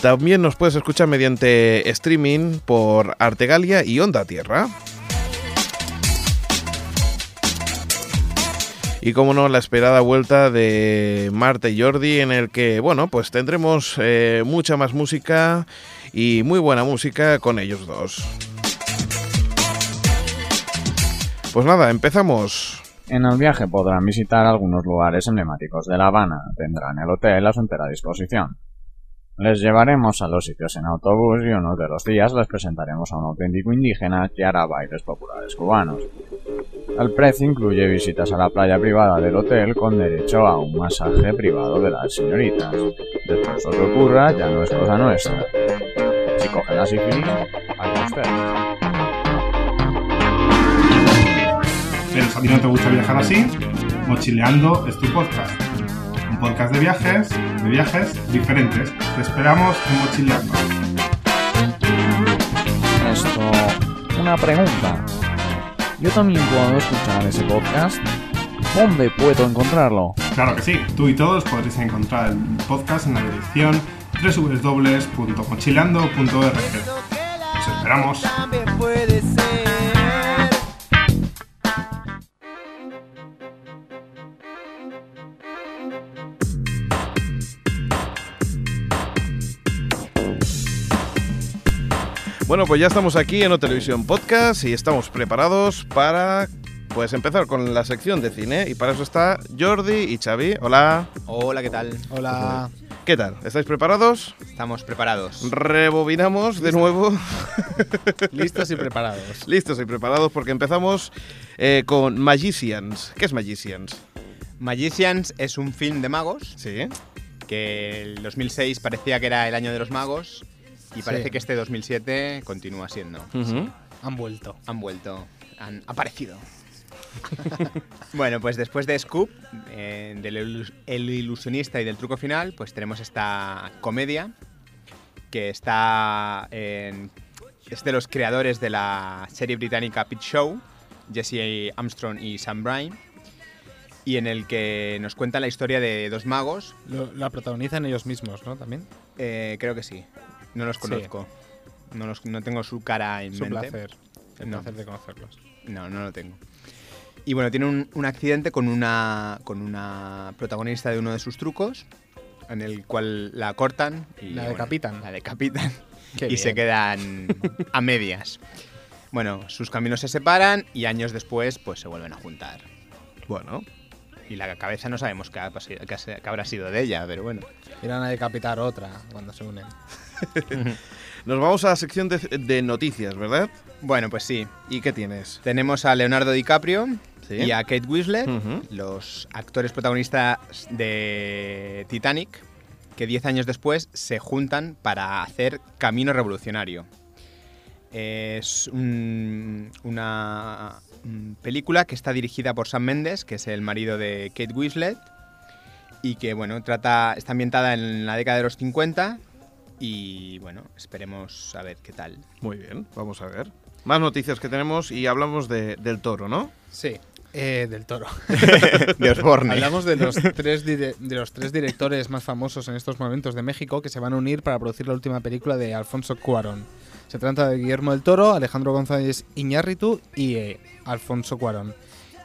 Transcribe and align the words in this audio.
También 0.01 0.43
nos 0.43 0.57
puedes 0.57 0.75
escuchar 0.75 1.07
mediante 1.07 1.89
streaming 1.89 2.59
por 2.65 3.17
Artegalia 3.19 3.85
y 3.85 4.01
Onda 4.01 4.25
Tierra. 4.25 4.69
Y 9.01 9.13
como 9.13 9.35
no, 9.35 9.49
la 9.49 9.59
esperada 9.59 10.01
vuelta 10.01 10.51
de 10.51 11.31
Marta 11.33 11.69
y 11.69 11.81
Jordi, 11.81 12.21
en 12.21 12.33
el 12.33 12.49
que, 12.51 12.81
bueno, 12.81 13.09
pues 13.09 13.31
tendremos 13.31 13.97
eh, 13.99 14.43
mucha 14.47 14.79
más 14.79 14.95
música 14.95 15.67
y 16.13 16.43
muy 16.43 16.59
buena 16.59 16.85
música 16.85 17.39
con 17.39 17.59
ellos 17.59 17.87
dos. 17.87 18.25
Pues 21.55 21.67
nada, 21.67 21.89
empezamos. 21.89 22.83
En 23.09 23.25
el 23.25 23.39
viaje 23.39 23.69
podrán 23.69 24.05
visitar 24.05 24.45
algunos 24.45 24.85
lugares 24.85 25.29
emblemáticos 25.29 25.87
de 25.87 25.97
La 25.97 26.09
Habana. 26.09 26.41
Tendrán 26.57 26.99
el 26.99 27.09
hotel 27.09 27.47
a 27.47 27.53
su 27.53 27.61
entera 27.61 27.87
disposición. 27.87 28.57
Les 29.39 29.61
llevaremos 29.61 30.21
a 30.21 30.27
los 30.27 30.47
sitios 30.47 30.75
en 30.75 30.87
autobús 30.87 31.45
y 31.45 31.53
uno 31.53 31.77
de 31.77 31.87
los 31.87 32.03
días 32.03 32.33
les 32.35 32.49
presentaremos 32.49 33.13
a 33.13 33.19
un 33.19 33.27
auténtico 33.27 33.73
indígena 33.73 34.29
que 34.35 34.45
hará 34.45 34.67
bailes 34.67 35.05
populares 35.05 35.55
cubanos. 35.55 36.03
El 36.99 37.15
precio 37.15 37.49
incluye 37.49 37.87
visitas 37.87 38.33
a 38.33 38.37
la 38.37 38.51
playa 38.51 38.77
privada 38.81 39.21
del 39.21 39.37
hotel 39.37 39.77
con 39.77 39.97
derecho 39.97 40.45
a 40.45 40.59
un 40.59 40.77
masaje 40.77 41.35
privado 41.35 41.81
de 41.81 41.91
las 41.91 42.13
señoritas. 42.13 42.73
Después 43.29 43.65
que 43.71 43.81
ocurra 43.81 44.33
ya 44.33 44.51
no 44.51 44.65
es 44.65 44.71
cosa 44.71 44.99
nuestra. 44.99 45.41
Si 46.37 46.49
cogen 46.49 46.77
la 46.77 46.85
sífilis, 46.85 47.25
allá 47.79 48.07
ustedes. 48.07 48.84
A 52.21 52.41
ti 52.41 52.49
no 52.49 52.61
te 52.61 52.67
gusta 52.69 52.89
viajar 52.91 53.17
así, 53.17 53.45
Mochileando 54.07 54.87
es 54.87 54.97
tu 54.99 55.13
podcast. 55.13 55.51
Un 56.31 56.39
podcast 56.39 56.73
de 56.73 56.79
viajes, 56.79 57.29
de 57.31 57.69
viajes 57.69 58.33
diferentes. 58.33 58.93
Te 59.17 59.23
esperamos 59.23 59.77
en 59.91 59.99
Mochileando. 59.99 60.55
Esto, 63.13 63.41
una 64.21 64.37
pregunta. 64.37 65.05
¿Yo 65.99 66.09
también 66.11 66.41
puedo 66.47 66.79
escuchar 66.79 67.27
ese 67.27 67.43
podcast? 67.45 67.99
¿Dónde 68.77 69.11
puedo 69.11 69.45
encontrarlo? 69.47 70.15
Claro 70.35 70.55
que 70.55 70.63
sí, 70.63 70.79
tú 70.97 71.09
y 71.09 71.17
todos 71.17 71.43
podréis 71.43 71.77
encontrar 71.79 72.31
el 72.31 72.39
podcast 72.69 73.09
en 73.09 73.15
la 73.15 73.23
dirección 73.23 73.81
www.mochileando.org. 74.23 76.55
Os 77.59 77.69
esperamos. 77.77 78.23
Bueno, 92.47 92.67
pues 92.67 92.81
ya 92.81 92.89
estamos 92.89 93.17
aquí 93.17 93.43
en 93.43 93.53
O 93.53 93.59
Televisión 93.59 94.07
Podcast 94.07 94.65
y 94.65 94.73
estamos 94.73 95.09
preparados 95.09 95.85
para 95.87 96.49
pues 96.95 97.13
empezar 97.13 97.47
con 97.47 97.73
la 97.75 97.85
sección 97.85 98.21
de 98.21 98.31
cine 98.31 98.67
y 98.69 98.75
para 98.75 98.93
eso 98.93 99.03
está 99.03 99.39
Jordi 99.59 99.95
y 100.05 100.19
Xavi. 100.19 100.55
Hola. 100.61 101.09
Hola, 101.27 101.63
¿qué 101.63 101.71
tal? 101.71 101.97
Hola. 102.11 102.71
¿Qué 103.05 103.17
tal? 103.17 103.37
¿Estáis 103.45 103.67
preparados? 103.67 104.35
Estamos 104.49 104.85
preparados. 104.85 105.51
Rebobinamos 105.51 106.61
de 106.61 106.73
nuevo. 106.73 107.13
Listos 108.31 108.71
y 108.71 108.77
preparados. 108.77 109.49
Listos 109.49 109.81
y 109.81 109.85
preparados 109.87 110.31
porque 110.31 110.51
empezamos 110.53 111.13
eh, 111.59 111.83
con 111.87 112.19
Magicians. 112.21 113.13
¿Qué 113.17 113.25
es 113.25 113.33
Magicians? 113.33 113.97
Magicians 114.61 115.35
es 115.39 115.59
un 115.59 115.73
film 115.73 116.01
de 116.03 116.09
magos 116.11 116.55
Sí. 116.57 116.89
que 117.49 118.03
el 118.03 118.23
2006 118.23 118.81
parecía 118.81 119.19
que 119.19 119.27
era 119.27 119.49
el 119.49 119.55
año 119.55 119.73
de 119.73 119.79
los 119.79 119.91
magos 119.91 120.45
y 120.95 121.03
parece 121.03 121.25
Sí. 121.25 121.31
que 121.31 121.39
este 121.39 121.55
2007 121.55 122.43
continúa 122.45 122.89
siendo. 122.89 123.25
Han 124.03 124.17
vuelto. 124.17 124.57
Han 124.67 124.81
vuelto, 124.81 125.27
han 125.59 125.83
aparecido. 125.87 126.39
bueno, 128.13 128.41
pues 128.41 128.57
después 128.57 128.87
de 128.87 128.99
Scoop, 128.99 129.31
eh, 129.71 130.17
del 130.21 130.37
ilus- 130.37 130.73
El 130.87 131.09
ilusionista 131.11 131.81
y 131.81 131.85
del 131.85 131.97
truco 131.97 132.17
final, 132.17 132.55
pues 132.57 132.73
tenemos 132.75 133.01
esta 133.01 133.73
comedia 133.81 134.31
que 135.31 135.49
está 135.51 136.49
en- 136.51 137.11
es 137.71 137.83
de 137.83 137.93
los 137.93 138.09
creadores 138.09 138.61
de 138.61 138.71
la 138.71 139.27
serie 139.33 139.57
británica 139.57 140.05
Pit 140.05 140.21
Show, 140.21 140.61
Jesse 141.13 141.73
Armstrong 141.77 142.19
y 142.21 142.39
Sam 142.39 142.63
Bryan, 142.63 142.99
y 144.05 144.17
en 144.17 144.27
el 144.27 144.47
que 144.47 144.99
nos 145.01 145.15
cuenta 145.15 145.41
la 145.41 145.47
historia 145.49 145.81
de 145.81 146.11
dos 146.11 146.27
magos, 146.27 146.75
Lo- 146.89 147.13
la 147.15 147.31
protagonizan 147.31 147.87
ellos 147.87 148.07
mismos, 148.07 148.45
¿no? 148.47 148.57
También. 148.57 148.87
eh, 149.19 149.57
creo 149.61 149.75
que 149.75 149.83
sí, 149.83 150.05
no 150.55 150.65
los 150.65 150.77
Sí. 150.77 150.83
conozco, 150.83 151.27
no, 151.93 152.07
los- 152.07 152.25
no 152.25 152.43
tengo 152.43 152.63
su 152.63 152.83
cara 152.83 153.23
en 153.23 153.35
Su 153.35 153.45
mente. 153.45 153.59
placer. 153.71 153.91
El 154.39 154.51
No. 154.51 154.59
placer 154.59 154.75
de 154.75 154.85
conocerlos. 154.85 155.39
No, 155.67 155.89
no 155.89 156.03
lo 156.03 156.13
tengo. 156.13 156.37
Y 157.25 157.33
bueno, 157.33 157.51
tiene 157.51 157.67
un, 157.67 157.89
un 157.95 158.05
accidente 158.05 158.51
con 158.51 158.69
una, 158.69 159.41
con 159.45 159.63
una 159.63 160.35
protagonista 160.37 160.91
de 160.91 160.99
uno 160.99 161.13
de 161.13 161.19
sus 161.19 161.39
trucos, 161.39 161.87
en 162.51 162.61
el 162.61 162.85
cual 162.87 163.31
la 163.39 163.55
cortan 163.55 164.07
y 164.21 164.31
La 164.31 164.43
bueno, 164.43 164.51
decapitan. 164.59 165.01
la 165.01 165.11
decapitan 165.11 165.73
Qué 166.19 166.27
y 166.27 166.29
bien. 166.29 166.39
se 166.41 166.55
quedan 166.55 167.29
a 167.73 167.81
medias. 167.81 168.41
Bueno, 169.11 169.49
sus 169.49 169.71
caminos 169.71 170.01
se 170.01 170.09
separan 170.09 170.67
y 170.75 170.85
años 170.85 171.13
después 171.13 171.59
pues 171.59 171.81
se 171.81 171.89
vuelven 171.89 172.13
a 172.13 172.17
juntar. 172.17 172.61
Bueno. 173.29 173.63
Y 174.29 174.37
la 174.37 174.57
cabeza 174.57 174.89
no 174.89 174.99
sabemos 174.99 175.31
qué, 175.31 175.39
ha 175.41 175.51
qué 175.53 176.23
habrá 176.29 176.45
sido 176.45 176.71
de 176.71 176.81
ella, 176.81 177.05
pero 177.07 177.23
bueno. 177.23 177.43
Irán 177.83 178.03
a 178.03 178.09
decapitar 178.09 178.59
otra 178.59 178.91
cuando 179.13 179.33
se 179.33 179.45
unen. 179.45 179.65
Nos 181.27 181.41
vamos 181.41 181.65
a 181.65 181.69
la 181.71 181.77
sección 181.77 182.09
de, 182.09 182.19
de 182.19 182.63
noticias, 182.63 183.15
¿verdad? 183.17 183.49
Bueno, 183.81 184.11
pues 184.11 184.25
sí. 184.25 184.47
¿Y 184.69 184.81
qué 184.83 184.93
tienes? 184.93 185.41
Tenemos 185.43 185.85
a 185.85 185.95
Leonardo 185.95 186.33
DiCaprio 186.33 186.87
Sí. 187.27 187.37
y 187.37 187.53
a 187.53 187.63
Kate 187.65 187.87
Winslet, 187.89 188.29
los 188.71 189.27
actores 189.33 189.73
protagonistas 189.73 190.39
de 190.69 191.87
Titanic, 191.89 192.29
que 192.97 193.07
10 193.07 193.25
años 193.25 193.47
después 193.47 193.89
se 193.95 194.19
juntan 194.19 194.77
para 194.83 195.23
hacer 195.23 195.61
Camino 195.79 196.13
Revolucionario. 196.13 196.85
Es 197.93 198.69
un- 198.69 199.71
una 199.85 200.81
película 201.41 201.87
que 201.87 201.95
está 201.95 202.13
dirigida 202.13 202.53
por 202.53 202.69
Sam 202.69 202.83
Mendes, 202.83 203.25
que 203.25 203.37
es 203.37 203.47
el 203.47 203.63
marido 203.63 203.97
de 203.97 204.31
Kate 204.35 204.53
Winslet, 204.53 204.99
y 206.03 206.17
que 206.17 206.35
bueno, 206.35 206.63
trata, 206.63 207.15
está 207.17 207.33
ambientada 207.33 207.73
en 207.73 208.05
la 208.05 208.17
década 208.17 208.37
de 208.37 208.43
los 208.43 208.59
50 208.59 209.19
y 209.81 210.39
bueno, 210.39 210.63
esperemos 210.77 211.55
a 211.55 211.63
ver 211.63 211.77
qué 211.83 211.93
tal. 211.93 212.19
Muy 212.41 212.57
bien, 212.59 212.87
vamos 212.95 213.21
a 213.23 213.27
ver. 213.27 213.51
Más 213.85 214.01
noticias 214.01 214.41
que 214.41 214.49
tenemos 214.49 214.91
y 214.91 215.07
hablamos 215.07 215.49
de- 215.49 215.77
del 215.77 216.01
toro, 216.01 216.29
¿no? 216.29 216.51
Sí. 216.71 216.97
Eh, 217.37 217.67
del 217.69 217.85
toro. 217.85 218.07
de 218.99 219.11
Osborne. 219.11 219.53
Hablamos 219.53 219.85
de 219.85 219.97
los, 219.97 220.15
tres 220.15 220.65
de 220.65 220.95
los 221.01 221.33
tres 221.33 221.53
directores 221.53 222.09
más 222.09 222.23
famosos 222.23 222.69
en 222.69 222.77
estos 222.77 223.01
momentos 223.01 223.35
de 223.35 223.43
México 223.43 223.83
que 223.83 223.89
se 223.89 223.99
van 224.01 224.13
a 224.13 224.17
unir 224.17 224.43
para 224.43 224.59
producir 224.59 224.87
la 224.87 224.95
última 224.95 225.19
película 225.21 225.57
de 225.57 225.75
Alfonso 225.75 226.15
Cuarón. 226.17 226.65
Se 227.09 227.19
trata 227.19 227.49
de 227.49 227.59
Guillermo 227.59 227.91
del 227.91 228.03
Toro, 228.03 228.33
Alejandro 228.33 228.73
González 228.73 229.25
Iñárritu 229.35 230.01
y 230.15 230.37
eh, 230.37 230.61
Alfonso 230.85 231.37
Cuarón. 231.37 231.75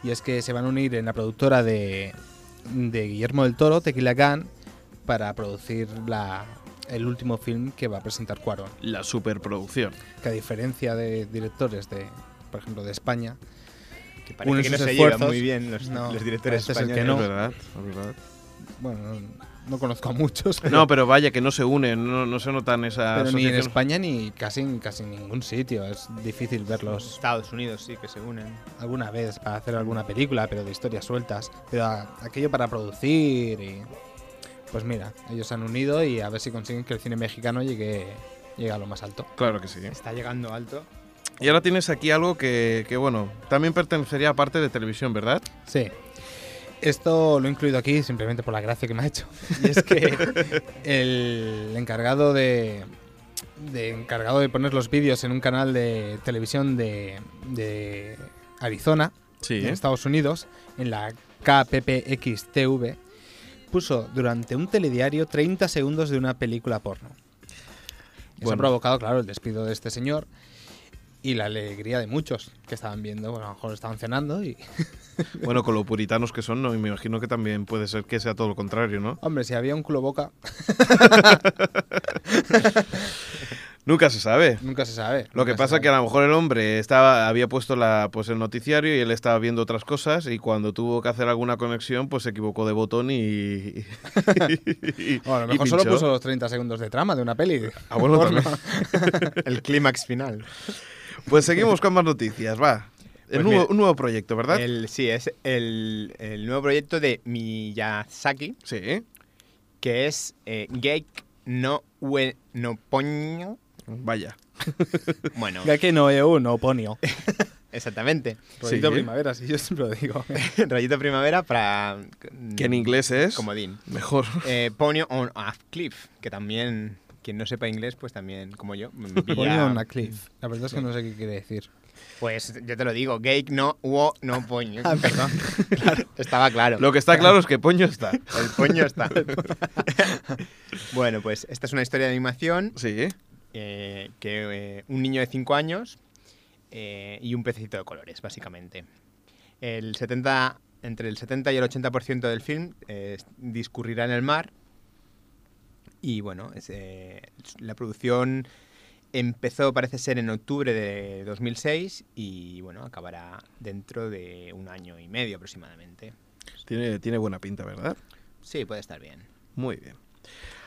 Y 0.03 0.11
es 0.11 0.21
que 0.21 0.41
se 0.43 0.53
van 0.53 0.65
a 0.65 0.69
unir 0.69 0.93
en 0.95 1.05
la 1.05 1.13
productora 1.13 1.63
de, 1.63 2.13
de 2.73 3.07
Guillermo 3.07 3.43
del 3.43 3.55
Toro, 3.55 3.81
Tequila 3.81 4.13
Gun, 4.13 4.47
para 5.05 5.33
producir 5.33 5.87
la, 6.07 6.45
el 6.89 7.05
último 7.05 7.37
film 7.37 7.71
que 7.71 7.87
va 7.87 7.99
a 7.99 8.01
presentar 8.01 8.39
Cuarón. 8.39 8.69
La 8.81 9.03
superproducción. 9.03 9.93
Que 10.23 10.29
a 10.29 10.31
diferencia 10.31 10.95
de 10.95 11.25
directores 11.25 11.89
de, 11.89 12.05
por 12.51 12.61
ejemplo, 12.61 12.83
de 12.83 12.91
España, 12.91 13.35
Que 14.27 14.33
parece 14.33 14.61
que 14.63 14.69
no 14.69 14.77
se 14.77 14.95
llevan 14.95 15.19
muy 15.19 15.41
bien 15.41 15.71
los, 15.71 15.89
No, 15.89 16.11
los 16.13 16.23
directores 16.23 16.63
ser 16.65 16.75
que 16.75 16.81
españoles. 16.83 17.05
no. 17.05 17.13
Es 17.13 17.19
verdad, 17.27 17.51
es 17.51 17.95
verdad. 17.95 18.13
bueno, 18.81 18.99
no, 19.13 19.21
no 19.67 19.77
conozco 19.79 20.09
a 20.09 20.13
muchos, 20.13 20.59
pero, 20.61 20.75
No, 20.77 20.87
pero 20.87 21.05
vaya, 21.07 21.31
que 21.31 21.41
no 21.41 21.51
se 21.51 21.63
unen, 21.63 22.05
no, 22.09 22.25
no 22.25 22.39
se 22.39 22.51
notan 22.51 22.85
esas 22.85 23.23
pero 23.23 23.35
ni 23.37 23.45
en. 23.45 23.55
España 23.55 23.97
ni 23.99 24.31
casi, 24.31 24.61
en 24.61 24.79
casi 24.79 25.03
ningún 25.03 25.41
sitio. 25.43 25.83
Es 25.85 26.07
difícil 26.23 26.63
verlos 26.63 27.13
Estados 27.15 27.51
Unidos 27.53 27.83
sí 27.85 27.95
que 28.01 28.07
se 28.07 28.19
unen. 28.19 28.47
alguna 28.79 29.11
vez 29.11 29.37
para 29.39 29.57
hacer 29.57 29.75
alguna 29.75 30.05
película, 30.07 30.47
pero 30.47 30.63
de 30.63 30.71
historias 30.71 31.05
sueltas. 31.05 31.51
Pero 31.71 31.85
a- 31.85 32.17
aquello 32.21 32.49
para 32.49 32.67
producir 32.67 33.59
y... 33.61 33.81
Pues 34.71 34.83
mira, 34.83 35.13
ellos 35.31 35.47
se 35.47 35.53
han 35.55 35.63
unido 35.63 36.03
y 36.03 36.21
a 36.21 36.29
ver 36.29 36.39
si 36.41 36.51
consiguen 36.51 36.83
que 36.83 36.93
el 36.93 36.99
cine 36.99 37.15
mexicano 37.15 37.63
llegue, 37.63 38.05
llegue 38.57 38.71
a 38.71 38.77
lo 38.77 38.85
más 38.85 39.01
alto. 39.03 39.25
Claro 39.35 39.59
que 39.59 39.67
sí. 39.67 39.79
Está 39.85 40.13
llegando 40.13 40.53
alto. 40.53 40.83
Y 41.39 41.47
ahora 41.47 41.61
tienes 41.61 41.89
aquí 41.89 42.11
algo 42.11 42.37
que, 42.37 42.85
que, 42.89 42.97
bueno, 42.97 43.31
también 43.49 43.73
pertenecería 43.73 44.29
a 44.29 44.33
parte 44.33 44.59
de 44.59 44.69
televisión, 44.69 45.13
¿verdad? 45.13 45.41
Sí. 45.65 45.87
Esto 46.81 47.39
lo 47.39 47.47
he 47.47 47.51
incluido 47.51 47.77
aquí 47.77 48.03
simplemente 48.03 48.43
por 48.43 48.53
la 48.53 48.61
gracia 48.61 48.87
que 48.87 48.93
me 48.93 49.03
ha 49.03 49.07
hecho. 49.07 49.25
Y 49.63 49.69
es 49.69 49.83
que 49.83 50.61
el 50.83 51.73
encargado 51.75 52.33
de, 52.33 52.83
de 53.71 53.89
encargado 53.91 54.39
de 54.39 54.49
poner 54.49 54.73
los 54.73 54.89
vídeos 54.89 55.23
en 55.23 55.31
un 55.31 55.39
canal 55.39 55.73
de 55.73 56.19
televisión 56.23 56.77
de, 56.77 57.19
de 57.47 58.17
Arizona, 58.59 59.11
Sí. 59.41 59.55
en 59.59 59.67
Estados 59.67 60.05
Unidos, 60.05 60.47
en 60.77 60.89
la 60.89 61.13
KPPX-TV, 61.45 62.97
puso 63.69 64.09
durante 64.13 64.55
un 64.55 64.67
telediario 64.67 65.25
30 65.25 65.67
segundos 65.67 66.09
de 66.09 66.17
una 66.17 66.37
película 66.37 66.79
porno. 66.79 67.09
Eso 67.09 68.45
Bueno. 68.45 68.53
ha 68.53 68.57
provocado, 68.57 68.99
claro, 68.99 69.19
el 69.19 69.25
despido 69.25 69.65
de 69.65 69.73
este 69.73 69.89
señor 69.91 70.27
y 71.21 71.33
la 71.33 71.45
alegría 71.45 71.99
de 71.99 72.07
muchos 72.07 72.51
que 72.67 72.75
estaban 72.75 73.01
viendo, 73.03 73.31
bueno, 73.31 73.45
a 73.45 73.49
lo 73.49 73.55
mejor 73.55 73.73
estaban 73.73 73.97
cenando 73.97 74.43
y... 74.43 74.57
Bueno, 75.43 75.63
con 75.63 75.75
lo 75.75 75.83
puritanos 75.83 76.31
que 76.31 76.41
son, 76.41 76.61
no, 76.61 76.73
y 76.73 76.77
me 76.77 76.87
imagino 76.87 77.19
que 77.19 77.27
también 77.27 77.65
puede 77.65 77.89
ser 77.89 78.05
que 78.05 78.21
sea 78.21 78.35
todo 78.35 78.47
lo 78.47 78.55
contrario, 78.55 79.01
¿no? 79.01 79.17
Hombre, 79.21 79.43
si 79.43 79.53
había 79.53 79.75
un 79.75 79.83
culo 79.83 79.99
boca, 79.99 80.31
Nunca 83.85 84.09
se 84.11 84.19
sabe. 84.19 84.59
nunca 84.61 84.85
se 84.85 84.93
sabe. 84.93 85.27
Lo 85.33 85.45
que 85.45 85.53
pasa 85.55 85.69
sabe. 85.69 85.81
que 85.81 85.87
a 85.89 85.95
lo 85.97 86.03
mejor 86.03 86.23
el 86.23 86.31
hombre 86.33 86.77
estaba, 86.79 87.27
había 87.27 87.47
puesto 87.47 87.75
la, 87.75 88.09
pues 88.11 88.29
el 88.29 88.37
noticiario 88.37 88.95
y 88.95 88.99
él 88.99 89.09
estaba 89.09 89.39
viendo 89.39 89.61
otras 89.63 89.83
cosas 89.83 90.27
y 90.27 90.37
cuando 90.37 90.73
tuvo 90.73 91.01
que 91.01 91.09
hacer 91.09 91.27
alguna 91.27 91.57
conexión, 91.57 92.07
pues 92.07 92.23
se 92.23 92.29
equivocó 92.29 92.67
de 92.67 92.73
botón 92.73 93.09
y... 93.09 93.15
y- 93.15 93.85
O 95.25 95.33
a 95.33 95.41
lo 95.41 95.47
mejor 95.47 95.67
solo 95.67 95.85
puso 95.85 96.07
los 96.07 96.19
30 96.21 96.49
segundos 96.49 96.79
de 96.79 96.89
trama 96.89 97.15
de 97.15 97.21
una 97.23 97.33
peli. 97.35 97.61
Ah, 97.89 97.97
bueno, 97.97 98.19
también. 98.23 98.43
El 99.45 99.61
clímax 99.63 100.05
final. 100.05 100.45
Pues 101.27 101.45
seguimos 101.45 101.81
con 101.81 101.93
más 101.93 102.03
noticias, 102.03 102.61
va. 102.61 102.89
El 103.29 103.41
Pues 103.41 103.43
nuevo, 103.43 103.59
mira, 103.61 103.71
un 103.71 103.77
nuevo 103.77 103.95
proyecto, 103.95 104.35
¿verdad? 104.35 104.59
El, 104.59 104.87
sí, 104.89 105.09
es 105.09 105.31
el, 105.43 106.15
el 106.19 106.45
nuevo 106.45 106.61
proyecto 106.63 106.99
de 106.99 107.21
Miyazaki, 107.25 108.55
Sí. 108.63 109.03
que 109.79 110.05
es 110.07 110.35
eh, 110.45 110.67
Geik 110.81 111.05
no 111.45 111.83
Ue 111.99 112.35
no 112.53 112.77
Poño. 112.89 113.57
Vaya. 113.89 114.35
Bueno, 115.35 115.63
Ya 115.65 115.77
que 115.77 115.91
no 115.91 116.09
EU, 116.09 116.39
no 116.39 116.57
ponio. 116.57 116.97
exactamente. 117.71 118.37
Rollito 118.61 118.89
Sí. 118.89 118.93
primavera, 118.93 119.33
sí, 119.33 119.47
yo 119.47 119.57
siempre 119.57 119.87
lo 119.87 119.91
digo. 119.95 120.25
Rayito 120.57 120.99
primavera 120.99 121.43
para. 121.43 121.97
Que 122.57 122.65
en 122.65 122.73
inglés 122.73 123.11
es... 123.11 123.35
Comodín. 123.35 123.77
Mejor. 123.85 124.25
Eh, 124.45 124.71
Ponyo 124.75 125.07
on 125.09 125.31
a 125.35 125.53
Cliff, 125.69 126.07
que 126.21 126.29
también. 126.29 126.97
Quien 127.21 127.37
no 127.37 127.45
sepa 127.45 127.67
inglés, 127.67 127.95
pues 127.95 128.13
también, 128.13 128.51
como 128.53 128.75
yo. 128.75 128.91
me 128.93 129.09
pilla- 129.09 129.35
Ponio 129.35 129.65
on 129.65 129.77
a 129.77 129.85
cliff. 129.85 130.27
La 130.41 130.47
verdad 130.47 130.67
es 130.67 130.73
que 130.73 130.81
no 130.81 130.93
sé 130.93 131.03
qué 131.03 131.13
quiere 131.13 131.33
decir. 131.33 131.69
Pues 132.21 132.53
yo 132.65 132.77
te 132.77 132.83
lo 132.85 132.93
digo, 132.93 133.19
Geik 133.21 133.49
no 133.49 133.77
Uo 133.81 134.13
no 134.21 134.45
Poño. 134.47 134.81
Ah, 134.85 134.95
perdón. 135.01 135.29
Estaba 136.17 136.49
claro. 136.49 136.79
Lo 136.79 136.91
que 136.93 136.99
está 136.99 137.17
claro 137.19 137.37
es 137.37 137.45
que 137.45 137.59
Poño 137.59 137.85
está. 137.85 138.11
El 138.11 138.49
poño 138.57 138.85
está. 138.85 139.09
bueno, 140.93 141.21
pues 141.21 141.45
esta 141.49 141.65
es 141.67 141.73
una 141.73 141.81
historia 141.81 142.07
de 142.07 142.13
animación 142.13 142.73
Sí. 142.75 143.09
Eh, 143.53 144.11
que 144.19 144.77
eh, 144.77 144.83
un 144.87 145.01
niño 145.01 145.21
de 145.21 145.27
5 145.27 145.55
años 145.55 145.97
eh, 146.71 147.19
y 147.21 147.33
un 147.33 147.43
pececito 147.43 147.77
de 147.77 147.83
colores, 147.83 148.21
básicamente. 148.21 148.85
El 149.61 149.95
70, 149.95 150.59
entre 150.83 151.09
el 151.09 151.17
70 151.17 151.51
y 151.51 151.57
el 151.57 151.63
80% 151.63 152.21
del 152.21 152.41
film 152.41 152.73
discurrirá 153.37 154.05
en 154.05 154.11
el 154.11 154.21
mar. 154.21 154.51
Y 156.01 156.21
bueno, 156.21 156.51
es, 156.53 156.71
la 157.59 157.75
producción 157.75 158.47
empezó, 159.11 159.73
parece 159.73 159.97
ser, 159.97 160.17
en 160.19 160.29
octubre 160.29 160.71
de 160.71 161.23
2006 161.25 162.05
y 162.15 162.61
bueno, 162.61 162.85
acabará 162.85 163.43
dentro 163.59 164.09
de 164.09 164.53
un 164.53 164.69
año 164.69 164.99
y 164.99 165.07
medio 165.07 165.35
aproximadamente. 165.35 166.13
Tiene, 166.65 166.99
tiene 166.99 167.17
buena 167.17 167.39
pinta, 167.39 167.65
¿verdad? 167.65 167.97
Sí, 168.41 168.63
puede 168.63 168.79
estar 168.79 168.99
bien. 168.99 169.23
Muy 169.55 169.75
bien. 169.75 169.95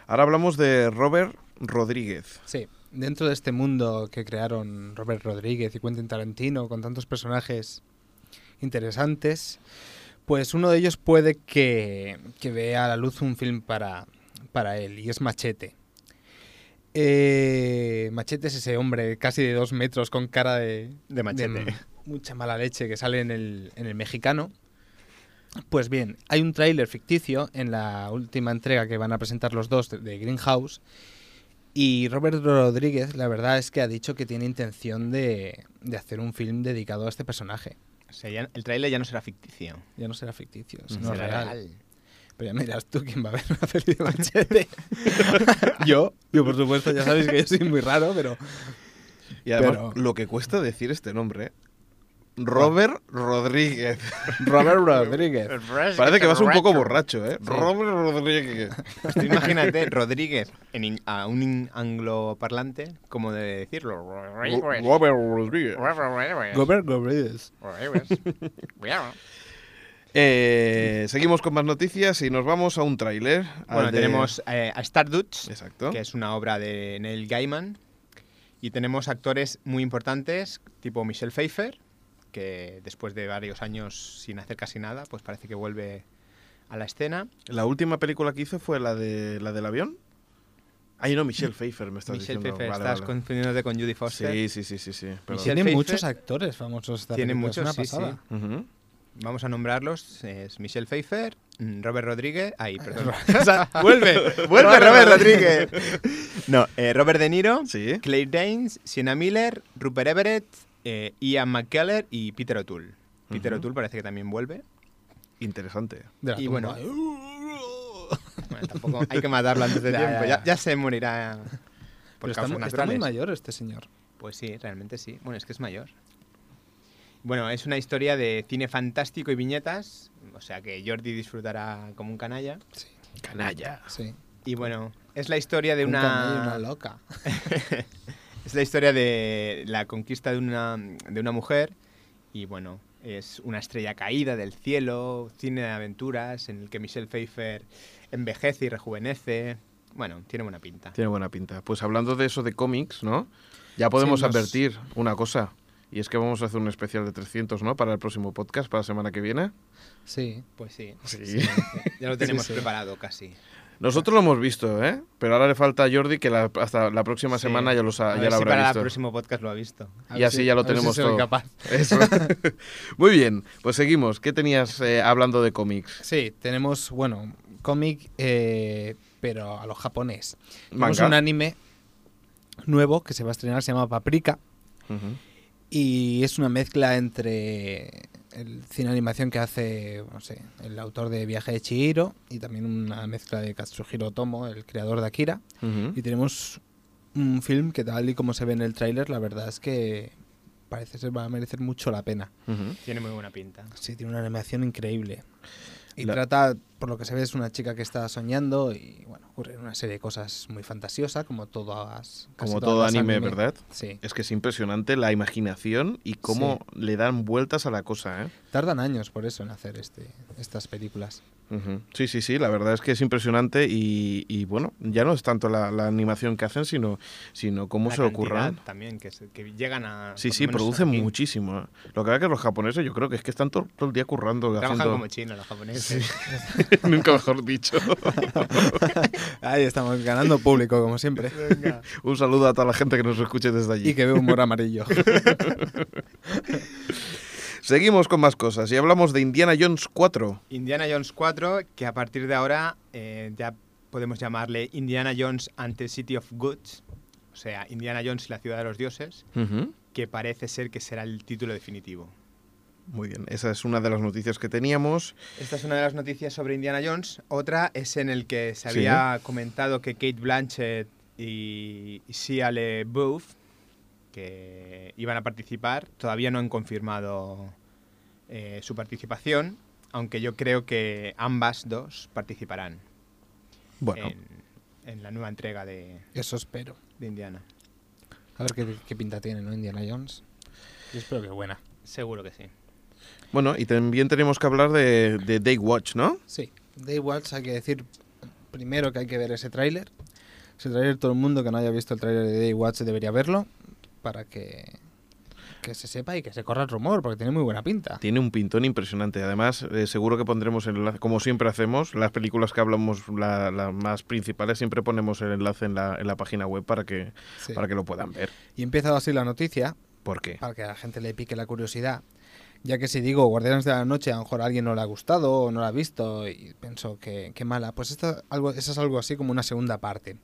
Ahora 0.07 0.25
hablamos 0.25 0.57
de 0.57 0.91
Robert 0.91 1.37
Rodríguez. 1.63 2.41
Sí, 2.45 2.67
dentro 2.91 3.27
de 3.27 3.33
este 3.33 3.53
mundo 3.53 4.09
que 4.11 4.25
crearon 4.25 4.95
Robert 4.97 5.23
Rodríguez 5.23 5.75
y 5.75 5.81
Quentin 5.81 6.09
Tarantino 6.09 6.69
con 6.69 6.83
tantos 6.83 7.07
personajes 7.07 7.83
interesantes, 8.61 9.59
pues 10.27 10.55
uno 10.55 10.71
de 10.71 10.79
ellos 10.79 10.97
puede 10.97 11.35
que, 11.35 12.19
que 12.41 12.51
vea 12.51 12.85
a 12.85 12.89
la 12.89 12.97
luz 12.97 13.23
un 13.23 13.37
film 13.37 13.61
para, 13.63 14.07
para 14.53 14.79
él 14.79 14.99
y 14.99 15.09
es 15.09 15.21
Machete. 15.21 15.75
Eh, 16.95 18.11
Machete 18.13 18.49
es 18.49 18.55
ese 18.55 18.77
hombre 18.77 19.17
casi 19.17 19.43
de 19.43 19.55
dos 19.55 19.73
metros 19.73 20.11
con 20.11 20.29
cara 20.29 20.57
de, 20.57 20.91
De 21.09 21.23
machete. 21.23 21.65
de 21.65 21.75
mucha 22.05 22.35
mala 22.35 22.59
leche 22.59 22.89
que 22.89 22.97
sale 22.97 23.21
en 23.21 23.31
el, 23.31 23.73
en 23.77 23.87
el 23.87 23.95
mexicano. 23.95 24.51
Pues 25.69 25.89
bien, 25.89 26.17
hay 26.29 26.41
un 26.41 26.53
tráiler 26.55 26.87
ficticio 26.89 27.51
en 27.53 27.71
la 27.71 28.11
última 28.11 28.51
entrega 28.51 28.87
que 28.89 28.97
van 28.97 29.13
a 29.13 29.19
presentar 29.19 29.53
los 29.53 29.69
dos 29.69 29.91
de, 29.91 29.99
de 29.99 30.19
Greenhouse. 30.19 30.81
Y 31.75 32.09
Robert 32.09 32.43
Rodríguez, 32.45 33.17
la 33.17 33.29
verdad 33.29 33.59
es 33.59 33.71
que 33.71 33.81
ha 33.81 33.89
dicho 33.89 34.15
que 34.15 34.27
tiene 34.27 34.45
intención 34.45 35.11
de, 35.11 35.65
de 35.81 35.97
hacer 35.97 36.21
un 36.21 36.35
film 36.35 36.63
dedicado 36.63 37.07
a 37.07 37.09
este 37.09 37.25
personaje. 37.25 37.77
O 38.11 38.13
sea, 38.13 38.29
ya- 38.31 38.51
el 38.53 38.63
tráiler 38.65 38.91
ya 38.91 38.99
no 38.99 39.05
será 39.07 39.23
ficticio. 39.23 39.77
Ya 39.97 40.07
no 40.09 40.15
será 40.15 40.33
ficticio, 40.35 40.81
Mm, 40.85 40.93
sino 40.93 41.09
será 41.15 41.45
real. 41.45 41.71
Pero 42.37 42.49
ya 42.51 42.55
me 42.55 42.65
dirás 42.65 42.85
tú 42.87 43.03
quién 43.05 43.25
va 43.25 43.31
a 43.31 43.33
ver 43.33 43.43
una 43.49 43.59
peli 43.67 43.95
de 43.95 44.05
machete. 44.05 44.69
yo, 45.87 46.13
yo 46.33 46.45
por 46.45 46.57
supuesto, 46.57 46.93
ya 46.93 47.05
sabéis 47.05 47.29
que 47.29 47.39
yo 47.39 47.47
soy 47.47 47.61
muy 47.61 47.81
raro, 47.81 48.13
pero 48.15 48.37
Y 49.45 49.53
además, 49.53 49.77
Pero- 49.79 49.93
lo 49.95 50.13
que 50.15 50.27
cuesta 50.27 50.61
decir 50.61 50.91
este 50.91 51.15
nombre. 51.15 51.45
¿eh? 51.47 51.53
Robert 52.37 53.03
Rodríguez. 53.09 53.99
Robert 54.41 54.79
Rodríguez. 54.85 55.49
Parece 55.97 56.19
que 56.21 56.27
vas 56.27 56.41
un 56.41 56.51
poco 56.51 56.73
borracho, 56.73 57.25
¿eh? 57.27 57.37
Robert 57.41 57.91
Rodríguez. 57.91 58.71
Pues 59.03 59.17
imagínate 59.17 59.87
Rodríguez 59.91 60.51
en 60.73 60.85
in- 60.85 61.01
a 61.07 61.27
un 61.27 61.71
angloparlante, 61.75 62.95
como 63.09 63.33
debe 63.33 63.59
decirlo. 63.59 63.97
Robert 63.97 65.15
Rodríguez. 65.15 65.77
Robert 66.57 66.87
Rodríguez. 66.87 67.53
Eh, 70.15 71.07
seguimos 71.09 71.41
con 71.41 71.55
más 71.55 71.65
noticias 71.65 72.21
y 72.21 72.29
nos 72.31 72.45
vamos 72.45 72.77
a 72.77 72.83
un 72.83 72.97
tráiler. 72.99 73.47
Bueno, 73.69 73.91
de- 73.91 73.99
tenemos 74.01 74.43
eh, 74.47 74.71
a 74.75 74.81
Stardust, 74.83 75.49
Exacto. 75.51 75.91
que 75.91 76.01
es 76.01 76.13
una 76.15 76.35
obra 76.37 76.59
de 76.59 76.99
Neil 77.01 77.27
Gaiman. 77.27 77.79
Y 78.61 78.71
tenemos 78.71 79.09
actores 79.09 79.59
muy 79.65 79.83
importantes, 79.83 80.61
tipo 80.81 81.05
Michelle 81.05 81.33
Pfeiffer, 81.33 81.79
que 82.33 82.81
después 82.83 83.15
de 83.15 83.27
varios 83.29 83.63
años 83.63 84.21
sin 84.23 84.39
hacer 84.41 84.57
casi 84.57 84.79
nada, 84.81 85.05
pues 85.09 85.23
parece 85.23 85.47
que 85.49 85.55
vuelve 85.55 86.05
a 86.69 86.77
la 86.77 86.85
escena. 86.87 87.29
La 87.47 87.67
última 87.67 87.99
película 87.99 88.33
que 88.33 88.41
hizo 88.43 88.59
fue 88.59 88.81
la 88.81 88.95
de 88.95 89.39
la 89.41 89.53
del 89.53 89.67
avión. 89.67 89.97
Ay, 90.99 91.17
no, 91.17 91.25
Michelle 91.25 91.53
Pfeiffer 91.53 91.91
me 91.91 91.99
estás 91.99 92.17
Michelle 92.17 92.39
diciendo. 92.39 92.57
Pfeiffer, 92.57 92.71
Vale, 92.71 92.85
estás 92.85 93.01
vale. 93.01 93.13
confundiéndote 93.13 93.63
con 93.65 93.75
Judy 93.75 93.95
Foster. 93.95 94.33
Sí, 94.33 94.49
sí, 94.49 94.63
sí, 94.65 94.79
sí, 94.79 94.93
sí. 94.93 95.07
Tiene 95.43 95.63
Pfeiffer. 95.63 95.75
muchos 95.75 96.05
actores 96.05 96.57
famosos 96.57 97.01
esta 97.03 97.17
Tiene 97.17 97.33
es 97.33 97.39
muchos, 97.39 97.59
una 97.59 97.73
sí, 97.73 97.85
sí. 97.85 97.91
pasada. 97.97 98.19
Ujú. 98.31 98.65
Vamos 99.17 99.43
a 99.45 99.49
nombrarlos. 99.49 100.23
Es 100.25 100.59
Michelle 100.61 100.87
Pfeiffer, 100.87 101.37
mm, 101.59 101.83
Robert 101.83 102.07
Rodríguez. 102.07 102.55
Ay, 102.57 102.79
perdón. 102.85 103.13
vuelve, 103.83 104.15
¡Vuelve 104.49 104.79
Robert 104.81 105.09
Rodríguez! 105.11 105.69
No, 106.47 106.67
eh, 106.77 106.93
Robert 106.93 107.19
De 107.19 107.29
Niro, 107.29 107.67
Sí. 107.67 107.99
Claire 108.01 108.31
Danes, 108.31 108.79
Sienna 108.85 109.15
Miller, 109.17 109.63
Rupert 109.77 110.09
Everett, 110.09 110.45
eh, 110.85 111.15
Ian 111.21 111.49
McKellar 111.51 112.07
y 112.11 112.33
Peter 112.33 112.57
O'Toole. 112.59 112.95
Peter 113.29 113.53
Ujú. 113.53 113.59
O'Toole 113.61 113.75
parece 113.75 113.97
que 113.99 114.03
también 114.03 114.29
vuelve. 114.31 114.63
Interesante. 115.41 116.05
De 116.21 116.33
la 116.33 116.41
Y 116.41 116.45
tumba. 116.47 116.61
Bueno, 118.51 118.67
tampoco 118.69 119.05
hay 119.09 119.21
que 119.21 119.29
matarlo 119.29 119.65
antes 119.65 119.83
de 119.83 119.93
Ya, 119.93 119.99
tiempo. 119.99 120.21
ya, 120.23 120.27
Ya, 120.29 120.39
ya. 120.39 120.45
ya 120.45 120.57
se 120.57 120.77
morirá. 120.77 121.39
por 121.43 121.51
Pero 122.21 122.31
está, 122.33 122.43
causas 122.43 122.59
mu- 122.61 122.67
está 122.67 122.87
muy 122.87 122.99
mayor 122.99 123.31
este 123.31 123.53
señor. 123.53 123.89
Pues 124.19 124.37
sí, 124.37 124.57
realmente 124.59 124.99
sí. 124.99 125.19
Bueno, 125.23 125.37
es 125.37 125.45
que 125.47 125.53
es 125.53 125.61
mayor. 125.61 125.89
Bueno, 127.25 127.51
es 127.51 127.67
una 127.67 127.77
historia 127.79 128.17
de 128.17 128.45
cine 128.49 128.67
fantástico 128.69 129.31
y 129.31 129.37
viñetas, 129.37 130.11
o 130.35 130.41
sea 130.41 130.61
que 130.61 130.83
Jordi 130.87 131.13
disfrutará 131.13 131.91
como 131.95 132.11
un 132.11 132.19
canalla. 132.19 132.59
Canalla. 133.21 133.81
Sí. 133.87 134.15
Y 134.45 134.57
bueno, 134.57 134.91
es 135.15 135.29
la 135.29 135.37
historia 135.37 135.77
de 135.77 135.85
Un 135.85 135.91
una... 135.91 136.33
y 136.37 136.41
una 136.47 136.59
loca. 136.59 136.99
Es 138.45 138.55
la 138.55 138.63
historia 138.63 138.93
de 138.93 139.65
la 139.67 139.87
conquista 139.87 140.33
de 140.33 140.39
una, 140.39 140.77
de 140.77 141.21
una 141.21 141.33
mujer 141.33 141.73
y 142.33 142.45
bueno, 142.47 142.81
es 143.05 143.41
una 143.45 143.59
estrella 143.59 143.95
caída 143.95 144.37
del 144.37 144.53
cielo, 144.53 145.31
cine 145.39 145.61
de 145.63 145.71
aventuras 145.71 146.49
en 146.49 146.63
el 146.63 146.71
que 146.71 146.81
Michelle 146.81 147.07
Pfeiffer 147.07 147.63
envejece 148.11 148.65
y 148.67 148.69
rejuvenece. 148.69 149.57
Bueno, 149.95 150.23
tiene 150.27 150.43
buena 150.43 150.59
pinta. 150.59 150.93
Tiene 150.93 151.09
buena 151.09 151.29
pinta. 151.29 151.63
Pues 151.63 151.83
hablando 151.83 152.17
de 152.17 152.27
eso 152.27 152.43
de 152.43 152.53
cómics, 152.53 153.03
¿no? 153.03 153.27
Ya 153.77 153.91
podemos 153.91 154.21
Sí, 154.21 154.27
nos- 154.27 154.35
advertir 154.35 154.77
una 154.95 155.15
cosa. 155.15 155.53
Y 155.93 156.01
es 156.01 156.09
que 156.09 156.17
vamos 156.17 156.41
a 156.43 156.47
hacer 156.47 156.59
un 156.59 156.69
especial 156.69 157.05
de 157.05 157.13
300, 157.13 157.63
¿no? 157.63 157.77
Para 157.77 157.93
el 157.93 157.99
próximo 157.99 158.33
podcast, 158.33 158.71
para 158.71 158.81
la 158.81 158.85
semana 158.85 159.13
que 159.13 159.21
viene. 159.21 159.51
Sí. 160.07 160.43
Pues 160.57 160.73
sí, 160.73 160.95
Sí. 161.05 161.39
ya 162.01 162.09
lo 162.09 162.17
tenemos 162.19 162.49
preparado 162.49 162.97
casi. 162.97 163.35
Nosotros 163.83 164.15
lo 164.15 164.21
hemos 164.21 164.39
visto, 164.41 164.83
¿eh? 164.85 165.03
Pero 165.19 165.35
ahora 165.35 165.49
le 165.49 165.55
falta 165.55 165.85
a 165.85 165.91
Jordi 165.93 166.19
que 166.19 166.31
la- 166.31 166.51
hasta 166.61 166.89
la 166.91 167.03
próxima 167.05 167.37
Sí. 167.39 167.43
semana 167.43 167.75
ya 167.75 167.83
lo, 167.83 167.91
sa- 167.93 168.13
A 168.13 168.15
ya 168.17 168.21
ver 168.23 168.31
lo 168.31 168.37
si 168.37 168.43
habrá 168.43 168.51
para 168.53 168.63
visto. 168.69 168.79
el 168.79 168.83
próximo 168.85 169.13
podcast 169.13 169.43
lo 169.43 169.51
ha 169.51 169.55
visto. 169.55 169.89
A 170.09 170.19
Y 170.19 170.23
así 170.23 170.37
si- 170.39 170.45
ya 170.45 170.55
lo 170.55 170.61
a 170.61 170.63
ver 170.65 170.71
si 170.73 170.77
tenemos 170.77 170.97
todo. 170.97 171.17
capaz. 171.17 171.45
Eso. 171.71 171.99
Muy 172.97 173.11
bien, 173.11 173.45
pues 173.63 173.77
seguimos. 173.77 174.21
¿Qué 174.21 174.33
tenías 174.33 174.81
eh, 174.81 175.03
hablando 175.03 175.43
de 175.43 175.53
cómics? 175.53 175.99
Sí, 176.03 176.33
tenemos, 176.41 176.91
bueno, 176.91 177.35
cómic, 177.61 178.09
eh, 178.19 178.95
pero 179.21 179.59
a 179.61 179.67
lo 179.67 179.75
japonés. 179.75 180.37
Tenemos 180.71 180.99
Manga. 180.99 181.07
un 181.09 181.15
anime 181.15 181.57
nuevo 182.67 183.03
que 183.03 183.15
se 183.15 183.25
va 183.25 183.31
a 183.31 183.33
estrenar, 183.33 183.63
se 183.63 183.73
llama 183.73 183.89
Paprika. 183.89 184.39
Y 185.71 186.23
es 186.23 186.39
una 186.39 186.49
mezcla 186.51 186.97
entre 186.99 188.11
el 188.35 188.65
cine 188.65 188.91
animación 188.91 189.31
que 189.31 189.39
hace, 189.39 190.05
no 190.13 190.21
sé, 190.21 190.43
el 190.63 190.79
autor 190.79 191.09
de 191.09 191.27
Viaje 191.27 191.53
de 191.53 191.61
Chihiro 191.61 192.15
y 192.29 192.39
también 192.39 192.67
una 192.67 193.07
mezcla 193.07 193.41
de 193.41 193.55
Katsuhiro 193.55 194.09
Otomo, 194.09 194.47
el 194.47 194.65
creador 194.65 195.01
de 195.01 195.07
Akira. 195.07 195.41
Y 195.95 196.03
tenemos 196.03 196.61
un 197.15 197.43
film 197.43 197.73
que 197.73 197.85
tal 197.85 198.09
y 198.09 198.15
como 198.15 198.35
se 198.35 198.45
ve 198.45 198.55
en 198.55 198.63
el 198.63 198.75
tráiler, 198.75 199.11
la 199.11 199.19
verdad 199.19 199.49
es 199.49 199.61
que 199.61 200.13
parece 200.69 200.99
ser 200.99 201.15
va 201.15 201.25
a 201.25 201.29
merecer 201.29 201.61
mucho 201.61 201.91
la 201.91 202.03
pena. 202.03 202.31
Tiene 202.85 203.01
muy 203.01 203.11
buena 203.11 203.31
pinta. 203.31 203.65
Sí, 203.75 203.95
tiene 203.97 204.11
una 204.11 204.21
animación 204.21 204.65
increíble. 204.65 205.23
Y 205.97 206.05
La- 206.05 206.15
trata, 206.15 206.55
por 206.79 206.89
lo 206.89 206.99
que 206.99 207.05
se 207.05 207.15
ve, 207.15 207.23
es 207.23 207.35
una 207.35 207.51
chica 207.51 207.75
que 207.75 207.83
está 207.83 208.09
soñando 208.09 208.73
y 208.73 209.05
bueno, 209.07 209.29
ocurren 209.31 209.61
una 209.61 209.75
serie 209.75 209.95
de 209.95 210.01
cosas 210.01 210.47
muy 210.49 210.63
fantasiosas, 210.63 211.25
como 211.25 211.47
todas, 211.47 212.29
Como 212.37 212.61
todas 212.61 212.63
todo 212.63 212.85
anime, 212.85 213.21
¿verdad? 213.21 213.55
Sí. 213.71 213.99
Es 214.03 214.15
que 214.15 214.23
es 214.23 214.31
impresionante 214.31 214.97
la 214.97 215.13
imaginación 215.13 216.01
y 216.05 216.15
cómo 216.15 216.61
le 216.75 216.97
dan 216.97 217.25
vueltas 217.25 217.67
a 217.67 217.71
la 217.71 217.83
cosa, 217.83 218.25
¿eh? 218.25 218.29
Tardan 218.51 218.81
años 218.81 219.11
por 219.11 219.27
eso 219.27 219.43
en 219.43 219.51
hacer 219.51 219.79
este, 219.79 220.07
estas 220.39 220.67
películas. 220.69 221.23
Sí, 221.93 222.09
sí, 222.09 222.23
sí, 222.23 222.39
la 222.39 222.49
verdad 222.49 222.73
es 222.75 222.81
que 222.81 222.93
es 222.93 223.01
impresionante 223.01 223.67
y, 223.69 224.25
y, 224.29 224.45
bueno, 224.47 224.73
ya 224.81 225.05
no 225.05 225.13
es 225.13 225.23
tanto 225.23 225.49
la, 225.49 225.71
la 225.71 225.87
animación 225.87 226.37
que 226.37 226.45
hacen, 226.47 226.65
sino, 226.65 226.99
sino 227.33 227.69
cómo 227.69 227.91
La 227.91 227.97
se 227.97 228.03
lo 228.03 228.09
ocurran. 228.09 228.57
También, 228.65 228.99
que, 228.99 229.11
se- 229.11 229.29
que 229.29 229.53
llegan 229.53 229.85
a... 229.85 230.13
Sí, 230.17 230.31
sí, 230.31 230.47
producen 230.47 230.89
aquí. 230.89 231.03
muchísimo. 231.03 231.59
¿eh? 231.61 231.65
Lo 231.95 232.05
que 232.05 232.09
pasa 232.09 232.15
es 232.15 232.21
que 232.21 232.29
los 232.29 232.41
japoneses 232.41 232.85
yo 232.85 232.95
creo 232.95 233.09
que 233.09 233.17
es 233.17 233.23
que 233.23 233.31
están 233.31 233.51
todo, 233.51 233.69
todo 233.77 233.89
el 233.91 233.93
día 233.95 234.05
currando. 234.05 234.49
Trabajan 234.51 234.73
haciendo... 234.81 234.93
como 234.93 235.07
chinos 235.09 235.37
los 235.37 235.47
japoneses. 235.47 236.11
Nunca 236.85 237.13
mejor 237.13 237.45
dicho. 237.45 237.77
Ahí 239.43 239.65
estamos 239.65 240.03
ganando 240.03 240.39
público, 240.39 240.81
como 240.83 240.99
siempre. 240.99 241.31
Un 242.03 242.17
saludo 242.17 242.49
a 242.49 242.55
toda 242.55 242.67
la 242.67 242.73
gente 242.73 242.97
que 242.97 243.03
nos 243.03 243.19
escuche 243.19 243.53
desde 243.53 243.73
allí. 243.75 243.91
Y 243.91 243.95
que 243.95 244.07
ve 244.07 244.13
humor 244.13 244.41
amarillo. 244.41 244.85
Seguimos 247.67 248.09
con 248.09 248.19
más 248.21 248.35
cosas 248.35 248.73
y 248.73 248.77
hablamos 248.77 249.13
de 249.13 249.21
Indiana 249.21 249.53
Jones 249.59 249.87
4. 249.93 250.43
Indiana 250.51 250.85
Jones 250.91 251.13
4, 251.13 251.61
que 251.77 251.87
a 251.87 251.95
partir 251.95 252.27
de 252.27 252.35
ahora 252.35 252.77
eh, 252.93 253.31
ya 253.37 253.55
podemos 253.91 254.19
llamarle 254.19 254.69
Indiana 254.73 255.13
Jones 255.17 255.49
and 255.57 255.77
the 255.77 255.87
City 255.87 256.17
of 256.17 256.27
Goods, 256.33 256.83
o 257.33 257.37
sea, 257.37 257.65
Indiana 257.71 258.01
Jones 258.05 258.27
y 258.27 258.31
la 258.31 258.41
ciudad 258.41 258.59
de 258.59 258.65
los 258.65 258.79
dioses, 258.79 259.25
que 259.93 260.09
parece 260.09 260.49
ser 260.49 260.71
que 260.71 260.81
será 260.81 261.05
el 261.05 261.25
título 261.25 261.53
definitivo. 261.53 262.09
Muy 262.89 263.07
bien, 263.11 263.27
esa 263.29 263.53
es 263.53 263.65
una 263.65 263.81
de 263.81 263.91
las 263.91 264.01
noticias 264.01 264.41
que 264.41 264.49
teníamos. 264.49 265.15
Esta 265.39 265.55
es 265.55 265.63
una 265.63 265.77
de 265.77 265.83
las 265.83 265.95
noticias 265.95 266.33
sobre 266.33 266.57
Indiana 266.57 266.81
Jones. 266.85 267.23
Otra 267.29 267.71
es 267.75 267.97
en 267.97 268.11
el 268.11 268.27
que 268.27 268.57
se 268.57 268.71
Sí. 268.71 268.79
había 268.87 269.21
comentado 269.23 269.81
que 269.81 269.95
Kate 269.95 270.15
Blanchett 270.21 270.89
y 271.17 272.03
y 272.09 272.13
Shia 272.13 272.51
LaBeouf, 272.51 273.35
que 274.13 274.95
iban 274.97 275.17
a 275.17 275.23
participar, 275.23 275.89
todavía 275.97 276.31
no 276.31 276.39
han 276.39 276.49
confirmado 276.49 277.53
eh, 278.29 278.61
su 278.63 278.75
participación, 278.75 279.57
aunque 279.91 280.21
yo 280.21 280.37
creo 280.37 280.65
que 280.65 281.15
ambas 281.17 281.69
dos 281.69 282.09
participarán 282.15 282.79
Bueno, 283.81 284.07
en, 284.09 284.19
en 284.87 285.03
la 285.03 285.11
nueva 285.11 285.29
entrega 285.29 285.65
de, 285.65 286.01
Eso 286.15 286.37
espero. 286.37 286.77
de 286.99 287.09
Indiana. 287.09 287.43
A 288.37 288.45
ver 288.45 288.53
qué, 288.55 288.77
qué 288.87 288.97
pinta 288.97 289.21
tiene, 289.21 289.41
¿no? 289.41 289.53
Indiana 289.53 289.81
Jones. 289.87 290.23
Yo 290.93 290.99
espero 291.01 291.23
que 291.23 291.29
buena. 291.29 291.59
Seguro 291.85 292.23
que 292.23 292.31
sí. 292.31 292.45
bueno, 293.33 293.55
y 293.59 293.65
también 293.67 294.09
tenemos 294.09 294.39
que 294.39 294.47
hablar 294.47 294.71
de, 294.71 295.19
de 295.19 295.41
Day 295.41 295.59
Watch, 295.59 295.95
¿no? 295.97 296.19
Sí. 296.27 296.53
De 296.77 296.95
igual 296.95 297.23
hay 297.33 297.43
que 297.43 297.53
decir 297.53 297.85
primero 298.51 298.93
que 298.93 299.01
hay 299.01 299.07
que 299.07 299.19
ver 299.19 299.33
ese 299.33 299.51
tráiler. 299.51 299.91
Ese 300.59 300.71
tráiler, 300.71 300.97
todo 300.97 301.13
el 301.13 301.19
mundo 301.19 301.43
que 301.43 301.51
no 301.51 301.59
haya 301.59 301.71
visto 301.71 301.95
el 301.95 302.01
tráiler 302.01 302.27
de 302.27 302.39
Daywatch 302.41 302.81
debería 302.81 303.11
verlo 303.11 303.47
para 304.03 304.25
que, 304.25 304.65
que 305.63 305.75
se 305.75 305.87
sepa 305.87 306.17
y 306.17 306.23
que 306.23 306.33
se 306.33 306.45
corra 306.45 306.63
el 306.63 306.69
rumor, 306.69 307.03
porque 307.03 307.17
tiene 307.17 307.33
muy 307.33 307.43
buena 307.43 307.63
pinta. 307.63 307.99
Tiene 307.99 308.19
un 308.21 308.31
pintón 308.31 308.65
impresionante. 308.65 309.23
Además, 309.23 309.63
eh, 309.73 309.87
seguro 309.87 310.17
que 310.19 310.25
pondremos 310.25 310.67
el 310.67 310.77
enlace, 310.77 310.99
como 310.99 311.21
siempre 311.21 311.49
hacemos, 311.49 311.95
las 311.95 312.11
películas 312.11 312.53
que 312.53 312.61
hablamos, 312.61 313.09
la- 313.09 313.51
las 313.51 313.73
más 313.73 314.03
principales, 314.03 314.59
siempre 314.59 314.83
ponemos 314.83 315.21
el 315.23 315.33
enlace 315.33 315.65
en 315.67 315.75
la, 315.75 315.97
en 315.99 316.07
la 316.07 316.17
página 316.17 316.47
web 316.47 316.65
para 316.65 316.85
que, 316.85 317.13
Sí. 317.39 317.53
para 317.55 317.69
que 317.69 317.75
lo 317.75 317.85
puedan 317.85 318.13
ver. 318.13 318.31
Y 318.57 318.63
empieza 318.63 318.95
así 318.97 319.13
la 319.13 319.25
noticia, 319.25 319.77
¿Por 320.03 320.21
qué? 320.21 320.37
para 320.41 320.55
que 320.55 320.65
a 320.65 320.69
la 320.69 320.75
gente 320.75 321.01
le 321.01 321.15
pique 321.15 321.37
la 321.37 321.47
curiosidad. 321.47 322.03
Ya 322.65 322.79
que 322.79 322.87
si 322.87 323.01
digo 323.01 323.27
Guardianes 323.27 323.65
de 323.65 323.73
la 323.73 323.85
Noche, 323.85 324.13
a 324.13 324.17
lo 324.17 324.23
mejor 324.23 324.41
a 324.41 324.45
alguien 324.45 324.65
no 324.65 324.77
le 324.77 324.81
ha 324.81 324.85
gustado 324.85 325.33
o 325.33 325.51
no 325.51 325.61
la 325.61 325.69
ha 325.69 325.73
visto 325.73 326.29
y 326.29 326.55
pienso 326.61 326.97
que, 327.01 327.33
que 327.35 327.45
mala. 327.45 327.73
Pues 327.73 327.91
esto, 327.91 328.23
algo, 328.31 328.51
eso 328.51 328.71
es 328.71 328.79
algo 328.79 329.01
así 329.01 329.17
como 329.17 329.33
una 329.33 329.43
segunda 329.43 329.79
parte. 329.79 330.17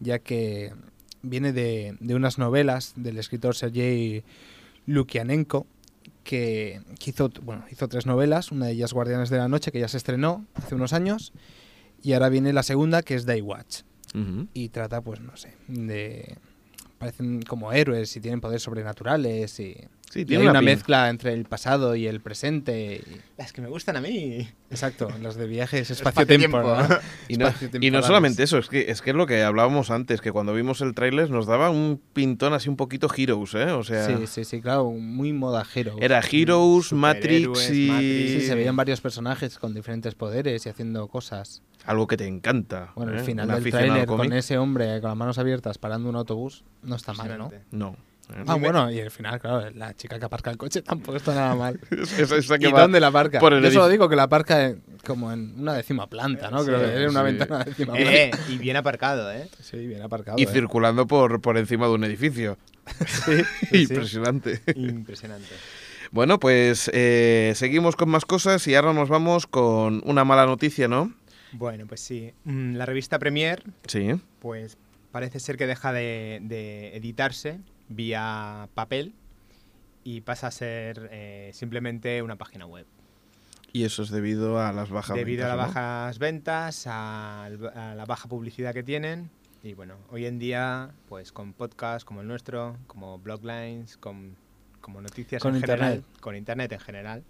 Ya 0.00 0.18
que 0.18 0.72
viene 1.24 1.52
de, 1.52 1.96
de 2.00 2.14
unas 2.14 2.38
novelas 2.38 2.92
del 2.96 3.18
escritor 3.18 3.56
Sergei 3.56 4.22
Lukianenko, 4.86 5.66
que, 6.22 6.80
que 6.98 7.10
hizo, 7.10 7.30
bueno, 7.42 7.64
hizo 7.70 7.88
tres 7.88 8.06
novelas, 8.06 8.52
una 8.52 8.66
de 8.66 8.72
ellas 8.72 8.92
Guardianes 8.92 9.30
de 9.30 9.38
la 9.38 9.48
Noche, 9.48 9.72
que 9.72 9.80
ya 9.80 9.88
se 9.88 9.96
estrenó 9.96 10.44
hace 10.54 10.74
unos 10.74 10.92
años, 10.92 11.32
y 12.02 12.12
ahora 12.12 12.28
viene 12.28 12.52
la 12.52 12.62
segunda, 12.62 13.02
que 13.02 13.14
es 13.14 13.26
Daywatch 13.26 13.82
Ujú. 14.14 14.46
y 14.54 14.68
trata, 14.68 15.00
pues 15.00 15.20
no 15.20 15.36
sé, 15.36 15.54
de... 15.68 16.36
parecen 16.98 17.42
como 17.42 17.72
héroes 17.72 18.16
y 18.16 18.20
tienen 18.20 18.40
poderes 18.40 18.62
sobrenaturales 18.62 19.58
y, 19.60 19.76
Sí, 20.10 20.20
y 20.20 20.24
tiene 20.26 20.44
hay 20.44 20.48
una 20.50 20.62
mezcla 20.62 21.08
entre 21.08 21.32
el 21.32 21.44
pasado 21.44 21.96
y 21.96 22.06
el 22.06 22.20
presente. 22.20 23.02
y- 23.04 23.20
Las 23.36 23.52
que 23.52 23.60
me 23.60 23.68
gustan 23.68 23.96
a 23.96 24.00
mí. 24.00 24.46
exacto, 24.70 25.08
los 25.20 25.34
de 25.34 25.48
viajes 25.48 25.90
Espacio-tiempo. 25.90 26.60
¿no? 26.62 26.76
Y 27.28 27.36
no, 27.36 27.46
y 27.46 27.48
no 27.48 27.48
Espacio-temporales. 27.48 28.06
solamente 28.06 28.42
eso, 28.44 28.58
es 28.58 28.68
que, 28.68 28.90
es 28.92 29.02
que 29.02 29.10
es 29.10 29.16
lo 29.16 29.26
que 29.26 29.42
hablábamos 29.42 29.90
antes, 29.90 30.20
que 30.20 30.30
cuando 30.30 30.54
vimos 30.54 30.80
el 30.82 30.94
tráiler 30.94 31.30
nos 31.30 31.46
daba 31.46 31.70
un 31.70 32.00
pintón 32.12 32.52
así 32.52 32.68
un 32.68 32.76
poquito 32.76 33.08
Heroes, 33.14 33.54
¿eh? 33.54 33.72
O 33.72 33.82
sea, 33.82 34.06
Sí, 34.06 34.26
sí, 34.28 34.44
sí, 34.44 34.60
claro, 34.60 34.90
muy 34.92 35.32
moda 35.32 35.66
Hero. 35.74 35.96
era 36.00 36.20
Heroes, 36.20 36.92
Matrix 36.92 37.70
y... 37.70 37.88
Matrix. 37.88 38.30
Sí, 38.32 38.40
se 38.46 38.54
veían 38.54 38.76
varios 38.76 39.00
personajes 39.00 39.58
con 39.58 39.74
diferentes 39.74 40.14
poderes 40.14 40.64
y 40.66 40.68
haciendo 40.68 41.08
cosas. 41.08 41.62
Algo 41.86 42.06
que 42.06 42.16
te 42.16 42.26
encanta. 42.28 42.92
Bueno, 42.94 43.12
el 43.12 43.18
¿eh? 43.18 43.22
final 43.24 43.48
Un 43.48 43.54
del 43.62 43.70
tráiler 43.72 44.06
con 44.06 44.32
ese 44.32 44.58
hombre 44.58 45.00
con 45.00 45.10
las 45.10 45.16
manos 45.18 45.38
abiertas 45.38 45.76
parando 45.78 46.08
un 46.08 46.16
autobús 46.16 46.62
no 46.82 46.94
está 46.96 47.12
mal, 47.14 47.36
¿no? 47.36 47.50
No. 47.72 47.96
Ah, 48.46 48.54
bueno, 48.56 48.90
y 48.90 48.98
el 48.98 49.10
final, 49.10 49.38
claro, 49.40 49.70
la 49.74 49.94
chica 49.94 50.18
que 50.18 50.24
aparca 50.24 50.50
el 50.50 50.56
coche 50.56 50.80
tampoco 50.82 51.16
está 51.16 51.34
nada 51.34 51.54
mal. 51.54 51.78
Esa- 52.18 52.36
esa 52.36 52.58
que 52.58 52.68
¿Y 52.68 52.72
va 52.72 52.82
dónde 52.82 53.00
la 53.00 53.08
aparca? 53.08 53.38
por 53.40 53.52
el 53.52 53.62
Yo 53.62 53.70
solo 53.70 53.88
digo 53.88 54.08
que 54.08 54.16
la 54.16 54.24
aparca 54.24 54.66
en- 54.66 54.82
como 55.06 55.30
en 55.32 55.60
una 55.60 55.74
décima 55.74 56.06
planta, 56.08 56.50
¿no? 56.50 56.64
Creo 56.64 56.78
Sí, 56.78 56.84
que 56.86 56.90
era 57.00 57.10
una 57.10 57.22
ventana 57.22 57.58
de 57.58 57.64
décima 57.66 57.92
planta. 57.94 58.12
Eh, 58.14 58.30
y 58.48 58.56
bien 58.58 58.76
aparcado, 58.76 59.30
¿eh? 59.32 59.48
Sí, 59.60 59.86
bien 59.86 60.00
aparcado. 60.02 60.38
Y 60.38 60.44
¿eh? 60.44 60.46
circulando 60.46 61.06
por, 61.06 61.40
por 61.42 61.58
encima 61.58 61.86
de 61.86 61.92
un 61.92 62.04
edificio. 62.04 62.56
sí, 63.06 63.32
sí. 63.70 63.82
Impresionante. 63.82 64.62
Impresionante. 64.74 65.48
Bueno, 66.10 66.38
pues 66.38 66.90
eh, 66.94 67.52
seguimos 67.56 67.96
con 67.96 68.08
más 68.08 68.24
cosas 68.24 68.66
y 68.68 68.74
ahora 68.74 68.92
nos 68.92 69.08
vamos 69.08 69.46
con 69.46 70.00
una 70.04 70.24
mala 70.24 70.46
noticia, 70.46 70.86
¿no? 70.88 71.12
Bueno, 71.52 71.86
pues 71.86 72.00
sí. 72.00 72.32
Mm, 72.44 72.76
La 72.76 72.86
revista 72.86 73.18
Premier, 73.18 73.62
Sí. 73.86 74.12
pues 74.38 74.76
parece 75.12 75.38
ser 75.40 75.56
que 75.56 75.66
deja 75.66 75.92
de, 75.92 76.38
de 76.42 76.96
editarse 76.96 77.58
vía 77.88 78.68
papel 78.74 79.14
y 80.04 80.20
pasa 80.20 80.48
a 80.48 80.50
ser 80.50 81.08
eh, 81.12 81.50
simplemente 81.54 82.22
una 82.22 82.36
página 82.36 82.66
web. 82.66 82.86
Y 83.72 83.84
eso 83.84 84.02
es 84.02 84.10
debido 84.10 84.60
a 84.60 84.72
las 84.72 84.90
bajas 84.90 85.16
Debido 85.16 85.46
a 85.46 85.48
ventas, 85.48 85.56
las 85.58 85.66
¿no? 85.68 85.74
bajas 85.74 86.18
ventas, 86.18 86.84
a, 86.86 87.48
la 87.96 88.04
baja 88.06 88.28
publicidad 88.28 88.72
que 88.72 88.84
tienen 88.84 89.30
Y 89.64 89.74
bueno, 89.74 89.96
hoy 90.10 90.26
en 90.26 90.38
día, 90.38 90.92
pues 91.08 91.32
con 91.32 91.52
podcasts 91.52 92.04
como 92.04 92.20
el 92.20 92.28
nuestro, 92.28 92.76
como 92.86 93.18
bloglines, 93.18 93.96
con 93.96 94.36
como 94.80 95.00
noticias 95.00 95.40
Con 95.42 95.54
en 95.56 95.62
general, 95.62 95.94
internet. 95.94 96.20
con 96.20 96.36
internet 96.36 96.72
en 96.72 96.78
general, 96.80 97.24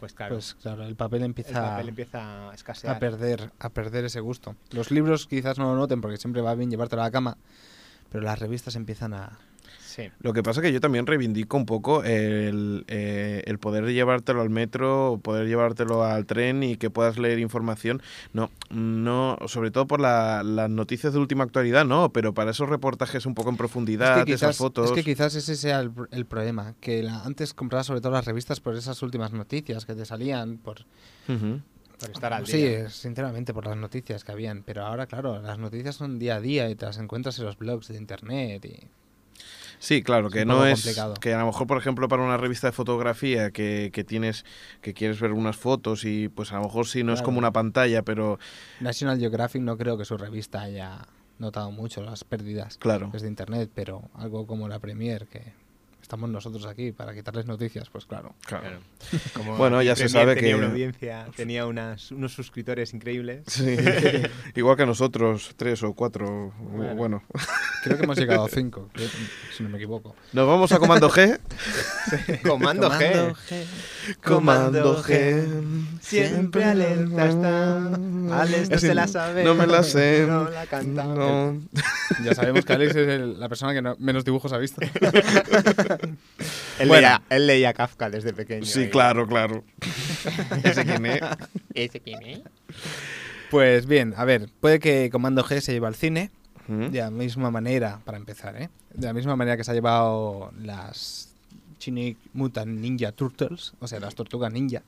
pues 0.00 0.12
claro, 0.12 0.34
Pues 0.34 0.54
claro, 0.60 0.82
el 0.84 0.96
papel 0.96 1.20
el 1.20 1.26
empieza, 1.26 1.62
papel 1.62 1.88
empieza 1.90 2.50
a 2.50 2.54
escasear. 2.54 2.96
a 2.96 2.98
perder, 2.98 3.52
a 3.60 3.68
perder 3.70 4.04
ese 4.06 4.18
gusto. 4.20 4.56
Los 4.72 4.90
libros 4.90 5.26
quizás 5.28 5.56
no 5.58 5.72
lo 5.72 5.76
noten 5.76 6.00
porque 6.00 6.16
siempre 6.16 6.42
va 6.42 6.54
bien 6.56 6.68
llevártelo 6.70 7.02
a 7.02 7.04
la 7.06 7.10
cama, 7.12 7.38
pero 8.10 8.24
las 8.24 8.38
revistas 8.38 8.74
empiezan 8.74 9.14
a... 9.14 9.38
Sí. 9.78 10.08
Lo 10.20 10.32
que 10.32 10.42
pasa 10.42 10.60
es 10.60 10.66
que 10.66 10.72
yo 10.72 10.80
también 10.80 11.06
reivindico 11.06 11.56
un 11.56 11.66
poco 11.66 12.04
el, 12.04 12.84
eh, 12.86 13.42
el 13.46 13.58
poder 13.58 13.84
llevártelo 13.86 14.40
al 14.40 14.48
metro, 14.50 15.18
poder 15.22 15.48
llevártelo 15.48 16.04
al 16.04 16.26
tren 16.26 16.62
y 16.62 16.76
que 16.76 16.90
puedas 16.90 17.18
leer 17.18 17.38
información. 17.40 18.00
No, 18.32 18.50
no, 18.70 19.36
sobre 19.46 19.70
todo 19.72 19.86
por 19.86 20.00
la- 20.00 20.42
las 20.44 20.70
noticias 20.70 21.12
de 21.12 21.18
última 21.18 21.42
actualidad, 21.44 21.84
no, 21.84 22.12
pero 22.12 22.32
para 22.34 22.52
esos 22.52 22.68
reportajes 22.68 23.26
un 23.26 23.34
poco 23.34 23.50
en 23.50 23.56
profundidad, 23.56 24.20
es, 24.20 24.24
que 24.26 24.32
esas 24.34 24.56
fotos. 24.56 24.86
es 24.90 24.92
que 24.92 25.02
quizás 25.04 25.34
ese 25.34 25.56
sea 25.56 25.80
el, 25.80 25.90
el 26.12 26.24
problema, 26.24 26.74
que 26.80 27.02
la- 27.02 27.24
antes 27.24 27.52
comprabas 27.52 27.86
sobre 27.86 28.00
todo 28.00 28.12
las 28.12 28.24
revistas 28.24 28.60
por 28.60 28.76
esas 28.76 29.02
últimas 29.02 29.32
noticias 29.32 29.84
que 29.86 29.94
te 29.94 30.04
salían, 30.04 30.58
por. 30.58 30.84
Por 31.26 32.10
estar 32.12 32.32
al 32.32 32.46
sí, 32.46 32.56
día. 32.56 32.88
sinceramente 32.88 33.52
por 33.52 33.66
las 33.66 33.76
noticias 33.76 34.24
que 34.24 34.32
habían, 34.32 34.62
pero 34.62 34.86
ahora 34.86 35.06
claro, 35.06 35.42
las 35.42 35.58
noticias 35.58 35.96
son 35.96 36.18
día 36.18 36.36
a 36.36 36.40
día 36.40 36.70
y 36.70 36.74
te 36.74 36.86
las 36.86 36.96
encuentras 36.98 37.38
en 37.38 37.44
los 37.44 37.58
blogs 37.58 37.88
de 37.88 37.98
internet 37.98 38.64
y 38.64 38.88
Sí, 39.80 40.02
claro, 40.02 40.28
Es 40.28 40.34
que 40.34 40.44
no 40.44 40.66
es 40.66 40.82
complicado. 40.82 41.14
que 41.14 41.32
a 41.32 41.38
lo 41.40 41.46
mejor, 41.46 41.66
por 41.66 41.78
ejemplo, 41.78 42.06
para 42.06 42.22
una 42.22 42.36
revista 42.36 42.66
de 42.68 42.72
fotografía 42.72 43.50
que, 43.50 43.90
que 43.92 44.04
tienes 44.04 44.44
que 44.82 44.92
quieres 44.92 45.18
ver 45.20 45.32
unas 45.32 45.56
fotos 45.56 46.04
y 46.04 46.28
pues 46.28 46.52
a 46.52 46.56
lo 46.56 46.64
mejor 46.64 46.86
sí 46.86 47.02
no 47.02 47.14
es 47.14 47.22
como 47.22 47.38
una 47.38 47.50
pantalla, 47.50 48.02
pero 48.02 48.38
National 48.80 49.18
Geographic 49.18 49.62
no 49.62 49.76
creo 49.78 49.96
que 49.96 50.04
su 50.04 50.18
revista 50.18 50.60
haya 50.60 51.06
notado 51.38 51.70
mucho 51.72 52.02
las 52.02 52.24
pérdidas 52.24 52.76
claro. 52.76 53.08
desde 53.10 53.26
internet, 53.26 53.70
pero 53.74 54.10
algo 54.14 54.46
como 54.46 54.68
la 54.68 54.78
Premier 54.78 55.26
que 55.26 55.54
estamos 56.10 56.28
nosotros 56.28 56.66
aquí 56.66 56.90
para 56.90 57.14
quitarles 57.14 57.46
noticias, 57.46 57.88
pues 57.88 58.04
claro. 58.04 58.34
claro. 58.44 58.80
Como 59.32 59.56
Bueno, 59.56 59.80
ya 59.80 59.94
se 59.94 60.08
sabe 60.08 60.34
tenía 60.34 60.50
que- 60.50 60.58
una 60.58 60.66
audiencia, 60.70 61.28
tenía 61.36 61.66
unas, 61.66 62.10
unos 62.10 62.32
suscriptores 62.34 62.92
increíbles. 62.94 63.44
Sí. 63.46 63.76
Igual 64.56 64.76
que 64.76 64.86
nosotros, 64.86 65.54
tres 65.56 65.84
o 65.84 65.94
cuatro. 65.94 66.52
Bueno. 66.58 66.94
Bueno. 66.96 67.22
Creo 67.84 67.96
que 67.96 68.02
hemos 68.02 68.18
llegado 68.18 68.44
a 68.44 68.48
cinco, 68.52 68.90
creo- 68.92 69.08
si 69.56 69.62
no 69.62 69.68
me 69.68 69.78
equivoco. 69.78 70.16
Nos 70.32 70.48
vamos 70.48 70.72
a 70.72 70.80
Comando 70.80 71.08
G. 71.10 71.38
Comando 72.42 72.90
G. 72.90 73.34
Comando 74.20 75.04
G. 75.04 76.00
Siempre 76.00 76.64
alerta 76.64 77.28
está. 77.28 77.76
Alex 78.40 78.68
no 78.70 78.78
se 78.78 78.94
la 78.96 79.06
sabe. 79.06 79.44
No 79.44 79.54
me 79.54 79.68
la 79.68 79.84
sé. 79.84 80.24
No 80.26 80.50
la 80.50 80.66
canta. 80.66 81.04
No. 81.04 81.56
Ya 82.24 82.34
sabemos 82.34 82.64
que 82.64 82.72
Alex 82.72 82.96
es 82.96 83.08
el- 83.08 83.38
la 83.38 83.48
persona 83.48 83.72
que 83.72 83.80
no- 83.80 83.94
menos 84.00 84.24
dibujos 84.24 84.52
ha 84.52 84.58
visto. 84.58 84.80
Él, 86.78 86.88
Bueno. 86.88 86.94
leía, 87.08 87.22
él 87.30 87.46
leía 87.46 87.72
Kafka 87.74 88.08
desde 88.10 88.32
pequeño. 88.32 88.64
Sí, 88.64 88.82
y- 88.82 88.88
claro, 88.90 89.26
claro. 89.26 89.64
Ese 90.64 90.84
quién 90.84 91.06
es. 91.06 91.20
¿Ese 91.74 92.00
quién 92.00 92.22
es? 92.22 92.40
Pues 93.50 93.86
bien, 93.86 94.14
a 94.16 94.24
ver, 94.24 94.48
puede 94.60 94.78
que 94.78 95.10
Comando 95.10 95.44
G 95.44 95.60
se 95.60 95.72
lleve 95.72 95.86
al 95.88 95.94
cine, 95.96 96.30
¿Mm? 96.68 96.86
de 96.86 96.98
la 97.00 97.10
misma 97.10 97.50
manera, 97.50 98.00
para 98.04 98.16
empezar, 98.16 98.56
¿eh? 98.60 98.70
De 98.94 99.06
la 99.06 99.12
misma 99.12 99.36
manera 99.36 99.56
que 99.56 99.64
se 99.64 99.70
ha 99.72 99.74
llevado 99.74 100.52
las 100.62 101.28
Teenage 101.82 102.16
Mutant 102.32 102.78
Ninja 102.78 103.12
Turtles, 103.12 103.72
o 103.80 103.88
sea, 103.88 103.98
las 104.00 104.14
tortugas 104.14 104.52
ninja. 104.52 104.82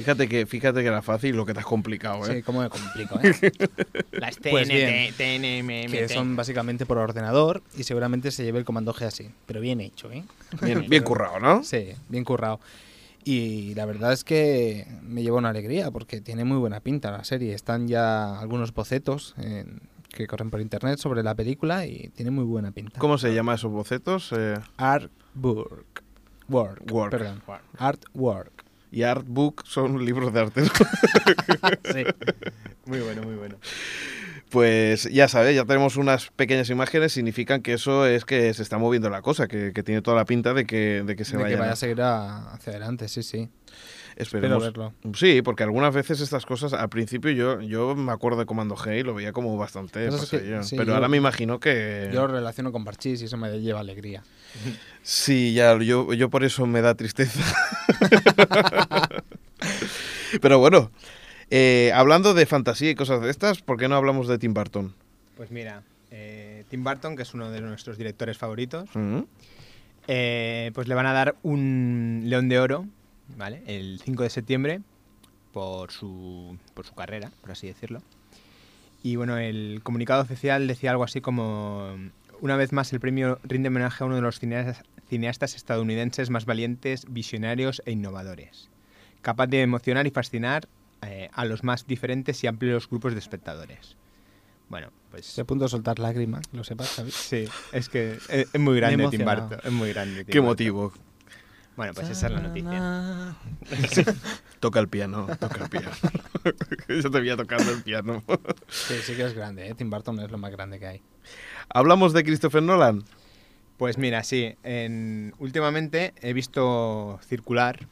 Fíjate 0.00 0.28
que, 0.28 0.46
fíjate 0.46 0.80
que 0.80 0.86
era 0.86 1.02
fácil 1.02 1.36
lo 1.36 1.44
que 1.44 1.52
te 1.52 1.60
has 1.60 1.66
complicado, 1.66 2.26
¿eh? 2.26 2.36
Sí, 2.36 2.42
cómo 2.42 2.62
me 2.62 2.70
complico, 2.70 3.20
¿eh? 3.22 3.32
Las 4.12 4.38
Pues 4.38 4.66
bien. 4.68 5.12
TNM. 5.14 5.90
que 5.90 6.08
son 6.08 6.36
básicamente 6.36 6.86
por 6.86 6.96
ordenador 6.98 7.62
y 7.76 7.84
seguramente 7.84 8.30
se 8.30 8.42
lleve 8.44 8.58
el 8.58 8.64
Comando 8.64 8.94
G 8.94 9.04
así, 9.06 9.30
pero 9.44 9.60
bien 9.60 9.80
hecho, 9.80 10.10
¿eh? 10.10 10.24
Bien, 10.62 10.86
bien 10.88 11.02
currado, 11.04 11.38
¿no? 11.38 11.62
Sí, 11.62 11.88
bien 12.08 12.24
currado. 12.24 12.60
Y 13.24 13.74
la 13.74 13.84
verdad 13.84 14.14
es 14.14 14.24
que 14.24 14.86
me 15.02 15.22
lleva 15.22 15.36
una 15.36 15.50
alegría 15.50 15.90
porque 15.90 16.22
tiene 16.22 16.44
muy 16.44 16.56
buena 16.56 16.80
pinta 16.80 17.10
la 17.10 17.22
serie. 17.24 17.52
Están 17.52 17.86
ya 17.86 18.40
algunos 18.40 18.72
bocetos 18.72 19.34
en- 19.36 19.82
que 20.08 20.26
corren 20.26 20.50
por 20.50 20.60
internet 20.62 20.98
sobre 20.98 21.22
la 21.22 21.34
película 21.34 21.84
y 21.86 22.08
tiene 22.16 22.30
muy 22.30 22.44
buena 22.44 22.72
pinta. 22.72 22.98
¿Cómo 22.98 23.18
se 23.18 23.32
llama 23.34 23.54
esos 23.54 23.70
bocetos? 23.70 24.32
Eh, 24.36 24.54
Artwork. 24.78 26.02
Work. 26.48 26.90
Work. 26.90 27.10
Perdón. 27.10 27.42
Artwork. 27.78 28.64
Y 28.92 29.02
artbook 29.02 29.64
son 29.66 30.04
libros 30.04 30.32
de 30.32 30.40
arte. 30.40 30.62
Sí. 31.92 32.04
Muy 32.86 33.00
bueno, 33.00 33.22
muy 33.22 33.34
bueno. 33.36 33.56
Pues 34.50 35.04
ya 35.04 35.28
sabes, 35.28 35.54
ya 35.54 35.64
tenemos 35.64 35.96
unas 35.96 36.30
pequeñas 36.30 36.70
imágenes, 36.70 37.12
significan 37.12 37.62
que 37.62 37.74
eso 37.74 38.04
es 38.06 38.24
que 38.24 38.52
se 38.52 38.62
está 38.62 38.78
moviendo 38.78 39.08
la 39.08 39.22
cosa, 39.22 39.46
que, 39.46 39.72
que 39.72 39.82
tiene 39.84 40.02
toda 40.02 40.16
la 40.16 40.24
pinta 40.24 40.54
de 40.54 40.66
que, 40.66 41.04
de 41.06 41.14
que 41.14 41.24
se 41.24 41.36
de 41.36 41.42
vaya. 41.44 41.54
que 41.54 41.60
vaya 41.60 41.72
a 41.72 41.76
seguir 41.76 42.00
a- 42.02 42.52
hacia 42.52 42.72
adelante, 42.72 43.06
sí, 43.08 43.22
sí. 43.22 43.48
Espero 44.20 44.46
Esperemos. 44.56 44.62
verlo. 44.62 44.92
Sí, 45.14 45.42
porque 45.42 45.62
algunas 45.62 45.94
veces 45.94 46.20
estas 46.20 46.44
cosas, 46.46 46.72
al 46.72 46.88
principio 46.88 47.30
yo, 47.30 47.60
yo 47.60 47.94
me 47.96 48.12
acuerdo 48.12 48.38
de 48.38 48.46
Comando 48.46 48.76
G 48.76 49.00
y 49.00 49.02
lo 49.02 49.14
veía 49.14 49.32
como 49.32 49.56
bastante 49.56 50.08
Pues 50.08 50.22
es 50.24 50.30
que- 50.30 50.38
pasallón. 50.38 50.64
sí, 50.64 50.76
pero 50.76 50.88
yo- 50.88 50.94
ahora 50.94 51.08
me 51.08 51.16
imagino 51.16 51.58
que... 51.60 52.10
Yo 52.12 52.22
lo 52.26 52.34
relaciono 52.34 52.72
con 52.72 52.84
Parchís 52.84 53.20
y 53.22 53.24
eso 53.26 53.36
me 53.36 53.60
lleva 53.60 53.80
alegría. 53.80 54.22
Sí, 55.02 55.52
ya, 55.54 55.78
yo, 55.78 56.12
yo 56.12 56.28
por 56.30 56.44
eso 56.44 56.66
me 56.66 56.80
da 56.82 56.94
tristeza. 56.94 57.40
pero 60.40 60.58
bueno, 60.58 60.90
eh, 61.50 61.92
hablando 61.94 62.34
de 62.34 62.46
fantasía 62.46 62.90
y 62.90 62.94
cosas 62.94 63.20
de 63.22 63.30
estas, 63.30 63.60
¿por 63.62 63.76
qué 63.76 63.88
no 63.88 63.96
hablamos 63.96 64.28
de 64.28 64.38
Tim 64.38 64.54
Burton? 64.54 64.94
Pues 65.36 65.50
mira, 65.50 65.82
eh, 66.10 66.64
Tim 66.68 66.84
Burton, 66.84 67.16
que 67.16 67.22
es 67.22 67.34
uno 67.34 67.50
de 67.50 67.60
nuestros 67.60 67.96
directores 67.98 68.38
favoritos, 68.38 68.88
¿Mm? 68.94 69.20
eh, 70.08 70.70
pues 70.74 70.88
le 70.88 70.94
van 70.94 71.06
a 71.06 71.12
dar 71.12 71.36
un 71.42 72.22
León 72.26 72.48
de 72.48 72.58
Oro, 72.58 72.86
¿vale? 73.36 73.62
El 73.66 74.00
5 74.02 74.22
de 74.22 74.30
septiembre 74.30 74.80
por 75.52 75.90
su, 75.90 76.58
por 76.74 76.86
su 76.86 76.94
carrera, 76.94 77.30
por 77.40 77.50
así 77.52 77.66
decirlo. 77.66 78.02
Y 79.02 79.16
bueno, 79.16 79.38
el 79.38 79.80
comunicado 79.82 80.22
oficial 80.22 80.66
decía 80.66 80.90
algo 80.90 81.04
así 81.04 81.20
como, 81.20 81.96
una 82.40 82.56
vez 82.56 82.72
más 82.72 82.92
el 82.92 83.00
premio 83.00 83.38
rinde 83.42 83.68
homenaje 83.68 84.04
a 84.04 84.06
uno 84.06 84.16
de 84.16 84.22
los 84.22 84.38
cineastas, 84.38 84.84
cineastas 85.08 85.54
estadounidenses 85.56 86.30
más 86.30 86.44
valientes, 86.44 87.06
visionarios 87.08 87.82
e 87.86 87.92
innovadores, 87.92 88.68
capaz 89.22 89.46
de 89.46 89.62
emocionar 89.62 90.06
y 90.06 90.10
fascinar 90.10 90.68
eh, 91.02 91.30
a 91.32 91.44
los 91.46 91.64
más 91.64 91.86
diferentes 91.86 92.44
y 92.44 92.46
amplios 92.46 92.88
grupos 92.88 93.14
de 93.14 93.20
espectadores. 93.20 93.96
Bueno, 94.68 94.90
pues... 95.10 95.28
Estoy 95.28 95.42
a 95.42 95.46
punto 95.46 95.64
de 95.64 95.70
soltar 95.70 95.98
lágrimas, 95.98 96.44
lo 96.52 96.62
sepas, 96.62 96.90
Javi. 96.90 97.10
Sí, 97.10 97.48
es 97.72 97.88
que 97.88 98.18
es, 98.28 98.54
es 98.54 98.60
muy 98.60 98.76
grande 98.76 99.08
Tim. 99.08 99.24
Burton. 99.24 99.58
Es 99.64 99.72
muy 99.72 99.88
grande. 99.92 100.24
Tim 100.24 100.32
¿Qué 100.32 100.40
motivo? 100.40 100.92
Bueno, 101.80 101.94
pues 101.94 102.10
esa 102.10 102.26
es 102.26 102.32
la 102.34 102.40
noticia. 102.40 103.34
Toca 104.60 104.80
el 104.80 104.88
piano, 104.88 105.26
toca 105.38 105.64
el 105.64 105.70
piano. 105.70 105.88
Yo 107.02 107.10
te 107.10 107.20
veía 107.20 107.38
tocando 107.38 107.70
el 107.72 107.82
piano. 107.82 108.22
Sí, 108.68 108.96
sí 109.02 109.14
que 109.14 109.24
es 109.24 109.32
grande, 109.32 109.66
¿eh? 109.66 109.74
Tim 109.74 109.88
Burton 109.88 110.20
es 110.20 110.30
lo 110.30 110.36
más 110.36 110.50
grande 110.52 110.78
que 110.78 110.86
hay. 110.86 111.02
Hablamos 111.70 112.12
de 112.12 112.22
Christopher 112.22 112.62
Nolan. 112.62 113.02
Pues 113.78 113.96
mira, 113.96 114.22
sí, 114.24 114.56
en- 114.62 115.32
últimamente 115.38 116.12
he 116.20 116.34
visto 116.34 117.18
circular 117.26 117.86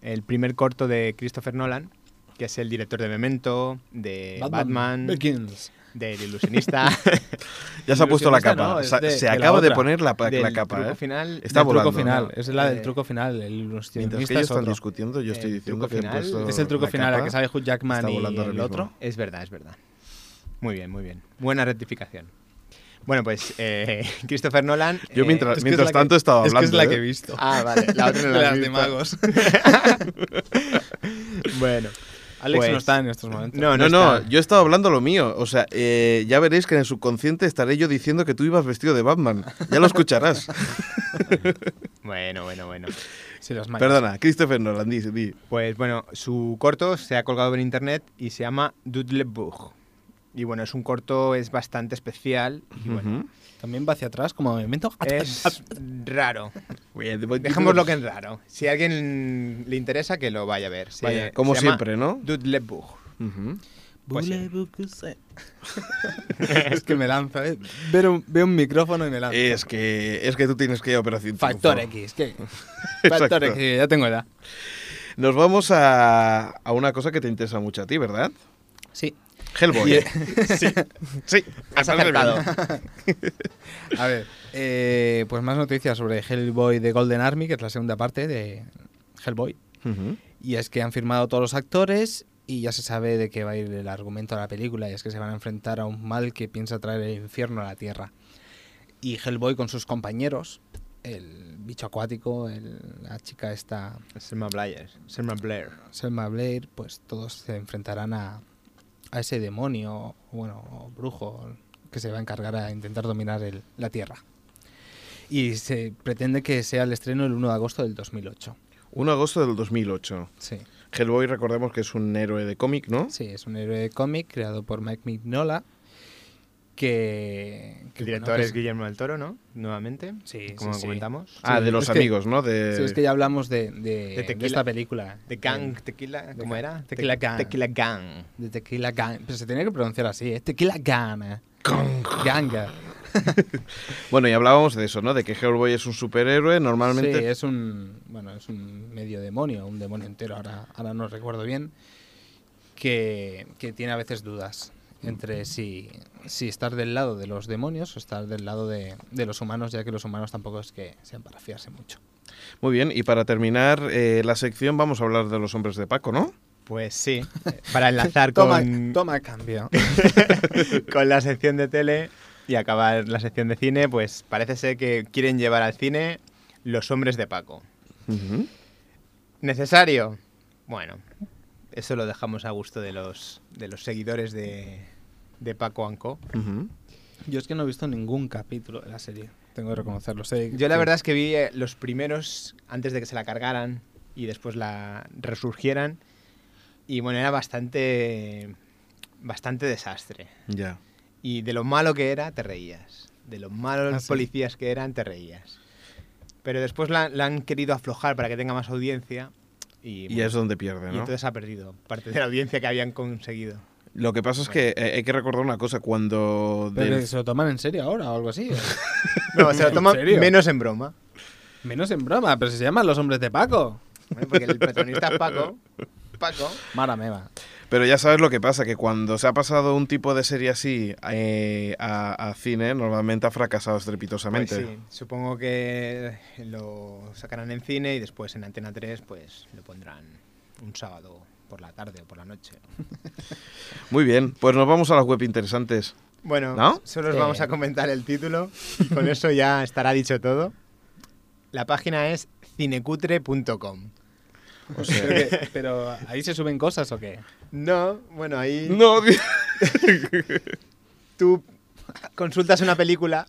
el 0.00 0.22
primer 0.22 0.54
corto 0.54 0.88
de 0.88 1.14
Christopher 1.14 1.52
Nolan, 1.52 1.90
que 2.38 2.46
es 2.46 2.56
el 2.56 2.70
director 2.70 2.98
de 2.98 3.08
Memento, 3.08 3.78
de 3.92 4.38
Batman, 4.50 5.06
Begins. 5.06 5.70
Del 5.94 6.20
ilusionista, 6.20 6.90
Ya 7.86 7.94
se 7.96 8.02
ha 8.02 8.06
puesto 8.06 8.30
la 8.30 8.38
Ilusionista 8.38 8.40
capa. 8.56 8.68
no, 8.74 8.80
es 8.80 8.90
de- 8.90 9.10
se 9.18 9.26
de 9.26 9.30
la 9.30 9.32
acaba 9.36 9.60
de 9.60 9.66
otra. 9.68 9.74
poner 9.76 10.00
la, 10.00 10.12
del 10.14 10.42
la 10.42 10.52
capa. 10.52 10.76
truco 10.76 10.90
¿eh? 10.90 10.94
final. 10.96 11.40
Está 11.44 11.60
del 11.60 11.66
volando. 11.66 11.90
truco 11.90 12.02
final, 12.02 12.24
¿no? 12.24 12.30
es 12.40 12.48
la 12.48 12.68
del 12.68 12.78
Eh, 12.78 12.80
truco 12.80 13.04
final. 13.04 13.42
El 13.42 13.52
Mientras 13.54 13.90
que 13.94 14.02
ilusionista 14.02 14.32
ellos 14.34 14.40
es 14.40 14.42
están 14.50 14.58
otro. 14.58 14.72
discutiendo, 14.72 15.20
yo 15.20 15.32
estoy 15.32 15.50
El 15.50 15.56
diciendo 15.58 15.88
que 15.88 15.94
he 15.94 15.98
final 16.00 16.18
puesto 16.18 16.48
Es 16.48 16.58
el 16.58 16.66
truco 16.66 16.84
la 16.86 16.90
final, 16.90 17.06
capa. 17.12 17.18
al 17.18 17.24
que 17.24 17.30
sale 17.30 17.46
Hugh 17.52 17.62
Jackman 17.62 17.98
Está 17.98 18.10
y 18.10 18.16
el 18.16 18.22
mismo. 18.48 18.62
otro. 18.64 18.92
Es 19.00 19.16
verdad, 19.16 19.42
es 19.44 19.50
verdad. 19.50 19.76
Muy 20.60 20.74
bien, 20.74 20.90
muy 20.90 21.02
bien. 21.04 21.22
Buena 21.38 21.64
rectificación. 21.64 22.26
Bueno, 23.06 23.22
pues 23.22 23.52
eh, 23.58 24.08
Christopher 24.26 24.64
Nolan. 24.64 24.98
Yo 25.14 25.24
eh, 25.24 25.26
mientras, 25.26 25.58
es 25.58 25.62
que 25.64 25.68
mientras 25.68 25.88
es 25.90 25.94
la 25.94 26.00
tanto 26.00 26.14
que- 26.14 26.16
estaba 26.16 26.46
Es 26.46 26.54
hablando. 26.54 26.70
que 26.70 26.76
es 26.76 26.84
la 26.84 26.88
que 26.88 26.94
¿eh? 26.94 26.98
he 26.98 27.00
visto. 27.02 27.36
Ah, 27.38 27.62
vale, 27.62 27.86
la 27.94 28.06
otra 28.06 28.22
no 28.22 28.28
la 28.30 28.38
de 28.38 28.44
las 28.44 28.60
de 28.60 28.70
magos. 28.70 29.16
Bueno, 31.58 31.88
Alex 32.44 32.58
Pues- 32.58 32.72
no 32.72 32.78
está 32.78 32.98
en 32.98 33.08
estos 33.08 33.30
momentos. 33.30 33.58
no, 33.60 33.76
No, 33.76 33.88
no, 33.88 34.20
no, 34.20 34.28
yo 34.28 34.38
he 34.38 34.40
estado 34.40 34.60
hablando 34.60 34.90
lo 34.90 35.00
mío. 35.00 35.34
O 35.36 35.46
sea, 35.46 35.66
eh, 35.70 36.24
ya 36.28 36.38
veréis 36.40 36.66
que 36.66 36.74
en 36.74 36.80
el 36.80 36.84
subconsciente 36.86 37.46
estaré 37.46 37.76
yo 37.76 37.88
diciendo 37.88 38.24
que 38.24 38.34
tú 38.34 38.44
ibas 38.44 38.64
vestido 38.64 38.94
de 38.94 39.02
Batman. 39.02 39.44
Ya 39.70 39.80
lo 39.80 39.86
escucharás. 39.86 40.46
Bueno, 42.02 42.42
bueno, 42.44 42.66
bueno. 42.66 42.88
Sí, 43.40 43.54
los. 43.54 43.68
Perdona, 43.68 44.18
Christopher 44.18 44.60
Nolan, 44.60 44.90
di, 44.90 45.00
di. 45.00 45.34
Pues 45.48 45.76
bueno, 45.76 46.04
su 46.12 46.56
corto 46.58 46.96
se 46.96 47.16
ha 47.16 47.22
colgado 47.22 47.54
en 47.54 47.60
internet 47.60 48.02
y 48.18 48.30
se 48.30 48.42
llama 48.42 48.74
Doodlebug. 48.84 49.72
Y 50.34 50.44
bueno, 50.44 50.62
es 50.62 50.74
un 50.74 50.82
corto, 50.82 51.34
es 51.34 51.50
bastante 51.50 51.94
especial. 51.94 52.62
Y 52.84 52.88
bueno, 52.88 53.18
Ujú. 53.20 53.28
También 53.60 53.86
va 53.88 53.94
hacia 53.94 54.08
atrás 54.08 54.34
como 54.34 54.52
movimiento. 54.52 54.92
es 55.06 55.42
raro. 56.04 56.52
Dejémoslo 56.94 57.86
que 57.86 57.92
es 57.92 58.02
raro. 58.02 58.40
Si 58.46 58.66
a 58.66 58.72
alguien 58.72 59.64
le 59.66 59.76
interesa, 59.76 60.18
que 60.18 60.30
lo 60.30 60.44
vaya 60.44 60.66
a 60.66 60.70
ver. 60.70 60.92
Se- 60.92 61.06
Vaya, 61.06 61.26
se 61.28 61.32
como 61.32 61.54
llama 61.54 61.60
siempre, 61.62 61.96
¿no? 61.96 62.20
Pues 64.06 64.26
sí. 64.26 64.32
Voulez-vous 64.32 64.68
que 64.76 64.86
se- 64.86 65.16
es 66.74 66.82
que 66.82 66.94
me 66.94 67.06
lanza, 67.08 67.46
¿eh? 67.46 67.58
Veo 67.90 68.12
un, 68.12 68.24
veo 68.26 68.44
un 68.44 68.54
micrófono 68.54 69.06
y 69.06 69.10
me 69.10 69.18
lanza. 69.18 69.34
Es 69.36 69.64
que, 69.64 70.28
es 70.28 70.36
que 70.36 70.46
tú 70.46 70.56
tienes 70.56 70.82
que 70.82 70.90
ir 70.90 70.96
a 70.96 71.00
Operación 71.00 71.38
Factor. 71.38 71.80
X, 71.80 72.12
¿qué? 72.12 72.24
Exacto. 73.02 73.18
Factor 73.18 73.44
X, 73.44 73.76
ya 73.78 73.88
tengo 73.88 74.06
edad. 74.06 74.26
Nos 75.16 75.34
vamos 75.34 75.70
a, 75.70 76.48
a 76.48 76.72
una 76.72 76.92
cosa 76.92 77.10
que 77.12 77.20
te 77.22 77.28
interesa 77.28 77.60
mucho 77.60 77.80
a 77.82 77.86
ti, 77.86 77.96
¿verdad? 77.96 78.30
Sí. 78.92 79.14
Hellboy. 79.60 80.02
Sí, 80.58 80.66
sí. 81.26 81.44
Has 81.76 81.88
acertado. 81.88 82.36
A 83.98 84.06
ver, 84.06 84.26
eh, 84.52 85.26
pues 85.28 85.42
más 85.42 85.56
noticias 85.56 85.98
sobre 85.98 86.20
Hellboy 86.20 86.78
de 86.78 86.92
Golden 86.92 87.20
Army, 87.20 87.46
que 87.46 87.54
es 87.54 87.62
la 87.62 87.70
segunda 87.70 87.96
parte 87.96 88.26
de 88.26 88.64
Hellboy. 89.24 89.56
Y 90.42 90.56
es 90.56 90.70
que 90.70 90.82
han 90.82 90.92
firmado 90.92 91.28
todos 91.28 91.40
los 91.42 91.54
actores 91.54 92.24
y 92.46 92.60
ya 92.62 92.72
se 92.72 92.82
sabe 92.82 93.16
de 93.18 93.30
qué 93.30 93.44
va 93.44 93.52
a 93.52 93.56
ir 93.56 93.72
el 93.72 93.88
argumento 93.88 94.34
de 94.34 94.40
la 94.40 94.48
película. 94.48 94.90
Y 94.90 94.94
es 94.94 95.02
que 95.02 95.10
se 95.10 95.18
van 95.18 95.30
a 95.30 95.34
enfrentar 95.34 95.80
a 95.80 95.86
un 95.86 96.02
mal 96.06 96.32
que 96.32 96.48
piensa 96.48 96.78
traer 96.78 97.02
el 97.02 97.22
infierno 97.22 97.60
a 97.60 97.64
la 97.64 97.76
Tierra. 97.76 98.12
Y 99.00 99.18
Hellboy 99.22 99.54
con 99.56 99.68
sus 99.68 99.84
compañeros, 99.86 100.60
el 101.02 101.56
bicho 101.58 101.84
acuático, 101.86 102.48
el- 102.48 102.78
la 103.02 103.18
chica 103.20 103.52
esta, 103.52 103.98
Selma 104.18 104.48
Blair. 104.48 104.88
Selma 105.06 105.34
Blair. 105.34 105.68
Selma 105.90 106.28
Blair, 106.28 106.68
pues 106.74 107.00
todos 107.06 107.34
se 107.34 107.56
enfrentarán 107.56 108.14
a, 108.14 108.40
a 109.14 109.20
ese 109.20 109.40
demonio, 109.40 110.14
bueno, 110.32 110.62
o 110.72 110.90
brujo, 110.96 111.48
que 111.90 112.00
se 112.00 112.10
va 112.10 112.18
a 112.18 112.20
encargar 112.20 112.56
a 112.56 112.70
intentar 112.70 113.04
dominar 113.04 113.42
el- 113.42 113.62
la 113.76 113.88
Tierra. 113.90 114.16
Y 115.30 115.54
se 115.56 115.92
pretende 116.02 116.42
que 116.42 116.62
sea 116.62 116.82
el 116.82 116.92
estreno 116.92 117.24
el 117.24 117.32
1 117.32 117.48
de 117.48 117.54
agosto 117.54 117.82
del 117.82 117.94
2008. 117.94 118.56
1 118.92 119.10
de 119.10 119.14
agosto 119.16 119.46
del 119.46 119.56
2008. 119.56 120.28
Sí. 120.38 120.58
Hellboy, 120.92 121.26
recordemos 121.26 121.72
que 121.72 121.80
es 121.80 121.94
un 121.94 122.14
héroe 122.16 122.44
de 122.44 122.56
cómic, 122.56 122.88
¿no? 122.88 123.08
Sí, 123.10 123.24
es 123.26 123.46
un 123.46 123.56
héroe 123.56 123.78
de 123.78 123.90
cómic 123.90 124.28
creado 124.32 124.62
por 124.62 124.80
Mike 124.80 125.02
Mignola, 125.04 125.64
que... 126.74 127.76
que, 127.94 128.02
El 128.02 128.04
bueno, 128.04 128.04
director 128.06 128.36
que 128.36 128.42
es 128.42 128.52
Guillermo 128.52 128.84
del 128.84 128.96
Toro, 128.96 129.16
¿no? 129.18 129.36
Nuevamente. 129.54 130.14
Sí, 130.24 130.54
como 130.56 130.72
sí, 130.74 130.80
sí. 130.80 130.86
comentamos. 130.86 131.38
Ah, 131.42 131.60
de 131.60 131.70
los 131.70 131.84
es 131.84 131.90
que- 131.92 131.98
amigos, 131.98 132.26
¿no? 132.26 132.42
De... 132.42 132.76
Sí, 132.76 132.82
es 132.82 132.92
que 132.92 133.02
ya 133.02 133.10
hablamos 133.10 133.48
de, 133.48 133.70
de- 133.70 133.80
De 133.80 134.16
de 134.16 134.22
tequila. 134.24 134.46
esta 134.46 134.64
película. 134.64 135.18
The 135.28 135.36
Gang, 135.36 135.74
Tequila, 135.82 136.34
¿cómo 136.38 136.54
Gang. 136.54 136.58
era? 136.58 136.82
Tequila 136.86 137.16
Te- 137.16 137.26
Gang. 137.26 137.36
Tequila 137.38 137.66
Gang. 137.68 138.02
De 138.38 138.50
Tequila 138.50 138.90
Gang. 138.92 139.20
Pero 139.26 139.38
se 139.38 139.46
tenía 139.46 139.64
que 139.64 139.72
pronunciar 139.72 140.06
así, 140.06 140.32
¿eh? 140.32 140.40
Tequila 140.40 140.74
Gang. 140.78 141.38
Ganga. 142.24 142.68
Bueno, 144.10 144.26
y 144.28 144.32
hablábamos 144.32 144.74
de 144.74 144.84
eso, 144.86 145.00
¿no? 145.00 145.14
De 145.14 145.22
que 145.22 145.32
Hellboy 145.34 145.72
es 145.72 145.86
un 145.86 145.92
superhéroe, 145.92 146.58
normalmente... 146.58 147.20
Sí, 147.20 147.24
es 147.24 147.42
un, 147.44 148.00
bueno, 148.06 148.34
es 148.34 148.48
un 148.48 148.92
medio 148.92 149.20
demonio, 149.20 149.66
un 149.66 149.78
demonio 149.78 150.06
entero, 150.06 150.34
ahora, 150.34 150.66
ahora 150.74 150.94
no 150.94 151.06
recuerdo 151.06 151.44
bien, 151.44 151.70
que, 152.74 153.46
que 153.58 153.72
tiene 153.72 153.92
a 153.92 153.96
veces 153.96 154.22
dudas 154.24 154.72
entre 155.06 155.44
si, 155.44 155.90
si 156.26 156.48
estar 156.48 156.74
del 156.74 156.94
lado 156.94 157.16
de 157.16 157.26
los 157.26 157.46
demonios 157.46 157.96
o 157.96 157.98
estar 157.98 158.26
del 158.26 158.44
lado 158.44 158.68
de, 158.68 158.94
de 159.10 159.26
los 159.26 159.40
humanos, 159.40 159.72
ya 159.72 159.84
que 159.84 159.92
los 159.92 160.04
humanos 160.04 160.32
tampoco 160.32 160.60
es 160.60 160.72
que 160.72 160.96
sean 161.02 161.22
para 161.22 161.38
fiarse 161.38 161.70
mucho. 161.70 161.98
Muy 162.60 162.72
bien, 162.72 162.90
y 162.94 163.02
para 163.02 163.24
terminar 163.24 163.88
eh, 163.90 164.22
la 164.24 164.36
sección 164.36 164.76
vamos 164.76 165.00
a 165.00 165.04
hablar 165.04 165.28
de 165.28 165.38
los 165.38 165.54
hombres 165.54 165.76
de 165.76 165.86
Paco, 165.86 166.12
¿no? 166.12 166.32
Pues 166.64 166.94
sí, 166.94 167.20
para 167.72 167.90
enlazar 167.90 168.32
Toma, 168.32 168.58
con, 168.60 168.92
toma 168.92 169.20
cambio. 169.20 169.68
con 170.92 171.08
la 171.08 171.20
sección 171.20 171.56
de 171.56 171.68
tele 171.68 172.10
y 172.48 172.54
acabar 172.54 173.08
la 173.08 173.20
sección 173.20 173.48
de 173.48 173.56
cine, 173.56 173.88
pues 173.88 174.24
parece 174.28 174.56
ser 174.56 174.76
que 174.76 175.06
quieren 175.10 175.38
llevar 175.38 175.62
al 175.62 175.74
cine 175.74 176.20
Los 176.62 176.90
hombres 176.90 177.16
de 177.16 177.26
Paco. 177.26 177.62
¿Necesario? 179.40 180.18
Bueno, 180.66 180.98
eso 181.72 181.96
lo 181.96 182.06
dejamos 182.06 182.44
a 182.44 182.50
gusto 182.50 182.80
de 182.80 182.92
los, 182.92 183.42
de 183.50 183.68
los 183.68 183.82
seguidores 183.82 184.32
de, 184.32 184.86
de 185.44 185.54
Paco 185.54 185.86
Anco. 185.86 186.18
Yo 187.26 187.38
es 187.38 187.46
que 187.46 187.54
no 187.54 187.62
he 187.62 187.66
visto 187.66 187.86
ningún 187.86 188.28
capítulo 188.28 188.80
de 188.80 188.90
la 188.90 188.98
serie, 188.98 189.30
tengo 189.54 189.70
que 189.70 189.76
reconocerlo. 189.76 190.24
Sé 190.24 190.52
Yo 190.56 190.68
la 190.68 190.76
verdad 190.76 190.94
es 190.96 191.02
que 191.02 191.14
vi 191.14 191.34
eh, 191.34 191.50
los 191.54 191.74
primeros 191.74 192.54
antes 192.68 192.92
de 192.92 193.00
que 193.00 193.06
se 193.06 193.14
la 193.14 193.24
cargaran 193.24 193.80
y 194.14 194.26
después 194.26 194.56
la 194.56 195.08
resurgieran 195.20 195.98
y 196.86 197.00
bueno, 197.00 197.18
era 197.18 197.30
bastante 197.30 198.54
bastante 199.22 199.64
desastre. 199.66 200.28
Ya. 200.48 200.78
Y 201.22 201.40
de 201.42 201.54
lo 201.54 201.64
malo 201.64 201.94
que 201.94 202.12
era, 202.12 202.30
te 202.32 202.42
reías. 202.42 203.08
De 203.26 203.38
lo 203.38 203.48
malos 203.48 203.94
Ah, 203.94 204.00
sí. 204.00 204.08
policías 204.08 204.56
que 204.58 204.70
eran, 204.70 204.92
te 204.92 205.02
reías. 205.02 205.58
Pero 206.42 206.60
después 206.60 206.90
la, 206.90 207.08
la 207.08 207.24
han 207.24 207.40
querido 207.40 207.72
aflojar 207.72 208.16
para 208.16 208.28
que 208.28 208.36
tenga 208.36 208.52
más 208.52 208.68
audiencia 208.68 209.30
y, 209.82 210.04
Y 210.04 210.08
bueno, 210.08 210.24
es 210.26 210.32
donde 210.34 210.56
pierde, 210.58 210.88
y 210.90 210.92
¿no? 210.92 210.98
entonces 211.00 211.24
ha 211.24 211.32
perdido 211.32 211.74
parte 211.88 212.10
de 212.10 212.18
la 212.18 212.26
audiencia 212.26 212.60
que 212.60 212.66
habían 212.66 212.92
conseguido. 212.92 213.58
Lo 213.94 214.12
que 214.12 214.22
pasa 214.22 214.42
es 214.42 214.48
que 214.48 214.74
eh, 214.76 214.92
hay 214.96 215.04
que 215.04 215.12
recordar 215.12 215.42
una 215.42 215.56
cosa, 215.56 215.78
cuando... 215.80 216.72
Pero 216.74 216.90
del- 216.92 217.00
que 217.00 217.06
se 217.06 217.16
lo 217.16 217.24
toman 217.24 217.48
en 217.48 217.58
serio 217.58 217.84
ahora 217.84 218.10
o 218.10 218.16
algo 218.16 218.28
así. 218.30 218.50
No, 219.36 219.52
se 219.52 219.62
lo 219.62 219.68
¿En 219.68 219.74
toman 219.74 219.94
serio? 219.94 220.20
menos 220.20 220.46
en 220.46 220.58
broma. 220.58 220.94
Menos 221.64 221.90
en 221.90 222.04
broma, 222.04 222.36
pero 222.38 222.50
si 222.50 222.56
se 222.58 222.64
llaman 222.64 222.86
los 222.86 222.98
hombres 222.98 223.18
de 223.20 223.30
Paco. 223.30 223.80
¿eh? 224.10 224.26
Porque 224.28 224.44
el 224.44 224.58
protagonista 224.58 225.08
es 225.08 225.18
Paco. 225.18 225.58
Paco. 226.18 226.50
Mara 226.74 226.94
meva. 226.96 227.30
Pero 227.68 227.84
ya 227.84 227.98
sabes 227.98 228.20
lo 228.20 228.30
que 228.30 228.40
pasa, 228.40 228.64
que 228.64 228.76
cuando 228.76 229.18
se 229.18 229.26
ha 229.26 229.32
pasado 229.32 229.74
un 229.74 229.86
tipo 229.88 230.14
de 230.14 230.22
serie 230.22 230.50
así 230.50 230.94
eh, 231.10 231.74
a, 231.80 232.12
a 232.30 232.34
cine, 232.34 232.74
normalmente 232.74 233.26
ha 233.26 233.30
fracasado 233.32 233.76
Pues 233.76 233.82
estrepitosamente. 233.84 234.56
sí, 234.56 234.78
supongo 234.90 235.36
que 235.38 236.16
lo 236.38 237.00
sacarán 237.14 237.50
en 237.50 237.60
cine 237.60 237.96
y 237.96 238.00
después 238.00 238.36
en 238.36 238.44
Antena 238.44 238.72
3 238.72 239.00
pues 239.02 239.48
lo 239.54 239.62
pondrán 239.62 240.04
un 240.62 240.76
sábado 240.76 241.20
por 241.48 241.60
la 241.60 241.72
tarde 241.72 242.02
o 242.02 242.04
por 242.04 242.18
la 242.18 242.24
noche. 242.24 242.52
Muy 243.90 244.04
bien, 244.04 244.32
pues 244.32 244.54
nos 244.56 244.66
vamos 244.66 244.90
a 244.90 244.96
las 244.96 245.04
web 245.04 245.22
interesantes. 245.22 245.94
Bueno, 246.22 246.54
¿No? 246.56 246.80
solo 246.84 247.10
os 247.10 247.16
vamos 247.16 247.40
a 247.40 247.48
comentar 247.48 247.88
el 247.90 248.04
título 248.04 248.50
y 248.78 248.86
con 248.86 249.08
eso 249.08 249.30
ya 249.30 249.62
estará 249.62 249.92
dicho 249.92 250.20
todo. 250.20 250.52
La 251.52 251.66
página 251.66 252.08
es 252.10 252.28
cinecutre.com. 252.56 253.90
O 254.76 254.84
sea, 254.84 255.02
Pero, 255.08 255.28
que- 255.28 255.48
pero 255.52 255.96
ahí 256.08 256.22
se 256.22 256.34
suben 256.34 256.56
cosas 256.58 256.90
o 256.92 256.98
qué? 256.98 257.20
No, 257.52 258.00
bueno, 258.12 258.38
ahí 258.38 258.66
no, 258.70 259.00
tú 261.16 261.42
consultas 262.14 262.60
una 262.60 262.74
película 262.74 263.26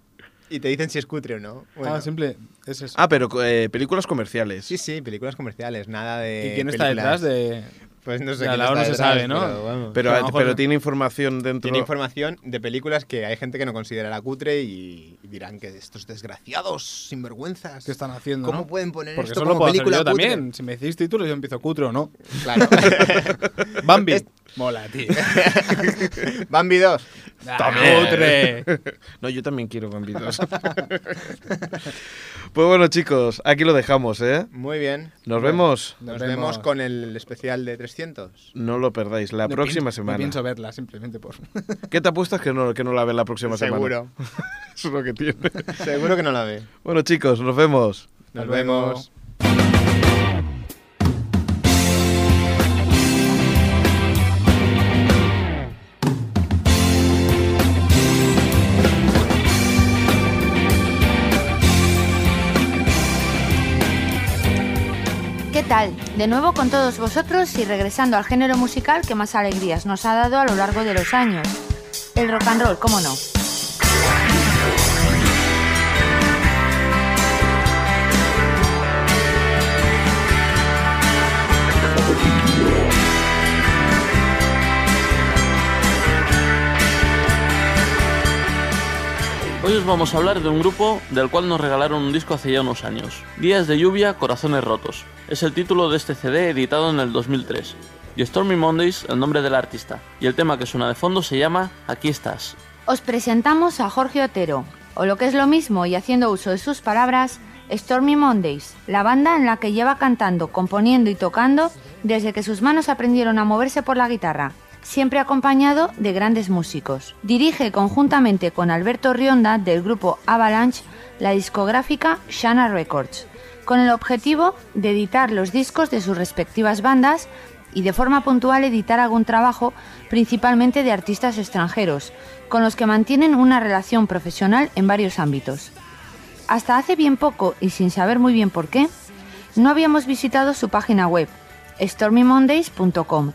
y 0.49 0.59
te 0.59 0.67
dicen 0.69 0.89
si 0.89 0.99
es 0.99 1.05
cutre 1.05 1.35
o 1.35 1.39
no. 1.39 1.65
Bueno, 1.75 1.95
Ah, 1.95 2.01
simple, 2.01 2.37
es 2.65 2.81
eso. 2.81 2.95
Ah, 2.97 3.07
pero 3.09 3.27
eh, 3.43 3.69
películas 3.71 4.07
comerciales. 4.07 4.65
Sí, 4.65 4.77
sí, 4.77 5.01
películas 5.01 5.35
comerciales, 5.35 5.87
nada 5.87 6.19
de. 6.19 6.51
¿Y 6.51 6.55
quién 6.55 6.69
está 6.69 6.85
películas- 6.85 7.21
detrás 7.21 7.21
de...? 7.21 7.63
Pues 8.05 8.21
no 8.21 8.35
sé 8.35 8.47
Alao 8.47 8.67
está 8.75 8.79
no 8.81 8.85
se 8.85 8.95
sabe, 8.95 9.27
¿no? 9.27 9.39
Pero, 9.41 10.11
vamos. 10.11 10.31
Pero, 10.31 10.45
lo 10.45 10.55
tiene 10.55 10.75
información 10.75 11.41
dentro. 11.41 11.61
Tiene 11.63 11.79
información 11.79 12.39
de 12.43 12.61
películas 12.61 13.03
que 13.03 13.25
hay 13.25 13.35
gente 13.35 13.57
que 13.57 13.65
no 13.65 13.73
considerará 13.73 14.21
cutre 14.21 14.61
y, 14.61 15.17
y 15.23 15.27
dirán 15.27 15.59
que 15.59 15.69
estos 15.69 16.05
desgraciados, 16.05 17.07
sinvergüenzas. 17.09 17.83
¿Qué 17.83 17.91
están 17.91 18.11
haciendo, 18.11 18.45
¿Cómo 18.45 18.59
no? 18.59 18.67
pueden 18.67 18.91
poner 18.91 19.15
Porque 19.15 19.31
esto 19.31 19.39
eso 19.39 19.45
lo 19.45 19.49
como 19.49 19.59
puedo 19.61 19.71
hacer 19.71 19.83
película 19.83 19.97
yo 19.97 20.11
cutre? 20.11 20.29
también. 20.29 20.53
Si 20.53 20.61
me 20.61 20.77
decís 20.77 20.95
títulos, 20.95 21.27
yo 21.27 21.33
empiezo 21.33 21.59
cutre 21.59 21.85
o 21.85 21.91
no. 21.91 22.11
Claro. 22.43 22.67
Bambi. 23.83 24.13
Es- 24.13 24.25
Mola, 24.55 24.87
tío. 24.87 25.07
Bambi 26.49 26.77
2. 26.77 27.05
También. 27.57 28.05
Cutre. 28.05 28.63
No, 29.21 29.29
yo 29.29 29.43
también 29.43 29.67
quiero 29.67 29.89
bambitos. 29.89 30.37
pues 32.53 32.67
bueno, 32.67 32.87
chicos, 32.87 33.41
aquí 33.45 33.63
lo 33.65 33.73
dejamos, 33.73 34.21
¿eh? 34.21 34.47
Muy 34.51 34.79
bien. 34.79 35.11
Nos 35.25 35.41
vemos. 35.41 35.97
Nos, 35.99 36.13
Nos 36.13 36.21
vemos. 36.21 36.35
vemos. 36.37 36.59
con 36.59 36.79
el 36.81 37.15
especial 37.15 37.65
de 37.65 37.75
300. 37.77 38.51
No 38.55 38.77
lo 38.77 38.93
perdáis, 38.93 39.33
la 39.33 39.47
No 39.47 39.55
próxima 39.55 39.85
pienso- 39.91 39.95
semana. 39.97 40.13
No 40.13 40.19
pienso 40.19 40.41
verla, 40.43 40.71
simplemente 40.71 41.19
por... 41.19 41.35
¿Qué 41.89 41.99
te 42.01 42.09
apuestas 42.09 42.39
que 42.41 42.53
no, 42.53 42.73
que 42.73 42.83
no 42.83 42.93
la 42.93 43.03
ves 43.05 43.15
la 43.15 43.25
próxima 43.25 43.57
semana? 43.57 43.75
Seguro. 43.77 44.07
Eso 44.73 44.87
es 44.87 44.93
lo 44.93 45.03
que 45.03 45.13
tiene. 45.13 45.35
Seguro 45.83 46.15
que 46.15 46.23
no 46.23 46.31
la 46.31 46.43
ve. 46.45 46.63
Bueno, 46.83 47.01
chicos, 47.01 47.41
nos 47.41 47.55
vemos. 47.55 48.07
Nos 48.33 48.47
vemos. 48.47 49.11
Tal? 65.65 65.95
De 66.17 66.27
nuevo 66.27 66.53
con 66.53 66.69
todos 66.69 66.97
vosotros 66.97 67.57
y 67.57 67.65
regresando 67.65 68.17
al 68.17 68.23
género 68.23 68.57
musical 68.57 69.01
que 69.05 69.15
más 69.15 69.35
alegrías 69.35 69.85
nos 69.85 70.05
ha 70.05 70.15
dado 70.15 70.39
a 70.39 70.45
lo 70.45 70.55
largo 70.55 70.83
de 70.83 70.93
los 70.93 71.13
años. 71.13 71.47
El 72.15 72.31
rock 72.31 72.47
and 72.47 72.61
roll, 72.61 72.79
¿cómo 72.79 72.99
no? 73.01 73.34
Hoy 89.65 89.73
os 89.73 89.83
vamos 89.83 90.13
a 90.13 90.19
hablar 90.19 90.41
de 90.41 90.49
un 90.49 90.59
grupo 90.59 91.01
del 91.09 91.31
cual 91.31 91.49
nos 91.49 91.59
regalaron 91.59 92.03
un 92.03 92.13
disco 92.13 92.35
hace 92.35 92.51
ya 92.51 92.61
unos 92.61 92.83
años. 92.83 93.23
Días 93.37 93.65
de 93.65 93.79
lluvia, 93.79 94.13
corazones 94.13 94.63
rotos. 94.63 95.05
Es 95.27 95.41
el 95.41 95.53
título 95.53 95.89
de 95.89 95.97
este 95.97 96.13
CD 96.13 96.51
editado 96.51 96.91
en 96.91 96.99
el 96.99 97.11
2003. 97.11 97.75
y 98.15 98.23
Stormy 98.23 98.55
Mondays 98.55 99.07
el 99.09 99.17
nombre 99.17 99.41
del 99.41 99.55
artista, 99.55 100.01
y 100.19 100.27
el 100.27 100.35
tema 100.35 100.59
que 100.59 100.67
suena 100.67 100.87
de 100.87 100.93
fondo 100.93 101.23
se 101.23 101.39
llama 101.39 101.71
Aquí 101.87 102.09
estás. 102.09 102.55
Os 102.85 103.01
presentamos 103.01 103.79
a 103.79 103.89
Jorge 103.89 104.21
Otero, 104.21 104.65
o 104.93 105.07
lo 105.07 105.17
que 105.17 105.25
es 105.25 105.33
lo 105.33 105.47
mismo 105.47 105.87
y 105.87 105.95
haciendo 105.95 106.29
uso 106.29 106.51
de 106.51 106.59
sus 106.59 106.81
palabras, 106.81 107.39
Stormy 107.71 108.15
Mondays, 108.15 108.75
la 108.85 109.01
banda 109.01 109.35
en 109.35 109.47
la 109.47 109.57
que 109.57 109.71
lleva 109.71 109.97
cantando, 109.97 110.49
componiendo 110.49 111.09
y 111.09 111.15
tocando 111.15 111.71
desde 112.03 112.33
que 112.33 112.43
sus 112.43 112.61
manos 112.61 112.87
aprendieron 112.87 113.39
a 113.39 113.45
moverse 113.45 113.81
por 113.81 113.97
la 113.97 114.07
guitarra, 114.09 114.51
siempre 114.85 115.19
acompañado 115.19 115.89
de 115.97 116.13
grandes 116.13 116.49
músicos. 116.49 117.15
Dirige 117.23 117.71
conjuntamente 117.71 118.51
con 118.51 118.69
Alberto 118.69 119.13
Rionda 119.13 119.57
del 119.57 119.81
grupo 119.81 120.19
Avalanche 120.27 120.83
la 121.19 121.31
discográfica 121.31 122.19
Shana 122.29 122.67
Records, 122.67 123.25
con 123.65 123.79
el 123.79 123.89
objetivo 123.89 124.55
de 124.75 124.91
editar 124.91 125.31
los 125.31 125.51
discos 125.51 125.89
de 125.89 126.01
sus 126.01 126.17
respectivas 126.17 126.81
bandas 126.83 127.27
y 127.73 127.81
de 127.81 127.93
forma 127.93 128.21
puntual 128.21 128.63
editar 128.63 128.99
algún 128.99 129.25
trabajo 129.25 129.73
principalmente 130.09 130.83
de 130.83 130.91
artistas 130.91 131.39
extranjeros, 131.39 132.13
con 132.47 132.61
los 132.61 132.75
que 132.75 132.85
mantienen 132.85 133.33
una 133.33 133.59
relación 133.59 134.05
profesional 134.05 134.69
en 134.75 134.85
varios 134.87 135.17
ámbitos. 135.17 135.71
Hasta 136.47 136.77
hace 136.77 136.95
bien 136.95 137.17
poco 137.17 137.55
y 137.59 137.71
sin 137.71 137.89
saber 137.89 138.19
muy 138.19 138.33
bien 138.33 138.51
por 138.51 138.67
qué, 138.67 138.87
no 139.55 139.71
habíamos 139.71 140.05
visitado 140.05 140.53
su 140.53 140.69
página 140.69 141.07
web, 141.07 141.27
stormymondays.com, 141.81 143.33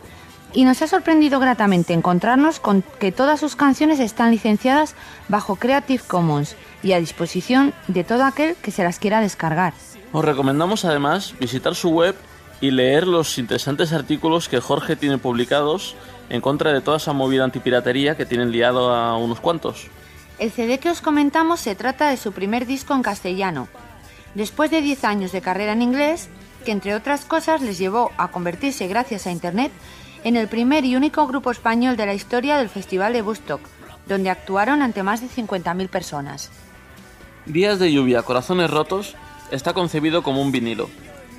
y 0.53 0.65
nos 0.65 0.83
ha 0.83 0.87
sorprendido 0.87 1.41
gratamente 1.41 1.93
encontrarnos 1.93 2.61
con 2.61 2.83
que 2.99 3.13
todas 3.13 3.41
sus 3.41 3.57
canciones 3.57 4.01
están 4.01 4.31
licenciadas 4.31 4.95
bajo 5.29 5.57
Creative 5.57 6.03
Commons 6.07 6.57
y 6.83 6.93
a 6.93 7.01
disposición 7.01 7.73
de 7.89 8.05
todo 8.05 8.25
aquel 8.25 8.57
que 8.57 8.71
se 8.71 8.85
las 8.85 8.99
quiera 8.99 9.21
descargar. 9.21 9.75
Os 10.13 10.25
recomendamos 10.25 10.85
además 10.85 11.35
visitar 11.39 11.75
su 11.75 11.91
web 11.91 12.17
y 12.61 12.71
leer 12.71 13.07
los 13.07 13.39
interesantes 13.39 13.93
artículos 13.93 14.49
que 14.49 14.61
Jorge 14.61 14.97
tiene 14.97 15.19
publicados 15.19 15.95
en 16.29 16.41
contra 16.41 16.73
de 16.73 16.81
toda 16.81 16.99
esa 16.99 17.13
movida 17.13 17.45
antipiratería 17.45 18.17
que 18.17 18.27
tienen 18.27 18.51
liado 18.51 18.95
a 18.95 19.17
unos 19.17 19.41
cuantos. 19.41 19.87
El 20.39 20.51
CD 20.51 20.79
que 20.79 20.91
os 20.91 21.01
comentamos 21.01 21.61
se 21.61 21.75
trata 21.75 22.09
de 22.09 22.17
su 22.17 22.33
primer 22.33 22.67
disco 22.67 22.95
en 22.95 23.03
castellano. 23.03 23.69
Después 24.35 24.71
de 24.71 24.81
10 24.81 25.05
años 25.05 25.33
de 25.33 25.41
carrera 25.41 25.73
en 25.73 25.83
inglés, 25.83 26.29
que 26.65 26.73
entre 26.73 26.95
otras 26.95 27.25
cosas 27.25 27.63
les 27.63 27.79
llevó 27.79 28.11
a 28.17 28.29
convertirse 28.29 28.87
gracias 28.87 29.27
a 29.27 29.33
Internet 29.33 29.73
en 30.25 30.37
el 30.37 30.49
primer 30.49 30.85
y 30.85 30.97
único 30.97 31.27
grupo 31.27 31.51
español 31.51 31.97
de 31.97 32.07
la 32.07 32.15
historia 32.15 32.59
del 32.59 32.69
Festival 32.69 33.13
de 33.13 33.23
Woodstock, 33.23 33.61
donde 34.07 34.31
actuaron 34.31 34.83
ante 34.83 35.03
más 35.03 35.21
de 35.21 35.29
50.000 35.29 35.89
personas. 35.89 36.51
Días 37.47 37.79
de 37.79 37.93
lluvia, 37.93 38.23
corazones 38.23 38.71
rotos 38.71 39.15
está 39.51 39.73
concebido 39.73 40.23
como 40.23 40.43
un 40.43 40.53
vinilo. 40.53 40.89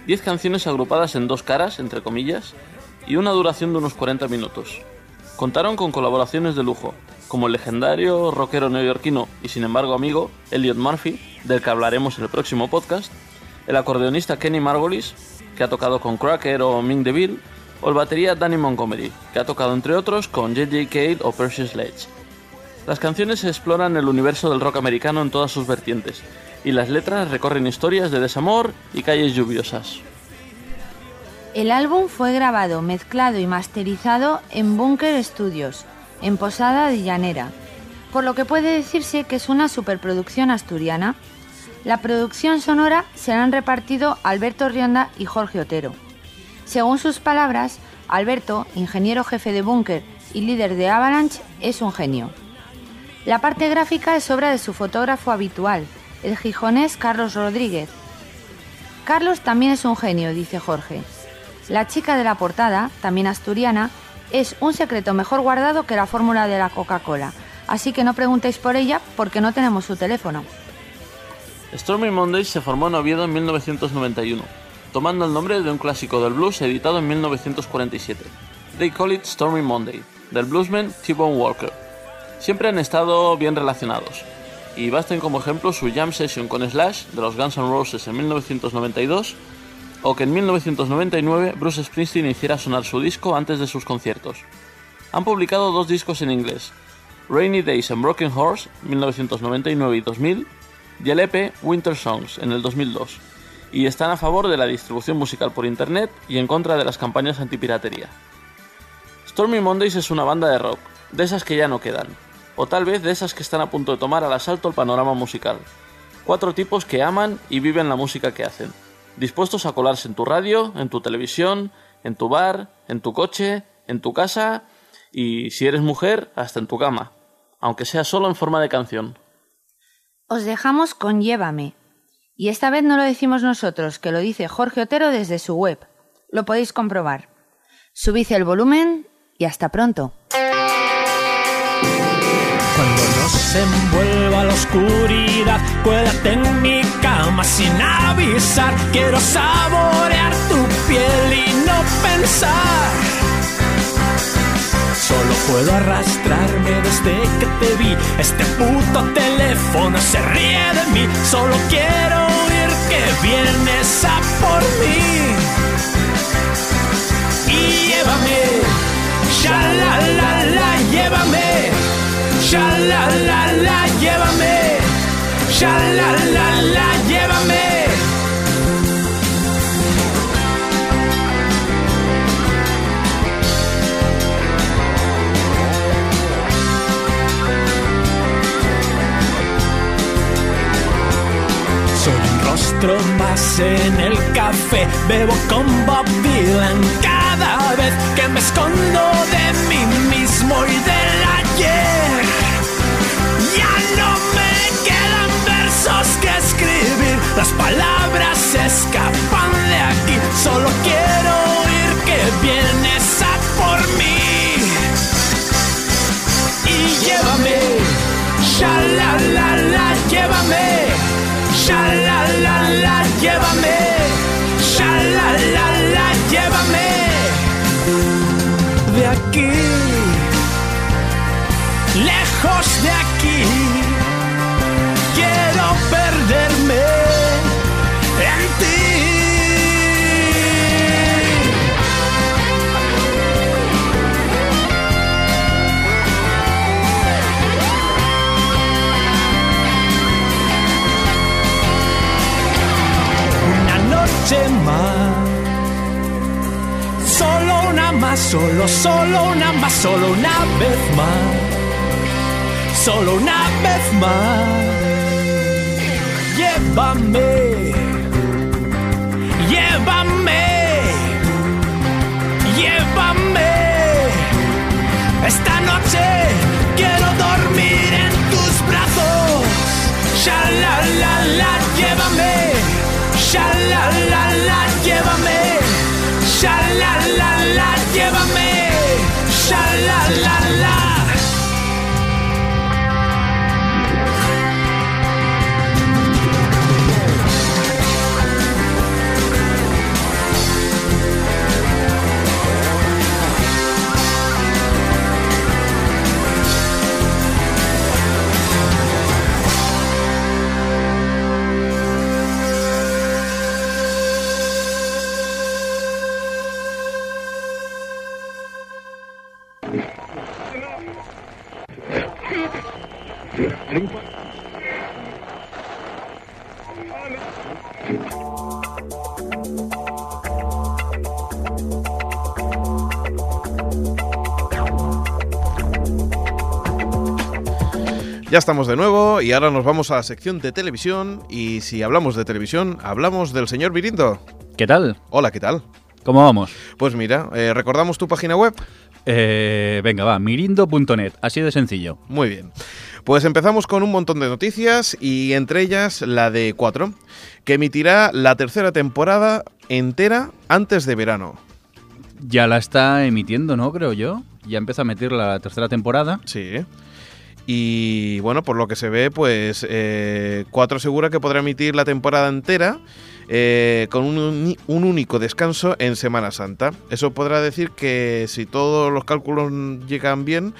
10 0.07 0.21
canciones 0.21 0.67
agrupadas 0.67 1.15
en 1.15 1.27
dos 1.27 1.43
caras, 1.43 1.79
entre 1.79 2.01
comillas, 2.01 2.53
y 3.05 3.15
una 3.15 3.31
duración 3.31 3.71
de 3.71 3.79
unos 3.79 3.93
40 3.93 4.27
minutos. 4.27 4.81
Contaron 5.35 5.75
con 5.75 5.91
colaboraciones 5.91 6.55
de 6.55 6.63
lujo, 6.63 6.93
como 7.27 7.47
el 7.47 7.53
legendario 7.53 8.31
rockero 8.31 8.69
neoyorquino 8.69 9.27
y 9.41 9.47
sin 9.47 9.63
embargo 9.63 9.93
amigo 9.93 10.29
Elliot 10.51 10.77
Murphy, 10.77 11.19
del 11.45 11.61
que 11.61 11.69
hablaremos 11.69 12.17
en 12.17 12.25
el 12.25 12.29
próximo 12.29 12.69
podcast, 12.69 13.11
el 13.67 13.75
acordeonista 13.75 14.37
Kenny 14.37 14.59
Margolis, 14.59 15.13
que 15.55 15.63
ha 15.63 15.69
tocado 15.69 15.99
con 15.99 16.17
Cracker 16.17 16.61
o 16.61 16.81
Ming 16.81 17.03
DeVille, 17.03 17.39
o 17.81 17.89
el 17.89 17.95
batería 17.95 18.35
Danny 18.35 18.57
Montgomery, 18.57 19.11
que 19.33 19.39
ha 19.39 19.45
tocado 19.45 19.73
entre 19.73 19.95
otros 19.95 20.27
con 20.27 20.55
J.J. 20.55 20.89
Cale 20.89 21.17
o 21.21 21.31
Percy 21.31 21.67
Sledge. 21.67 22.07
Las 22.87 22.99
canciones 22.99 23.43
exploran 23.43 23.97
el 23.97 24.07
universo 24.07 24.49
del 24.49 24.59
rock 24.59 24.77
americano 24.77 25.21
en 25.21 25.31
todas 25.31 25.51
sus 25.51 25.67
vertientes, 25.67 26.21
y 26.63 26.71
las 26.71 26.89
letras 26.89 27.29
recorren 27.29 27.67
historias 27.67 28.11
de 28.11 28.19
desamor 28.19 28.73
y 28.93 29.03
calles 29.03 29.33
lluviosas. 29.33 29.99
El 31.53 31.71
álbum 31.71 32.07
fue 32.07 32.33
grabado, 32.33 32.81
mezclado 32.81 33.37
y 33.37 33.45
masterizado 33.45 34.41
en 34.51 34.77
Bunker 34.77 35.21
Studios, 35.23 35.85
en 36.21 36.37
Posada 36.37 36.89
de 36.89 37.01
Llanera, 37.01 37.49
por 38.13 38.23
lo 38.23 38.35
que 38.35 38.45
puede 38.45 38.73
decirse 38.73 39.25
que 39.25 39.35
es 39.35 39.49
una 39.49 39.67
superproducción 39.67 40.49
asturiana. 40.49 41.15
La 41.83 41.97
producción 41.97 42.61
sonora 42.61 43.05
se 43.15 43.33
han 43.33 43.51
repartido 43.51 44.17
Alberto 44.23 44.69
Rionda 44.69 45.09
y 45.17 45.25
Jorge 45.25 45.59
Otero. 45.59 45.93
Según 46.71 46.99
sus 46.99 47.19
palabras, 47.19 47.79
Alberto, 48.07 48.65
ingeniero 48.75 49.25
jefe 49.25 49.51
de 49.51 49.61
Bunker 49.61 50.03
y 50.33 50.39
líder 50.39 50.75
de 50.75 50.89
Avalanche, 50.89 51.41
es 51.59 51.81
un 51.81 51.91
genio. 51.91 52.29
La 53.25 53.39
parte 53.39 53.67
gráfica 53.67 54.15
es 54.15 54.31
obra 54.31 54.51
de 54.51 54.57
su 54.57 54.71
fotógrafo 54.71 55.31
habitual, 55.31 55.85
el 56.23 56.37
gijonés 56.37 56.95
Carlos 56.95 57.33
Rodríguez. 57.33 57.89
Carlos 59.03 59.41
también 59.41 59.73
es 59.73 59.83
un 59.83 59.97
genio, 59.97 60.33
dice 60.33 60.59
Jorge. 60.59 61.01
La 61.67 61.87
chica 61.87 62.15
de 62.15 62.23
la 62.23 62.35
portada, 62.35 62.89
también 63.01 63.27
asturiana, 63.27 63.89
es 64.31 64.55
un 64.61 64.71
secreto 64.71 65.13
mejor 65.13 65.41
guardado 65.41 65.85
que 65.85 65.97
la 65.97 66.05
fórmula 66.05 66.47
de 66.47 66.57
la 66.57 66.69
Coca-Cola, 66.69 67.33
así 67.67 67.91
que 67.91 68.05
no 68.05 68.13
preguntéis 68.13 68.59
por 68.59 68.77
ella 68.77 69.01
porque 69.17 69.41
no 69.41 69.51
tenemos 69.51 69.83
su 69.83 69.97
teléfono. 69.97 70.45
Stormy 71.75 72.11
Mondays 72.11 72.47
se 72.47 72.61
formó 72.61 72.87
en 72.87 72.95
Oviedo 72.95 73.25
en 73.25 73.33
1991, 73.33 74.41
tomando 74.91 75.25
el 75.25 75.33
nombre 75.33 75.61
de 75.61 75.71
un 75.71 75.77
clásico 75.77 76.21
del 76.23 76.33
blues 76.33 76.61
editado 76.61 76.99
en 76.99 77.07
1947. 77.07 78.23
They 78.77 78.91
call 78.91 79.11
it 79.11 79.25
Stormy 79.25 79.61
Monday, 79.61 80.01
del 80.31 80.45
bluesman 80.45 80.93
T-Bone 81.05 81.35
Walker. 81.35 81.71
Siempre 82.39 82.69
han 82.69 82.79
estado 82.79 83.37
bien 83.37 83.55
relacionados, 83.55 84.23
y 84.75 84.89
basten 84.89 85.19
como 85.19 85.39
ejemplo 85.39 85.73
su 85.73 85.91
jam 85.93 86.11
session 86.11 86.47
con 86.47 86.67
Slash 86.69 87.05
de 87.07 87.21
los 87.21 87.35
Guns 87.35 87.57
N' 87.57 87.69
Roses 87.69 88.07
en 88.07 88.17
1992 88.17 89.35
o 90.03 90.15
que 90.15 90.23
en 90.23 90.33
1999 90.33 91.53
Bruce 91.57 91.83
Springsteen 91.83 92.25
hiciera 92.25 92.57
sonar 92.57 92.83
su 92.83 92.99
disco 92.99 93.35
antes 93.35 93.59
de 93.59 93.67
sus 93.67 93.85
conciertos. 93.85 94.39
Han 95.11 95.23
publicado 95.23 95.71
dos 95.71 95.87
discos 95.87 96.21
en 96.21 96.31
inglés, 96.31 96.71
Rainy 97.29 97.61
Days 97.61 97.91
and 97.91 98.01
Broken 98.01 98.31
Horse 98.33 98.69
1999 98.83 99.97
y 99.97 100.01
2000 100.01 100.47
y 101.03 101.09
el 101.09 101.19
EP 101.19 101.53
Winter 101.61 101.95
Songs 101.95 102.39
en 102.39 102.51
el 102.51 102.61
2002 102.61 103.19
y 103.71 103.85
están 103.85 104.11
a 104.11 104.17
favor 104.17 104.47
de 104.47 104.57
la 104.57 104.65
distribución 104.65 105.17
musical 105.17 105.51
por 105.51 105.65
internet 105.65 106.11
y 106.27 106.37
en 106.37 106.47
contra 106.47 106.75
de 106.77 106.85
las 106.85 106.97
campañas 106.97 107.39
antipiratería. 107.39 108.09
Stormy 109.27 109.61
Mondays 109.61 109.95
es 109.95 110.11
una 110.11 110.23
banda 110.23 110.49
de 110.49 110.57
rock, 110.57 110.79
de 111.11 111.23
esas 111.23 111.43
que 111.43 111.55
ya 111.55 111.67
no 111.67 111.79
quedan, 111.79 112.07
o 112.55 112.67
tal 112.67 112.85
vez 112.85 113.01
de 113.01 113.11
esas 113.11 113.33
que 113.33 113.43
están 113.43 113.61
a 113.61 113.69
punto 113.69 113.93
de 113.93 113.97
tomar 113.97 114.23
al 114.23 114.33
asalto 114.33 114.67
el 114.67 114.73
panorama 114.73 115.13
musical. 115.13 115.57
Cuatro 116.25 116.53
tipos 116.53 116.85
que 116.85 117.01
aman 117.01 117.39
y 117.49 117.59
viven 117.59 117.89
la 117.89 117.95
música 117.95 118.33
que 118.33 118.43
hacen, 118.43 118.73
dispuestos 119.17 119.65
a 119.65 119.71
colarse 119.71 120.07
en 120.07 120.15
tu 120.15 120.25
radio, 120.25 120.73
en 120.75 120.89
tu 120.89 121.01
televisión, 121.01 121.71
en 122.03 122.15
tu 122.15 122.29
bar, 122.29 122.73
en 122.87 123.01
tu 123.01 123.13
coche, 123.13 123.63
en 123.87 124.01
tu 124.01 124.13
casa 124.13 124.63
y, 125.11 125.51
si 125.51 125.67
eres 125.67 125.81
mujer, 125.81 126.31
hasta 126.35 126.59
en 126.59 126.67
tu 126.67 126.77
cama, 126.77 127.11
aunque 127.59 127.85
sea 127.85 128.03
solo 128.03 128.27
en 128.27 128.35
forma 128.35 128.61
de 128.61 128.69
canción. 128.69 129.17
Os 130.27 130.43
dejamos 130.43 130.93
con 130.93 131.21
Llévame. 131.21 131.73
Y 132.41 132.49
esta 132.49 132.71
vez 132.71 132.81
no 132.81 132.97
lo 132.97 133.03
decimos 133.03 133.43
nosotros, 133.43 133.99
que 133.99 134.11
lo 134.11 134.17
dice 134.17 134.47
Jorge 134.47 134.81
Otero 134.81 135.11
desde 135.11 135.37
su 135.37 135.53
web. 135.53 135.77
Lo 136.31 136.43
podéis 136.43 136.73
comprobar. 136.73 137.29
Subid 137.93 138.31
el 138.31 138.45
volumen 138.45 139.07
y 139.37 139.45
hasta 139.45 139.69
pronto. 139.69 140.15
Cuando 142.75 143.03
nos 143.21 143.55
envuelva 143.55 144.43
la 144.45 144.53
oscuridad, 144.55 145.59
cuédate 145.83 146.33
en 146.33 146.61
mi 146.63 146.81
cama 147.03 147.43
sin 147.43 147.79
avisar. 147.79 148.73
Quiero 148.91 149.19
saborear 149.19 150.33
tu 150.49 150.57
piel 150.89 151.33
y 151.45 151.53
no 151.67 151.75
pensar. 152.01 152.89
Solo 154.95 155.33
puedo 155.47 155.75
arrastrarme 155.75 156.71
desde 156.81 157.21
que 157.39 157.45
te 157.59 157.75
vi. 157.75 157.95
Este 158.17 158.43
puto 158.57 159.03
teléfono 159.13 159.95
se 159.99 160.19
ríe 160.33 160.73
de 160.73 160.85
mí. 160.91 161.07
Solo 161.29 161.55
quiero 161.69 162.20
que 162.91 163.27
vienes 163.27 164.03
a 164.03 164.17
por 164.41 164.61
mí. 164.79 164.99
Y 167.47 167.61
llévame, 167.89 168.41
ya 169.43 169.59
la 169.79 169.93
la 170.19 170.31
la, 170.57 170.69
llévame. 170.93 171.49
Ya 172.51 172.67
la 172.89 173.03
la 173.29 173.41
la, 173.65 173.79
llévame. 174.01 174.57
Ya 175.59 175.75
la 175.99 176.09
la 176.35 176.47
la, 176.75 176.87
llévame. 177.09 177.70
otro 192.81 192.97
en 193.59 193.99
el 193.99 194.17
café. 194.33 194.87
Bebo 195.07 195.33
con 195.47 195.65
Bob 195.85 196.05
Dylan 196.23 196.81
cada 197.01 197.75
vez 197.75 197.93
que 198.15 198.27
me 198.27 198.39
escondo 198.39 199.01
de 199.35 199.45
mí 199.69 199.85
mismo 200.09 200.55
y 200.65 200.77
del 200.89 201.19
ayer. 201.37 202.25
Ya 203.55 203.73
no 203.99 204.11
me 204.37 204.53
quedan 204.87 205.31
versos 205.45 206.07
que 206.21 206.29
escribir, 206.29 207.17
las 207.37 207.49
palabras 207.49 208.37
se 208.37 208.65
escapan 208.65 209.51
de 209.69 209.79
aquí. 209.91 210.17
Solo 210.43 210.69
quiero 210.83 211.31
oír 211.61 211.91
que 212.07 212.19
vienes 212.41 213.21
a 213.21 213.33
por 213.59 213.79
mí. 213.99 214.17
Y 216.65 216.77
llévame, 217.05 217.59
sha 218.41 218.73
llévame. 220.09 220.71
Sha 221.53 221.93
la 222.05 222.10
llévame. 223.21 223.79
Sha 224.71 224.91
la 225.15 225.27
la 225.55 225.67
la, 225.95 226.07
llévame. 226.31 226.89
De 228.95 229.03
aquí, 229.15 229.51
lejos 232.09 232.67
de 232.85 232.91
aquí, 233.03 233.20
noche. 254.21 255.15
Solo 257.05 257.69
una 257.69 257.91
más, 257.91 258.19
solo, 258.19 258.67
solo 258.67 259.23
una 259.31 259.51
más, 259.53 259.73
solo 259.73 260.11
una 260.11 260.45
vez 260.59 260.95
más. 260.95 261.07
Solo 262.83 263.15
una 263.15 263.49
vez 263.63 263.93
más. 263.99 264.47
Llévame. 266.37 267.73
Llévame. 269.49 270.43
Llévame. 272.57 273.51
Esta 275.27 275.59
noche 275.61 276.50
Sha 283.31 283.39
la 283.39 283.83
la 284.11 284.23
la, 284.47 284.59
llévame. 284.83 285.40
Ya 338.31 338.37
estamos 338.37 338.65
de 338.65 338.77
nuevo 338.77 339.21
y 339.21 339.33
ahora 339.33 339.51
nos 339.51 339.65
vamos 339.65 339.91
a 339.91 339.95
la 339.95 340.03
sección 340.03 340.39
de 340.39 340.53
televisión 340.53 341.21
y 341.29 341.59
si 341.59 341.83
hablamos 341.83 342.15
de 342.15 342.23
televisión, 342.23 342.77
hablamos 342.81 343.33
del 343.33 343.49
señor 343.49 343.73
Virindo. 343.73 344.25
¿Qué 344.55 344.65
tal? 344.65 344.95
Hola, 345.09 345.31
¿qué 345.31 345.41
tal? 345.41 345.63
¿Cómo 346.05 346.23
vamos? 346.23 346.49
Pues 346.77 346.95
mira, 346.95 347.27
eh, 347.33 347.53
¿recordamos 347.53 347.97
tu 347.97 348.07
página 348.07 348.37
web? 348.37 348.53
Eh, 349.05 349.81
venga, 349.83 350.05
va, 350.05 350.17
mirindo.net, 350.17 351.11
así 351.21 351.41
de 351.41 351.51
sencillo. 351.51 351.97
Muy 352.07 352.29
bien. 352.29 352.53
Pues 353.03 353.25
empezamos 353.25 353.67
con 353.67 353.83
un 353.83 353.91
montón 353.91 354.21
de 354.21 354.29
noticias 354.29 354.95
y 355.01 355.33
entre 355.33 355.59
ellas 355.59 356.01
la 356.01 356.31
de 356.31 356.53
4, 356.55 356.93
que 357.43 357.55
emitirá 357.55 358.11
la 358.13 358.37
tercera 358.37 358.71
temporada 358.71 359.43
entera 359.67 360.31
antes 360.47 360.85
de 360.85 360.95
verano. 360.95 361.35
Ya 362.21 362.47
la 362.47 362.59
está 362.59 363.05
emitiendo, 363.05 363.57
¿no? 363.57 363.73
Creo 363.73 363.91
yo. 363.91 364.23
Ya 364.47 364.57
empieza 364.57 364.83
a 364.83 364.85
emitir 364.85 365.11
la 365.11 365.37
tercera 365.41 365.67
temporada. 365.67 366.21
Sí. 366.23 366.65
Y 367.45 368.19
bueno, 368.19 368.43
por 368.43 368.55
lo 368.55 368.67
que 368.67 368.75
se 368.75 368.89
ve, 368.89 369.11
pues 369.11 369.65
eh, 369.67 370.45
4 370.51 370.77
asegura 370.77 371.09
que 371.09 371.19
podrá 371.19 371.39
emitir 371.39 371.75
la 371.75 371.85
temporada 371.85 372.29
entera 372.29 372.79
eh, 373.29 373.87
con 373.89 374.03
un 374.03 374.57
único 374.67 375.17
descanso 375.17 375.75
en 375.79 375.95
Semana 375.95 376.31
Santa. 376.31 376.71
Eso 376.89 377.11
podrá 377.11 377.41
decir 377.41 377.71
que 377.71 378.25
si 378.27 378.45
todos 378.45 378.91
los 378.91 379.05
cálculos 379.05 379.51
llegan 379.87 380.25
bien, 380.25 380.53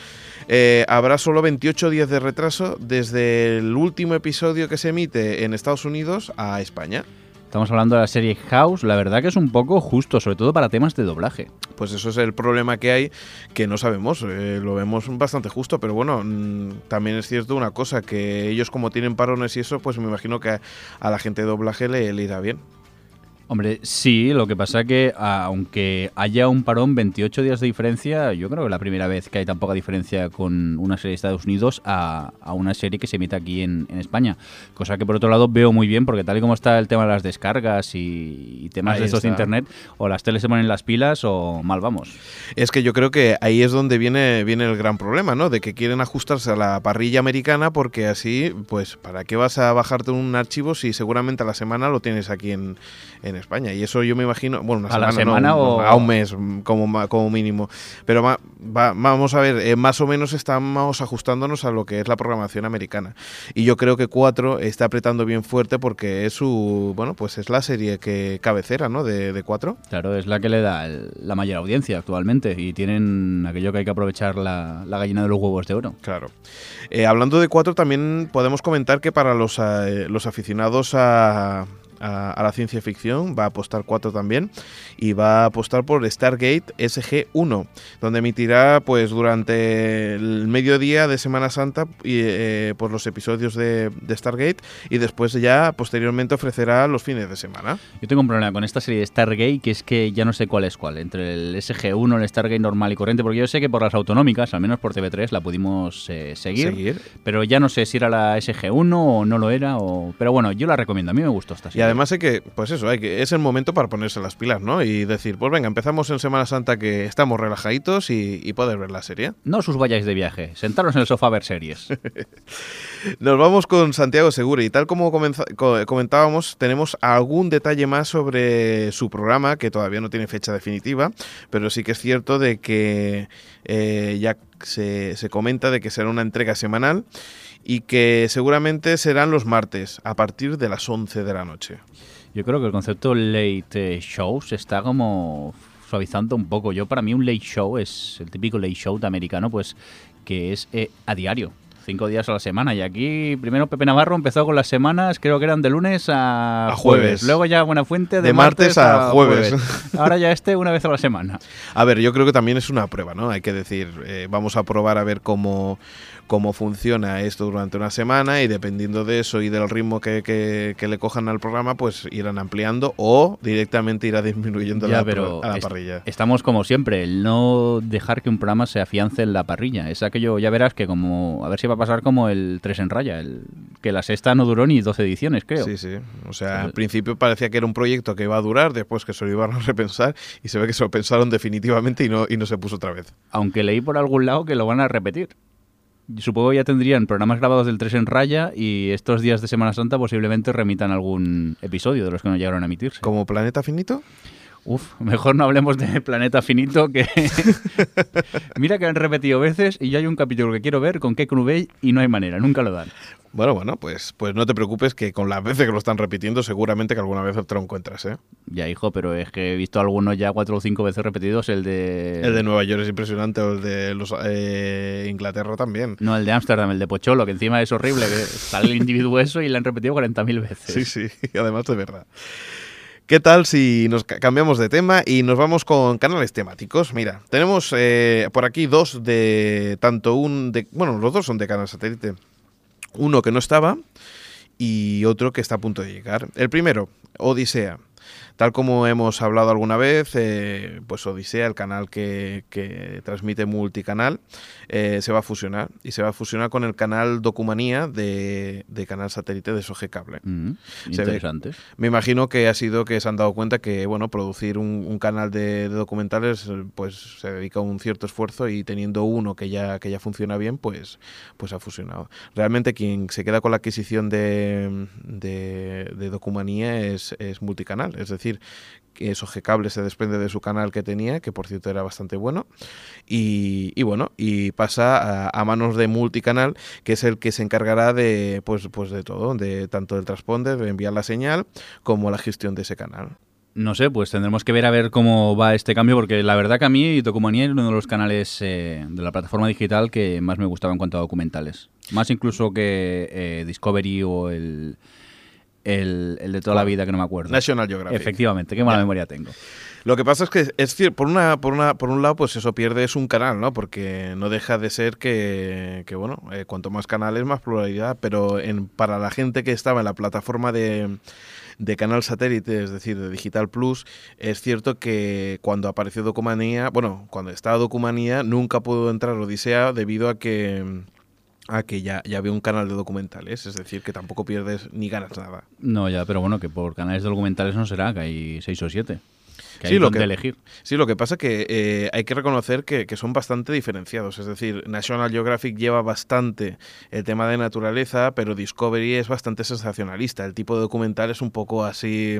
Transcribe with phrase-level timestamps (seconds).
[0.48, 5.54] eh, habrá solo 28 días de retraso desde el último episodio que se emite en
[5.54, 7.06] Estados Unidos a España.
[7.52, 10.54] Estamos hablando de la serie House, la verdad que es un poco justo, sobre todo
[10.54, 11.50] para temas de doblaje.
[11.76, 13.12] Pues eso es el problema que hay,
[13.54, 17.72] que no sabemos, eh, lo vemos bastante justo, pero bueno, mm, también es cierto una
[17.72, 20.62] cosa, que ellos como tienen parones y eso, pues me imagino que
[21.02, 22.58] a, la gente de doblaje le, le irá bien.
[23.52, 28.48] Hombre, sí, lo que pasa que aunque haya un parón 28 días de diferencia, yo
[28.48, 31.16] creo que es la primera vez que hay tan poca diferencia con una serie de
[31.16, 34.38] Estados Unidos a, a una serie que se emite aquí en, en España.
[34.74, 37.04] Cosa que por otro lado veo muy bien, porque tal y como está el tema
[37.04, 39.66] de las descargas y, y temas Ahí de estos de internet,
[39.98, 42.16] o las teles se ponen las pilas o mal vamos.
[42.56, 45.50] Es que yo creo que ahí es donde viene, viene el gran problema, ¿no?
[45.50, 49.74] De que quieren ajustarse a la parrilla americana porque así, pues, ¿para qué vas a
[49.74, 52.78] bajarte un archivo si seguramente a la semana lo tienes aquí en,
[53.24, 53.74] en España?
[53.74, 56.36] Y eso yo me imagino, bueno, una ¿A la semana, no, o- a un mes
[56.64, 57.70] como, como mínimo.
[58.06, 62.00] Pero va- va- vamos a ver, eh, más o menos estamos ajustándonos a lo que
[62.00, 63.16] es la programación americana.
[63.54, 67.50] Y yo creo que 4 está apretando bien fuerte porque es su, bueno, pues es
[67.50, 69.04] la serie que cabecera, ¿no?
[69.04, 69.78] De, de 4.
[69.90, 73.80] Claro, es la que le da el- la mayor audiencia actualmente y tienen aquello que
[73.80, 75.96] hay que aprovechar la, la gallina de los huevos de oro.
[76.02, 76.28] Claro.
[76.90, 81.66] Eh, hablando de 4, también podemos comentar que para los, eh, los aficionados a,
[82.02, 84.50] a- a la ciencia ficción va a apostar 4 también
[84.98, 87.68] y va a apostar por Stargate SG-1,
[88.02, 93.90] donde emitirá pues durante el mediodía de Semana Santa y, eh, pues los episodios de,
[93.90, 94.58] de Stargate
[94.90, 97.78] y después ya posteriormente ofrecerá los fines de semana.
[98.02, 100.48] Yo tengo un problema con esta serie de Stargate, que es que ya no sé
[100.48, 103.70] cuál es cuál, entre el SG1, el Stargate normal y corriente, porque yo sé que
[103.70, 107.02] por las autonómicas, al menos por TV3, la pudimos eh, seguir, Seguir.
[107.24, 110.14] pero ya no sé si era la SG1 o no lo era, o...
[110.18, 111.91] pero bueno, yo la recomiendo, a mí me gustó esta serie.
[111.92, 114.82] Además hay que, pues eso, hay que, es el momento para ponerse las pilas, ¿no?
[114.82, 118.92] Y decir, pues venga, empezamos en Semana Santa que estamos relajaditos y, y poder ver
[118.92, 119.34] la serie.
[119.44, 121.90] No os vayáis de viaje, sentaros en el sofá a ver series.
[123.20, 129.10] Nos vamos con Santiago Segura y tal como comentábamos, tenemos algún detalle más sobre su
[129.10, 131.12] programa que todavía no tiene fecha definitiva,
[131.50, 133.28] pero sí que es cierto de que
[133.66, 137.06] eh, ya se, se comenta de que será una entrega semanal
[137.72, 141.78] y que seguramente serán los martes a partir de las 11 de la noche.
[142.34, 145.56] Yo creo que el concepto late show se está como
[145.90, 146.74] suavizando un poco.
[146.74, 149.78] Yo para mí un late show es el típico late show de americano, pues
[150.26, 151.54] que es eh, a diario,
[151.86, 152.76] cinco días a la semana.
[152.76, 156.74] Y aquí primero Pepe Navarro empezó con las semanas, creo que eran de lunes a,
[156.74, 157.24] A jueves.
[157.24, 159.56] Luego ya Buenafuente de, De martes a jueves.
[159.98, 161.40] Ahora ya este una vez a la semana.
[161.74, 163.30] A ver, yo creo que también es una prueba, ¿no?
[163.30, 165.80] Hay que decir, eh, vamos a probar a ver cómo,
[166.32, 170.76] cómo funciona esto durante una semana y dependiendo de eso y del ritmo que, que-
[170.78, 175.44] que le cojan al programa, pues irán ampliando o directamente irá disminuyendo Ya, la, pero
[175.44, 176.04] a la parrilla.
[176.06, 179.90] Estamos como siempre, el no dejar que un programa se afiance en la parrilla.
[179.90, 182.80] Es aquello, ya verás que como, a ver si va a pasar como el 3
[182.80, 183.42] en raya, el,
[183.82, 185.66] que la sexta no duró ni 12 ediciones, creo.
[185.66, 185.96] Sí, sí.
[186.30, 189.12] O sea, al principio parecía que era un proyecto que iba a durar, después que
[189.12, 192.26] se lo iban a repensar y se ve que se lo pensaron definitivamente y no,
[192.30, 193.14] y no se puso otra vez.
[193.32, 195.28] Aunque leí por algún lado que lo van a repetir.
[196.18, 199.98] Supongo ya tendrían programas grabados del 3 en raya y estos días de Semana Santa
[199.98, 203.02] posiblemente remitan algún episodio de los que no llegaron a emitirse.
[203.02, 204.04] ¿Como Planeta Finito?
[204.64, 207.08] Uf, mejor no hablemos de Planeta Finito que...
[208.60, 211.32] Mira que han repetido veces y yo hay un capítulo que quiero ver con Keck
[211.32, 212.90] Nubey y no hay manera, nunca lo dan.
[213.34, 216.44] Bueno, bueno, pues, pues no te preocupes que con las veces que lo están repitiendo
[216.44, 218.18] seguramente que alguna vez te lo encuentras, ¿eh?
[218.48, 221.64] Ya, hijo, pero es que he visto algunos ya cuatro o cinco veces repetidos, el
[221.64, 222.22] de...
[222.22, 225.96] El de Nueva York es impresionante, o el de los, eh, Inglaterra también.
[226.02, 229.18] No, el de Ámsterdam, el de Pocholo, que encima es horrible, que sale el individuo
[229.18, 230.74] eso y le han repetido 40.000 veces.
[230.74, 232.06] Sí, sí, además de verdad.
[233.12, 236.94] ¿Qué tal si nos ca- cambiamos de tema y nos vamos con canales temáticos?
[236.94, 241.46] Mira, tenemos eh, por aquí dos de tanto un de bueno, los dos son de
[241.46, 242.14] canal satélite.
[242.94, 243.78] Uno que no estaba
[244.58, 246.30] y otro que está a punto de llegar.
[246.36, 246.88] El primero,
[247.20, 247.80] Odisea.
[248.42, 254.20] Tal como hemos hablado alguna vez, eh, pues Odisea, el canal que, que transmite multicanal,
[254.68, 255.70] eh, se va a fusionar.
[255.84, 259.90] Y se va a fusionar con el canal Documanía de, de canal satélite de SOG
[259.92, 260.22] Cable.
[260.24, 260.56] Mm, ve-
[260.90, 261.52] interesante.
[261.78, 264.98] Me imagino que ha sido que se han dado cuenta que, bueno, producir un, un
[264.98, 269.78] canal de, de documentales, pues se dedica un cierto esfuerzo y teniendo uno que ya,
[269.78, 271.00] que ya funciona bien, pues,
[271.38, 272.10] pues ha fusionado.
[272.34, 278.10] Realmente quien se queda con la adquisición de, de, de Documanía es, es multicanal, es
[278.10, 278.31] decir,
[278.94, 282.16] que SOG Cable se desprende de su canal que tenía, que por cierto era bastante
[282.18, 282.48] bueno,
[283.06, 288.42] y, bueno, y pasa a, manos de multicanal, que es el que se encargará de,
[288.44, 291.46] pues, pues de todo, de tanto del transponder, de enviar la señal,
[291.84, 293.18] como la gestión de ese canal.
[293.54, 296.58] No sé, pues tendremos que ver a ver cómo va este cambio, porque la verdad
[296.58, 300.22] que a mí Documanía es uno de los canales eh, de la plataforma digital que
[300.22, 301.70] más me gustaba en cuanto a documentales.
[301.92, 304.78] Más incluso que eh, Discovery o el,
[305.64, 307.32] el, el de toda la vida, que no me acuerdo.
[307.32, 308.00] National Geographic.
[308.00, 309.32] Efectivamente, qué mala memoria tengo.
[309.84, 312.36] Lo que pasa es que es cierto, por una, por una, por un lado, pues
[312.36, 313.52] eso pierde es un canal, ¿no?
[313.52, 317.98] Porque no deja de ser que, que bueno, eh, cuanto más canales, más pluralidad.
[318.00, 320.98] Pero en, para la gente que estaba en la plataforma de,
[321.58, 323.86] de canal satélite, es decir, de Digital Plus,
[324.20, 330.10] es cierto que cuando apareció Documanía, bueno, cuando estaba Documanía, nunca pudo entrar Odisea debido
[330.10, 330.84] a que
[331.58, 334.90] a que ya, ya había un canal de documentales, es decir, que tampoco pierdes ni
[334.90, 335.44] ganas nada.
[335.60, 339.00] No, ya, pero bueno, que por canales documentales no será, que hay seis o siete.
[339.60, 340.36] Que Sí, hay lo que- elegir.
[340.64, 344.18] Sí, lo que pasa que eh, hay que reconocer que, que son bastante diferenciados.
[344.18, 346.58] Es decir, National Geographic lleva bastante
[346.90, 350.26] el tema de naturaleza, pero Discovery es bastante sensacionalista.
[350.26, 352.20] El tipo de documental es un poco así.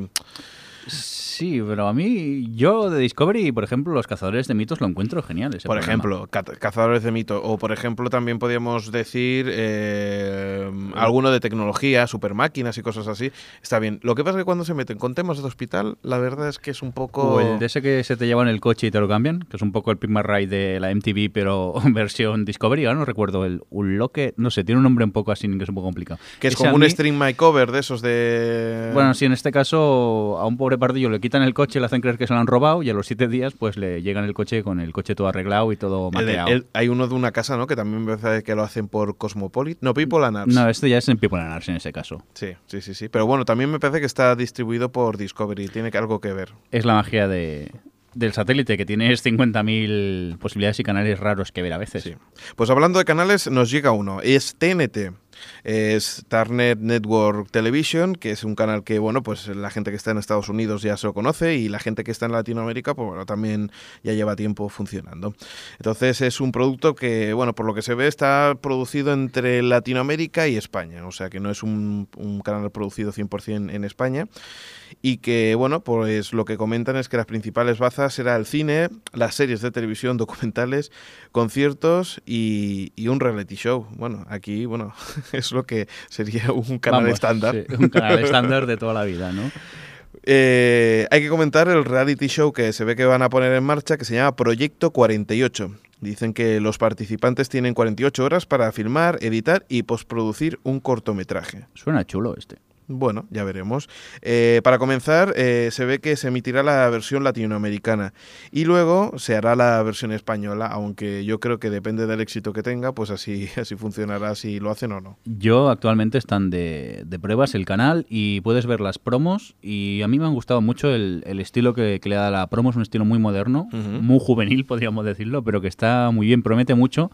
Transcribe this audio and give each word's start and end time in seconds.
Sí, 0.86 1.21
pero 1.66 1.88
a 1.88 1.92
mí, 1.92 2.48
yo 2.54 2.90
de 2.90 3.00
Discovery, 3.00 3.52
por 3.52 3.64
ejemplo, 3.64 3.92
Los 3.94 4.06
Cazadores 4.06 4.46
de 4.48 4.54
Mitos 4.54 4.80
lo 4.80 4.86
encuentro 4.86 5.22
genial. 5.22 5.54
ese 5.54 5.66
por 5.68 5.76
programa. 5.78 6.02
ejemplo, 6.02 6.26
ca- 6.30 6.42
Cazadores 6.44 7.02
de 7.02 7.12
mito. 7.12 7.42
O 7.42 7.58
por 7.58 7.72
ejemplo, 7.72 8.08
también 8.10 8.38
podríamos 8.38 8.92
decir 8.92 9.46
eh, 9.50 10.70
alguno 10.94 11.30
de 11.30 11.40
tecnología, 11.40 12.06
super 12.06 12.34
máquinas 12.34 12.76
y 12.78 12.82
cosas 12.82 13.08
así. 13.08 13.30
Está 13.62 13.78
bien. 13.78 14.00
Lo 14.02 14.14
que 14.14 14.24
pasa 14.24 14.38
es 14.38 14.42
que 14.42 14.44
cuando 14.44 14.64
se 14.64 14.74
meten 14.74 14.98
con 14.98 15.14
temas 15.14 15.38
de 15.38 15.44
hospital, 15.46 15.96
la 16.02 16.18
verdad 16.18 16.48
es 16.48 16.58
que 16.58 16.70
es 16.70 16.82
un 16.82 16.92
poco. 16.92 17.22
O 17.34 17.40
el 17.40 17.58
de 17.58 17.66
ese 17.66 17.82
que 17.82 18.02
se 18.04 18.16
te 18.16 18.26
lleva 18.26 18.42
en 18.42 18.48
el 18.48 18.60
coche 18.60 18.86
y 18.86 18.90
te 18.90 19.00
lo 19.00 19.08
cambian, 19.08 19.40
que 19.48 19.56
es 19.56 19.62
un 19.62 19.72
poco 19.72 19.90
el 19.90 19.98
Pigma 19.98 20.22
Ride 20.22 20.46
de 20.74 20.80
la 20.80 20.94
MTV, 20.94 21.30
pero 21.32 21.74
versión 21.92 22.44
Discovery. 22.44 22.84
Ahora 22.86 22.98
no 23.00 23.04
recuerdo 23.04 23.44
el 23.44 23.62
Unloque, 23.70 24.34
no 24.36 24.50
sé, 24.50 24.64
tiene 24.64 24.78
un 24.78 24.84
nombre 24.84 25.04
un 25.04 25.12
poco 25.12 25.32
así, 25.32 25.48
que 25.56 25.62
es 25.64 25.68
un 25.68 25.74
poco 25.74 25.86
complicado. 25.86 26.20
que 26.40 26.48
es 26.48 26.54
Ese 26.54 26.64
como 26.64 26.74
un 26.76 26.80
mí- 26.82 26.90
stream 26.90 27.18
my 27.18 27.34
cover 27.34 27.70
de 27.72 27.78
esos 27.80 28.02
de. 28.02 28.90
Bueno, 28.94 29.14
sí, 29.14 29.24
en 29.24 29.32
este 29.32 29.50
caso 29.52 30.38
a 30.38 30.46
un 30.46 30.56
pobre 30.56 30.78
pardillo 30.78 31.10
le 31.10 31.20
quitan 31.32 31.42
el 31.42 31.54
coche, 31.54 31.80
le 31.80 31.86
hacen 31.86 32.02
creer 32.02 32.18
que 32.18 32.26
se 32.26 32.34
lo 32.34 32.40
han 32.40 32.46
robado 32.46 32.82
y 32.82 32.90
a 32.90 32.94
los 32.94 33.06
siete 33.06 33.26
días 33.26 33.54
pues 33.58 33.78
le 33.78 34.02
llegan 34.02 34.24
el 34.24 34.34
coche 34.34 34.62
con 34.62 34.80
el 34.80 34.92
coche 34.92 35.14
todo 35.14 35.28
arreglado 35.28 35.72
y 35.72 35.76
todo 35.78 36.10
El 36.12 36.26
maqueado. 36.26 36.48
el- 36.48 36.66
hay 36.74 36.88
uno 36.88 37.08
de 37.08 37.14
una 37.14 37.32
casa, 37.32 37.56
¿no? 37.56 37.66
Que 37.66 37.74
también 37.74 38.04
me 38.04 38.18
parece 38.18 38.42
que 38.42 38.54
lo 38.54 38.62
hacen 38.62 38.86
por 38.86 39.16
Cosmopolit. 39.16 39.78
No, 39.80 39.94
People 39.94 40.24
and 40.26 40.36
Arts. 40.36 40.54
No, 40.54 40.68
este 40.68 40.90
ya 40.90 40.98
es 40.98 41.08
en 41.08 41.16
People 41.16 41.40
and 41.40 41.50
Arts 41.52 41.68
en 41.70 41.76
ese 41.76 41.90
caso. 41.90 42.22
Sí, 42.34 42.48
sí, 42.66 42.82
sí, 42.82 42.92
sí. 42.92 43.08
Pero 43.08 43.24
bueno, 43.26 43.46
también 43.46 43.70
me 43.70 43.80
parece 43.80 44.00
que 44.00 44.06
está 44.06 44.36
distribuido 44.36 44.92
por 44.92 45.16
Discovery. 45.16 45.68
Tiene 45.68 45.90
que- 45.90 45.96
algo 45.98 46.20
que 46.20 46.34
ver. 46.34 46.52
Es 46.70 46.84
la 46.84 46.92
magia 46.94 47.26
de, 47.28 47.70
del 48.14 48.34
satélite, 48.34 48.76
que 48.76 48.84
tienes 48.84 49.22
50.000 49.24 50.36
posibilidades 50.38 50.80
y 50.80 50.82
canales 50.82 51.18
raros 51.18 51.50
que 51.52 51.62
ver 51.62 51.72
a 51.72 51.78
veces. 51.78 52.02
Sí. 52.02 52.14
Pues 52.56 52.68
hablando 52.68 52.98
de 52.98 53.06
canales, 53.06 53.50
nos 53.50 53.70
llega 53.70 53.92
uno. 53.92 54.20
Es 54.20 54.54
TNT. 54.58 55.12
Es 55.64 56.24
Turner 56.28 56.78
Network 56.78 57.50
Television, 57.50 58.14
que 58.14 58.30
es 58.30 58.44
un 58.44 58.54
canal 58.54 58.84
que, 58.84 58.98
bueno, 58.98 59.22
pues 59.22 59.48
la 59.48 59.70
gente 59.70 59.90
que 59.90 59.96
está 59.96 60.10
en 60.10 60.18
Estados 60.18 60.48
Unidos 60.48 60.82
ya 60.82 60.96
se 60.96 61.06
lo 61.06 61.14
conoce 61.14 61.56
y 61.56 61.68
la 61.68 61.78
gente 61.78 62.04
que 62.04 62.10
está 62.10 62.26
en 62.26 62.32
Latinoamérica, 62.32 62.94
pues 62.94 63.06
bueno, 63.08 63.26
también 63.26 63.70
ya 64.02 64.12
lleva 64.12 64.36
tiempo 64.36 64.68
funcionando. 64.68 65.34
Entonces 65.78 66.20
es 66.20 66.40
un 66.40 66.52
producto 66.52 66.94
que, 66.94 67.32
bueno, 67.32 67.54
por 67.54 67.66
lo 67.66 67.74
que 67.74 67.82
se 67.82 67.94
ve 67.94 68.08
está 68.08 68.56
producido 68.60 69.12
entre 69.12 69.62
Latinoamérica 69.62 70.48
y 70.48 70.56
España, 70.56 71.06
o 71.06 71.12
sea 71.12 71.30
que 71.30 71.40
no 71.40 71.50
es 71.50 71.62
un, 71.62 72.08
canal 72.44 72.70
producido 72.70 73.12
100% 73.12 73.72
en 73.72 73.84
España 73.84 74.26
y 75.00 75.18
que, 75.18 75.54
bueno, 75.54 75.80
pues 75.80 76.32
lo 76.32 76.44
que 76.44 76.56
comentan 76.56 76.96
es 76.96 77.08
que 77.08 77.16
las 77.16 77.26
principales 77.26 77.78
bazas 77.78 78.18
era 78.18 78.36
el 78.36 78.46
cine, 78.46 78.88
las 79.12 79.34
series 79.34 79.60
de 79.60 79.70
televisión, 79.70 80.16
documentales, 80.16 80.90
conciertos 81.30 82.20
y 82.26 82.92
un 83.08 83.20
reality 83.20 83.56
show. 83.56 83.86
Bueno, 83.96 84.24
aquí, 84.28 84.66
bueno, 84.66 84.94
es 85.36 85.52
lo 85.52 85.64
que 85.64 85.88
sería 86.08 86.52
un 86.52 86.78
canal 86.78 87.02
Vamos, 87.02 87.14
estándar. 87.14 87.54
sí, 87.54 87.74
un 87.76 87.88
canal 87.88 88.18
estándar 88.24 88.66
de 88.66 88.76
toda 88.76 88.94
la 88.94 89.04
vida, 89.04 89.32
¿no? 89.32 89.50
Eh, 90.24 91.06
hay 91.10 91.20
que 91.20 91.28
comentar 91.28 91.68
el 91.68 91.84
reality 91.84 92.28
show 92.28 92.52
que 92.52 92.72
se 92.72 92.84
ve 92.84 92.94
que 92.94 93.04
van 93.04 93.22
a 93.22 93.28
poner 93.28 93.52
en 93.52 93.64
marcha, 93.64 93.96
que 93.96 94.04
se 94.04 94.14
llama 94.14 94.36
Proyecto 94.36 94.92
48. 94.92 95.74
Dicen 96.00 96.32
que 96.32 96.60
los 96.60 96.78
participantes 96.78 97.48
tienen 97.48 97.74
48 97.74 98.24
horas 98.24 98.46
para 98.46 98.70
filmar, 98.72 99.18
editar 99.20 99.64
y 99.68 99.84
postproducir 99.84 100.58
un 100.64 100.80
cortometraje. 100.80 101.66
Suena 101.74 102.04
chulo 102.04 102.36
este. 102.36 102.56
Bueno, 102.98 103.26
ya 103.30 103.44
veremos. 103.44 103.88
Eh, 104.20 104.60
para 104.64 104.78
comenzar, 104.78 105.32
eh, 105.36 105.68
se 105.72 105.84
ve 105.84 106.00
que 106.00 106.16
se 106.16 106.28
emitirá 106.28 106.62
la 106.62 106.88
versión 106.90 107.24
latinoamericana 107.24 108.12
y 108.50 108.64
luego 108.64 109.18
se 109.18 109.36
hará 109.36 109.56
la 109.56 109.82
versión 109.82 110.12
española, 110.12 110.66
aunque 110.66 111.24
yo 111.24 111.40
creo 111.40 111.58
que 111.58 111.70
depende 111.70 112.06
del 112.06 112.20
éxito 112.20 112.52
que 112.52 112.62
tenga, 112.62 112.92
pues 112.92 113.10
así, 113.10 113.48
así 113.60 113.76
funcionará 113.76 114.34
si 114.34 114.60
lo 114.60 114.70
hacen 114.70 114.92
o 114.92 115.00
no. 115.00 115.18
Yo 115.24 115.70
actualmente 115.70 116.18
están 116.18 116.50
de, 116.50 117.02
de 117.06 117.18
pruebas 117.18 117.54
el 117.54 117.64
canal 117.64 118.06
y 118.08 118.40
puedes 118.42 118.66
ver 118.66 118.80
las 118.80 118.98
promos 118.98 119.56
y 119.62 120.02
a 120.02 120.08
mí 120.08 120.18
me 120.18 120.26
han 120.26 120.34
gustado 120.34 120.60
mucho 120.60 120.90
el, 120.90 121.22
el 121.26 121.40
estilo 121.40 121.74
que, 121.74 122.00
que 122.00 122.08
le 122.08 122.16
da 122.16 122.30
la 122.30 122.46
promo, 122.48 122.70
es 122.70 122.76
un 122.76 122.82
estilo 122.82 123.04
muy 123.04 123.18
moderno, 123.18 123.68
muy 123.72 124.18
juvenil 124.20 124.64
podríamos 124.66 125.04
decirlo, 125.04 125.42
pero 125.42 125.60
que 125.60 125.68
está 125.68 126.10
muy 126.12 126.26
bien, 126.26 126.42
promete 126.42 126.74
mucho. 126.74 127.10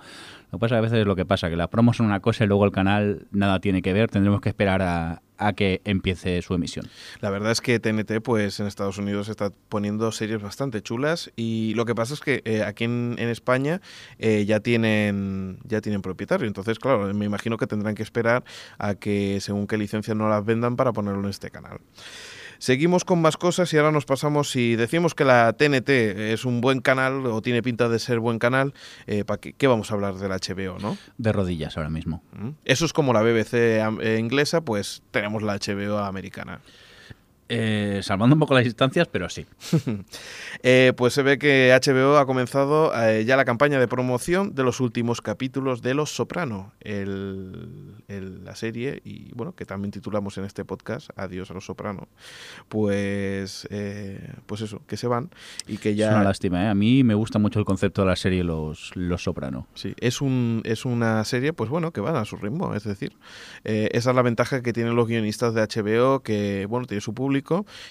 Lo 0.50 0.58
que 0.58 0.60
pasa 0.60 0.78
a 0.78 0.80
veces 0.80 0.98
es 0.98 1.06
lo 1.06 1.16
que 1.16 1.26
pasa, 1.26 1.50
que 1.50 1.56
las 1.56 1.68
promos 1.68 1.96
son 1.96 2.06
una 2.06 2.20
cosa 2.20 2.44
y 2.44 2.46
luego 2.46 2.64
el 2.64 2.72
canal 2.72 3.26
nada 3.30 3.60
tiene 3.60 3.82
que 3.82 3.92
ver, 3.92 4.10
tendremos 4.10 4.40
que 4.40 4.48
esperar 4.48 4.82
a, 4.82 5.22
a 5.38 5.52
que 5.52 5.80
empiece 5.84 6.42
su 6.42 6.54
emisión. 6.54 6.86
La 7.20 7.30
verdad 7.30 7.52
es 7.52 7.60
que 7.60 7.78
TNT, 7.78 8.20
pues 8.22 8.60
en 8.60 8.66
Estados 8.66 8.98
Unidos 8.98 9.28
está 9.28 9.50
poniendo 9.68 10.12
series 10.12 10.42
bastante 10.42 10.82
chulas 10.82 11.30
y 11.36 11.74
lo 11.74 11.84
que 11.84 11.94
pasa 11.94 12.14
es 12.14 12.20
que 12.20 12.42
eh, 12.44 12.62
aquí 12.62 12.84
en, 12.84 13.16
España 13.18 13.80
eh, 14.18 14.44
ya 14.46 14.60
tienen 14.60 15.58
ya 15.64 15.80
tienen 15.80 16.02
propietario, 16.02 16.46
entonces 16.46 16.78
claro, 16.78 17.12
me 17.14 17.24
imagino 17.24 17.56
que 17.56 17.66
tendrán 17.66 17.94
que 17.94 18.02
esperar 18.02 18.42
a 18.78 18.94
que 18.94 19.38
según 19.40 19.66
qué 19.66 19.78
licencia 19.78 20.14
no 20.14 20.28
las 20.28 20.44
vendan 20.44 20.76
para 20.76 20.92
ponerlo 20.92 21.20
en 21.20 21.30
este 21.30 21.50
canal. 21.50 21.78
Seguimos 22.58 23.04
con 23.04 23.20
más 23.20 23.36
cosas 23.36 23.72
y 23.72 23.76
ahora 23.76 23.92
nos 23.92 24.04
pasamos, 24.04 24.50
si 24.50 24.76
decimos 24.76 25.14
que 25.14 25.24
la 25.24 25.52
TNT 25.52 25.88
es 25.88 26.44
un 26.44 26.60
buen 26.60 26.80
canal 26.80 27.24
o 27.26 27.40
tiene 27.40 27.62
pinta 27.62 27.88
de 27.88 27.98
ser 27.98 28.18
buen 28.18 28.38
canal, 28.38 28.74
eh, 29.06 29.24
¿para 29.24 29.40
qué, 29.40 29.52
qué 29.52 29.66
vamos 29.66 29.90
a 29.90 29.94
hablar 29.94 30.16
del 30.16 30.30
HBO, 30.30 30.78
no? 30.78 30.98
De 31.18 31.32
rodillas 31.32 31.76
ahora 31.76 31.90
mismo. 31.90 32.22
¿Mm? 32.32 32.50
Eso 32.64 32.84
es 32.84 32.92
como 32.92 33.12
la 33.12 33.22
BBC 33.22 33.54
eh, 33.54 34.16
inglesa, 34.18 34.60
pues 34.60 35.02
tenemos 35.10 35.42
la 35.42 35.56
HBO 35.56 35.98
americana. 35.98 36.60
Eh, 37.50 38.00
salvando 38.02 38.34
un 38.34 38.40
poco 38.40 38.54
las 38.54 38.64
distancias, 38.64 39.08
pero 39.10 39.28
sí. 39.28 39.46
Eh, 40.64 40.92
pues 40.96 41.14
se 41.14 41.22
ve 41.22 41.38
que 41.38 41.72
HBO 41.72 42.18
ha 42.18 42.26
comenzado 42.26 42.92
eh, 43.00 43.24
ya 43.24 43.36
la 43.36 43.44
campaña 43.44 43.78
de 43.78 43.86
promoción 43.86 44.54
de 44.56 44.64
los 44.64 44.80
últimos 44.80 45.20
capítulos 45.20 45.82
de 45.82 45.94
Los 45.94 46.10
Soprano, 46.10 46.72
el- 46.80 47.94
el- 48.08 48.44
la 48.44 48.56
serie, 48.56 49.00
y 49.04 49.30
bueno, 49.34 49.54
que 49.54 49.64
también 49.64 49.92
titulamos 49.92 50.36
en 50.36 50.44
este 50.44 50.64
podcast, 50.64 51.10
Adiós 51.16 51.50
a 51.52 51.54
Los 51.54 51.66
Soprano. 51.66 52.08
Pues, 52.68 53.66
eh, 53.70 54.32
pues 54.46 54.60
eso, 54.62 54.82
que 54.86 54.96
se 54.96 55.06
van 55.06 55.30
y 55.66 55.78
que 55.78 55.90
Es 55.90 55.96
una 55.96 56.10
ya... 56.18 56.22
lástima. 56.24 56.70
A 56.70 56.74
mí 56.74 57.04
me 57.04 57.14
gusta 57.14 57.38
mucho 57.38 57.58
el 57.58 57.64
concepto 57.64 58.02
de 58.02 58.08
la 58.08 58.16
serie 58.16 58.44
Los, 58.44 58.90
Los 58.94 59.22
Soprano. 59.22 59.66
Sí, 59.74 59.94
es, 60.00 60.20
un, 60.20 60.60
es 60.64 60.84
una 60.84 61.24
serie, 61.24 61.52
pues 61.52 61.70
bueno, 61.70 61.92
que 61.92 62.00
van 62.00 62.16
a 62.16 62.24
su 62.24 62.36
ritmo, 62.36 62.74
es 62.74 62.84
decir, 62.84 63.12
esa 63.64 64.10
es 64.10 64.16
la 64.16 64.22
ventaja 64.22 64.60
que 64.62 64.72
tienen 64.72 64.96
los 64.96 65.06
guionistas 65.06 65.54
de 65.54 65.62
HBO, 65.62 66.20
que 66.20 66.66
bueno, 66.68 66.86
tiene 66.86 67.00
su 67.00 67.14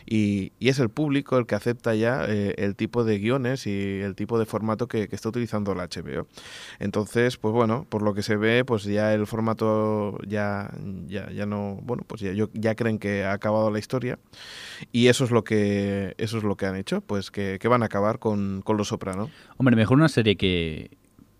y, 0.05 0.51
es 0.59 0.79
el 0.79 0.89
público 0.89 1.37
el 1.37 1.45
que 1.45 1.55
acepta 1.55 1.95
ya 1.95 2.25
eh, 2.27 2.53
el 2.57 2.75
tipo 2.75 3.03
de 3.03 3.19
guiones 3.19 3.67
y 3.67 4.01
el 4.01 4.15
tipo 4.15 4.37
de 4.37 4.45
formato 4.45 4.87
que, 4.87 5.07
está 5.11 5.29
utilizando 5.29 5.73
la 5.73 5.87
HBO. 5.87 6.27
Entonces, 6.79 7.37
pues 7.37 7.53
bueno, 7.53 7.85
por 7.89 8.01
lo 8.01 8.13
que 8.13 8.21
se 8.21 8.35
ve, 8.35 8.65
pues 8.65 8.83
ya 8.83 9.13
el 9.13 9.25
formato 9.25 10.17
ya, 10.27 10.71
ya, 11.07 11.31
ya 11.31 11.45
no, 11.45 11.79
bueno, 11.83 12.03
pues 12.05 12.21
ya, 12.21 12.31
ya 12.53 12.75
creen 12.75 12.99
que 12.99 13.23
ha 13.23 13.33
acabado 13.33 13.71
la 13.71 13.79
historia 13.79 14.19
y 14.91 15.07
eso 15.07 15.23
es 15.23 15.31
lo 15.31 15.43
que, 15.43 16.13
eso 16.17 16.37
es 16.37 16.43
lo 16.43 16.55
que 16.55 16.65
han 16.65 16.75
hecho, 16.75 17.01
pues 17.01 17.31
que, 17.31 17.57
que 17.59 17.67
van 17.67 17.83
a 17.83 17.87
acabar 17.87 18.19
con, 18.19 18.61
con 18.63 18.77
Los 18.77 18.89
Soprano. 18.89 19.29
Hombre, 19.57 19.75
mejor 19.75 19.97
una 19.97 20.09
serie 20.09 20.35
que, 20.35 20.91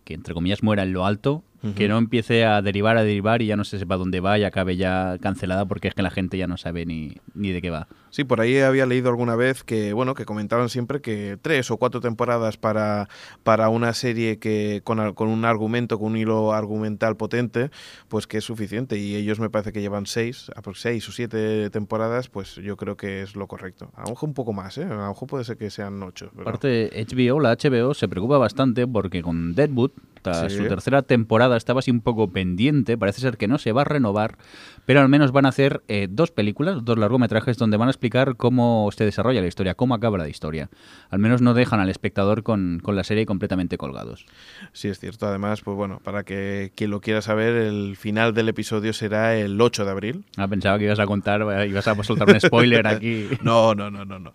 que 0.04 0.14
entre 0.14 0.34
comillas 0.34 0.64
muera 0.64 0.84
en 0.84 0.94
lo 0.94 1.06
alto, 1.06 1.44
Que 1.76 1.88
no 1.88 1.98
empiece 1.98 2.46
a 2.46 2.62
derivar, 2.62 2.98
a 2.98 3.04
derivar 3.04 3.42
y 3.42 3.48
ya 3.48 3.56
no 3.56 3.64
se 3.64 3.80
sepa 3.80 3.98
dónde 3.98 4.20
va 4.20 4.38
y 4.40 4.44
acabe 4.44 4.78
ya 4.78 5.18
cancelada 5.20 5.66
porque 5.66 5.88
es 5.88 5.96
que 5.96 6.02
la 6.04 6.12
gente 6.12 6.38
ya 6.38 6.48
no 6.48 6.56
sabe 6.58 6.86
ni, 6.86 7.16
ni 7.34 7.52
de 7.52 7.62
qué 7.62 7.70
va. 7.72 7.88
Sí, 8.10 8.24
por 8.24 8.40
ahí 8.42 8.60
había 8.60 8.86
leído 8.86 9.10
alguna 9.10 9.36
vez 9.36 9.64
que, 9.64 9.92
bueno, 9.94 10.14
que 10.14 10.24
comentaban 10.26 10.70
siempre 10.70 11.02
que 11.02 11.38
tres 11.42 11.70
o 11.72 11.78
cuatro 11.78 12.00
temporadas 12.00 12.58
para, 12.58 13.10
para 13.44 13.70
una 13.70 13.94
serie 13.94 14.40
que 14.40 14.82
con, 14.84 15.14
con 15.14 15.28
un 15.30 15.46
argumento, 15.46 15.98
con 16.00 16.12
un 16.14 16.18
hilo 16.18 16.54
argumental 16.54 17.18
potente, 17.18 17.70
pues 18.08 18.28
que 18.28 18.38
es 18.38 18.44
suficiente. 18.44 18.98
Y 18.98 19.16
ellos 19.16 19.40
me 19.40 19.50
parece 19.50 19.74
que 19.74 19.82
llevan 19.82 20.06
seis, 20.06 20.50
seis 20.76 21.10
o 21.10 21.12
siete 21.12 21.70
temporadas, 21.70 22.30
pues 22.30 22.56
yo 22.56 22.78
creo 22.78 22.96
que 22.98 23.22
es 23.24 23.36
lo 23.36 23.48
correcto. 23.48 23.92
A 23.96 24.04
lo 24.04 24.10
mejor 24.12 24.30
un 24.30 24.36
poco 24.36 24.54
más, 24.54 24.78
¿eh? 24.78 24.84
A 24.84 24.90
lo 24.96 25.08
mejor 25.10 25.28
puede 25.28 25.44
ser 25.44 25.58
que 25.58 25.70
sean 25.70 26.02
ocho. 26.04 26.30
pero- 26.36 26.44
Aparte, 26.50 26.90
HBO, 26.96 27.40
la 27.40 27.52
HBO, 27.56 27.94
se 27.94 28.08
preocupa 28.08 28.38
bastante 28.38 28.88
porque 28.88 29.22
con 29.22 29.54
Deadwood, 29.54 29.92
Sí. 30.34 30.58
su 30.58 30.68
tercera 30.68 31.02
temporada, 31.02 31.58
estaba 31.58 31.80
así 31.80 31.92
un 31.92 32.02
poco 32.02 32.30
pendiente. 32.32 32.98
Parece 32.98 33.22
ser 33.22 33.38
que 33.38 33.48
no 33.48 33.58
se 33.58 33.72
va 33.72 33.82
a 33.82 33.86
renovar, 33.86 34.38
pero 34.86 35.02
al 35.02 35.10
menos 35.10 35.32
van 35.32 35.46
a 35.46 35.50
hacer 35.50 35.84
eh, 35.88 36.08
dos 36.10 36.32
películas, 36.32 36.84
dos 36.84 36.98
largometrajes, 36.98 37.58
donde 37.58 37.78
van 37.78 37.88
a 37.88 37.92
explicar 37.92 38.36
cómo 38.36 38.90
se 38.96 39.06
desarrolla 39.06 39.42
la 39.42 39.48
historia, 39.48 39.76
cómo 39.76 39.96
acaba 39.96 40.18
la 40.18 40.30
historia. 40.30 40.70
Al 41.10 41.20
menos 41.20 41.42
no 41.42 41.54
dejan 41.54 41.80
al 41.80 41.90
espectador 41.90 42.44
con, 42.44 42.80
con 42.82 42.96
la 42.96 43.04
serie 43.04 43.26
completamente 43.26 43.78
colgados. 43.78 44.26
Sí, 44.74 44.88
es 44.88 45.00
cierto. 45.00 45.28
Además, 45.28 45.62
pues 45.62 45.76
bueno, 45.76 46.00
para 46.04 46.24
que 46.24 46.72
quien 46.76 46.92
lo 46.92 47.02
quiera 47.02 47.22
saber, 47.22 47.56
el 47.56 47.96
final 47.98 48.34
del 48.34 48.50
episodio 48.50 48.94
será 48.94 49.36
el 49.36 49.60
8 49.60 49.86
de 49.86 49.92
abril. 49.92 50.26
Ah, 50.38 50.48
pensaba 50.48 50.78
que 50.78 50.86
ibas 50.86 51.00
a 51.00 51.06
contar, 51.06 51.42
eh, 51.42 51.68
ibas 51.68 51.88
a 51.88 52.04
soltar 52.04 52.30
un 52.30 52.40
spoiler 52.42 52.88
aquí. 52.88 53.28
No, 53.42 53.76
no, 53.76 53.90
no, 53.90 54.06
no, 54.06 54.20
no. 54.20 54.34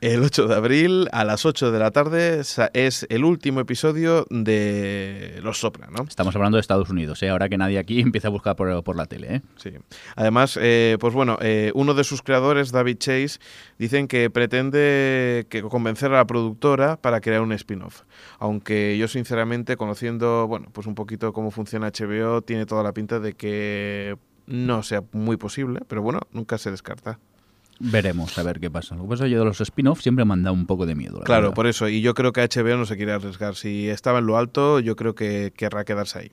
El 0.00 0.22
8 0.22 0.48
de 0.48 0.54
abril 0.54 1.08
a 1.12 1.24
las 1.24 1.44
8 1.44 1.70
de 1.70 1.78
la 1.78 1.90
tarde 1.90 2.42
es 2.72 3.06
el 3.08 3.24
último 3.24 3.60
episodio 3.60 4.26
de 4.30 5.17
Los 5.42 5.58
Soprano. 5.58 6.04
Estamos 6.08 6.34
hablando 6.36 6.56
de 6.56 6.60
Estados 6.60 6.90
Unidos, 6.90 7.22
¿eh? 7.22 7.28
ahora 7.28 7.48
que 7.48 7.58
nadie 7.58 7.78
aquí 7.78 8.00
empieza 8.08 8.28
a 8.28 8.30
buscar 8.30 8.56
por, 8.56 8.82
por 8.82 8.96
la 8.96 9.06
tele. 9.06 9.36
¿eh? 9.36 9.42
Sí. 9.56 9.70
Además, 10.16 10.58
eh, 10.60 10.96
pues 11.00 11.14
bueno, 11.14 11.38
eh, 11.40 11.72
uno 11.74 11.94
de 11.94 12.04
sus 12.04 12.22
creadores, 12.22 12.72
David 12.72 12.98
Chase, 12.98 13.38
dicen 13.78 14.08
que 14.08 14.30
pretende 14.30 15.46
que 15.48 15.62
convencer 15.62 16.12
a 16.12 16.18
la 16.18 16.26
productora 16.26 16.96
para 16.96 17.20
crear 17.20 17.42
un 17.42 17.52
spin-off. 17.52 18.02
Aunque 18.38 18.96
yo 18.98 19.08
sinceramente, 19.08 19.76
conociendo, 19.76 20.46
bueno, 20.46 20.68
pues 20.72 20.86
un 20.86 20.94
poquito 20.94 21.32
cómo 21.32 21.50
funciona 21.50 21.90
HBO, 21.90 22.42
tiene 22.42 22.66
toda 22.66 22.82
la 22.82 22.92
pinta 22.92 23.20
de 23.20 23.34
que 23.34 24.16
no 24.46 24.82
sea 24.82 25.02
muy 25.12 25.36
posible, 25.36 25.80
pero 25.86 26.02
bueno, 26.02 26.20
nunca 26.32 26.58
se 26.58 26.70
descarta. 26.70 27.18
Veremos 27.80 28.36
a 28.38 28.42
ver 28.42 28.58
qué 28.58 28.70
pasa. 28.70 28.96
Lo 28.96 29.02
que 29.04 29.08
pasa 29.10 29.28
yo 29.28 29.38
de 29.38 29.44
los 29.44 29.60
spin-offs 29.60 30.02
siempre 30.02 30.24
me 30.24 30.32
han 30.32 30.42
dado 30.42 30.54
un 30.54 30.66
poco 30.66 30.84
de 30.84 30.94
miedo. 30.96 31.18
la 31.18 31.24
Claro, 31.24 31.42
verdad. 31.42 31.54
por 31.54 31.66
eso. 31.68 31.88
Y 31.88 32.00
yo 32.00 32.12
creo 32.14 32.32
que 32.32 32.40
HBO 32.42 32.76
no 32.76 32.86
se 32.86 32.96
quiere 32.96 33.12
arriesgar. 33.12 33.54
Si 33.54 33.88
estaba 33.88 34.18
en 34.18 34.26
lo 34.26 34.36
alto, 34.36 34.80
yo 34.80 34.96
creo 34.96 35.14
que 35.14 35.52
querrá 35.56 35.84
quedarse 35.84 36.18
ahí. 36.18 36.32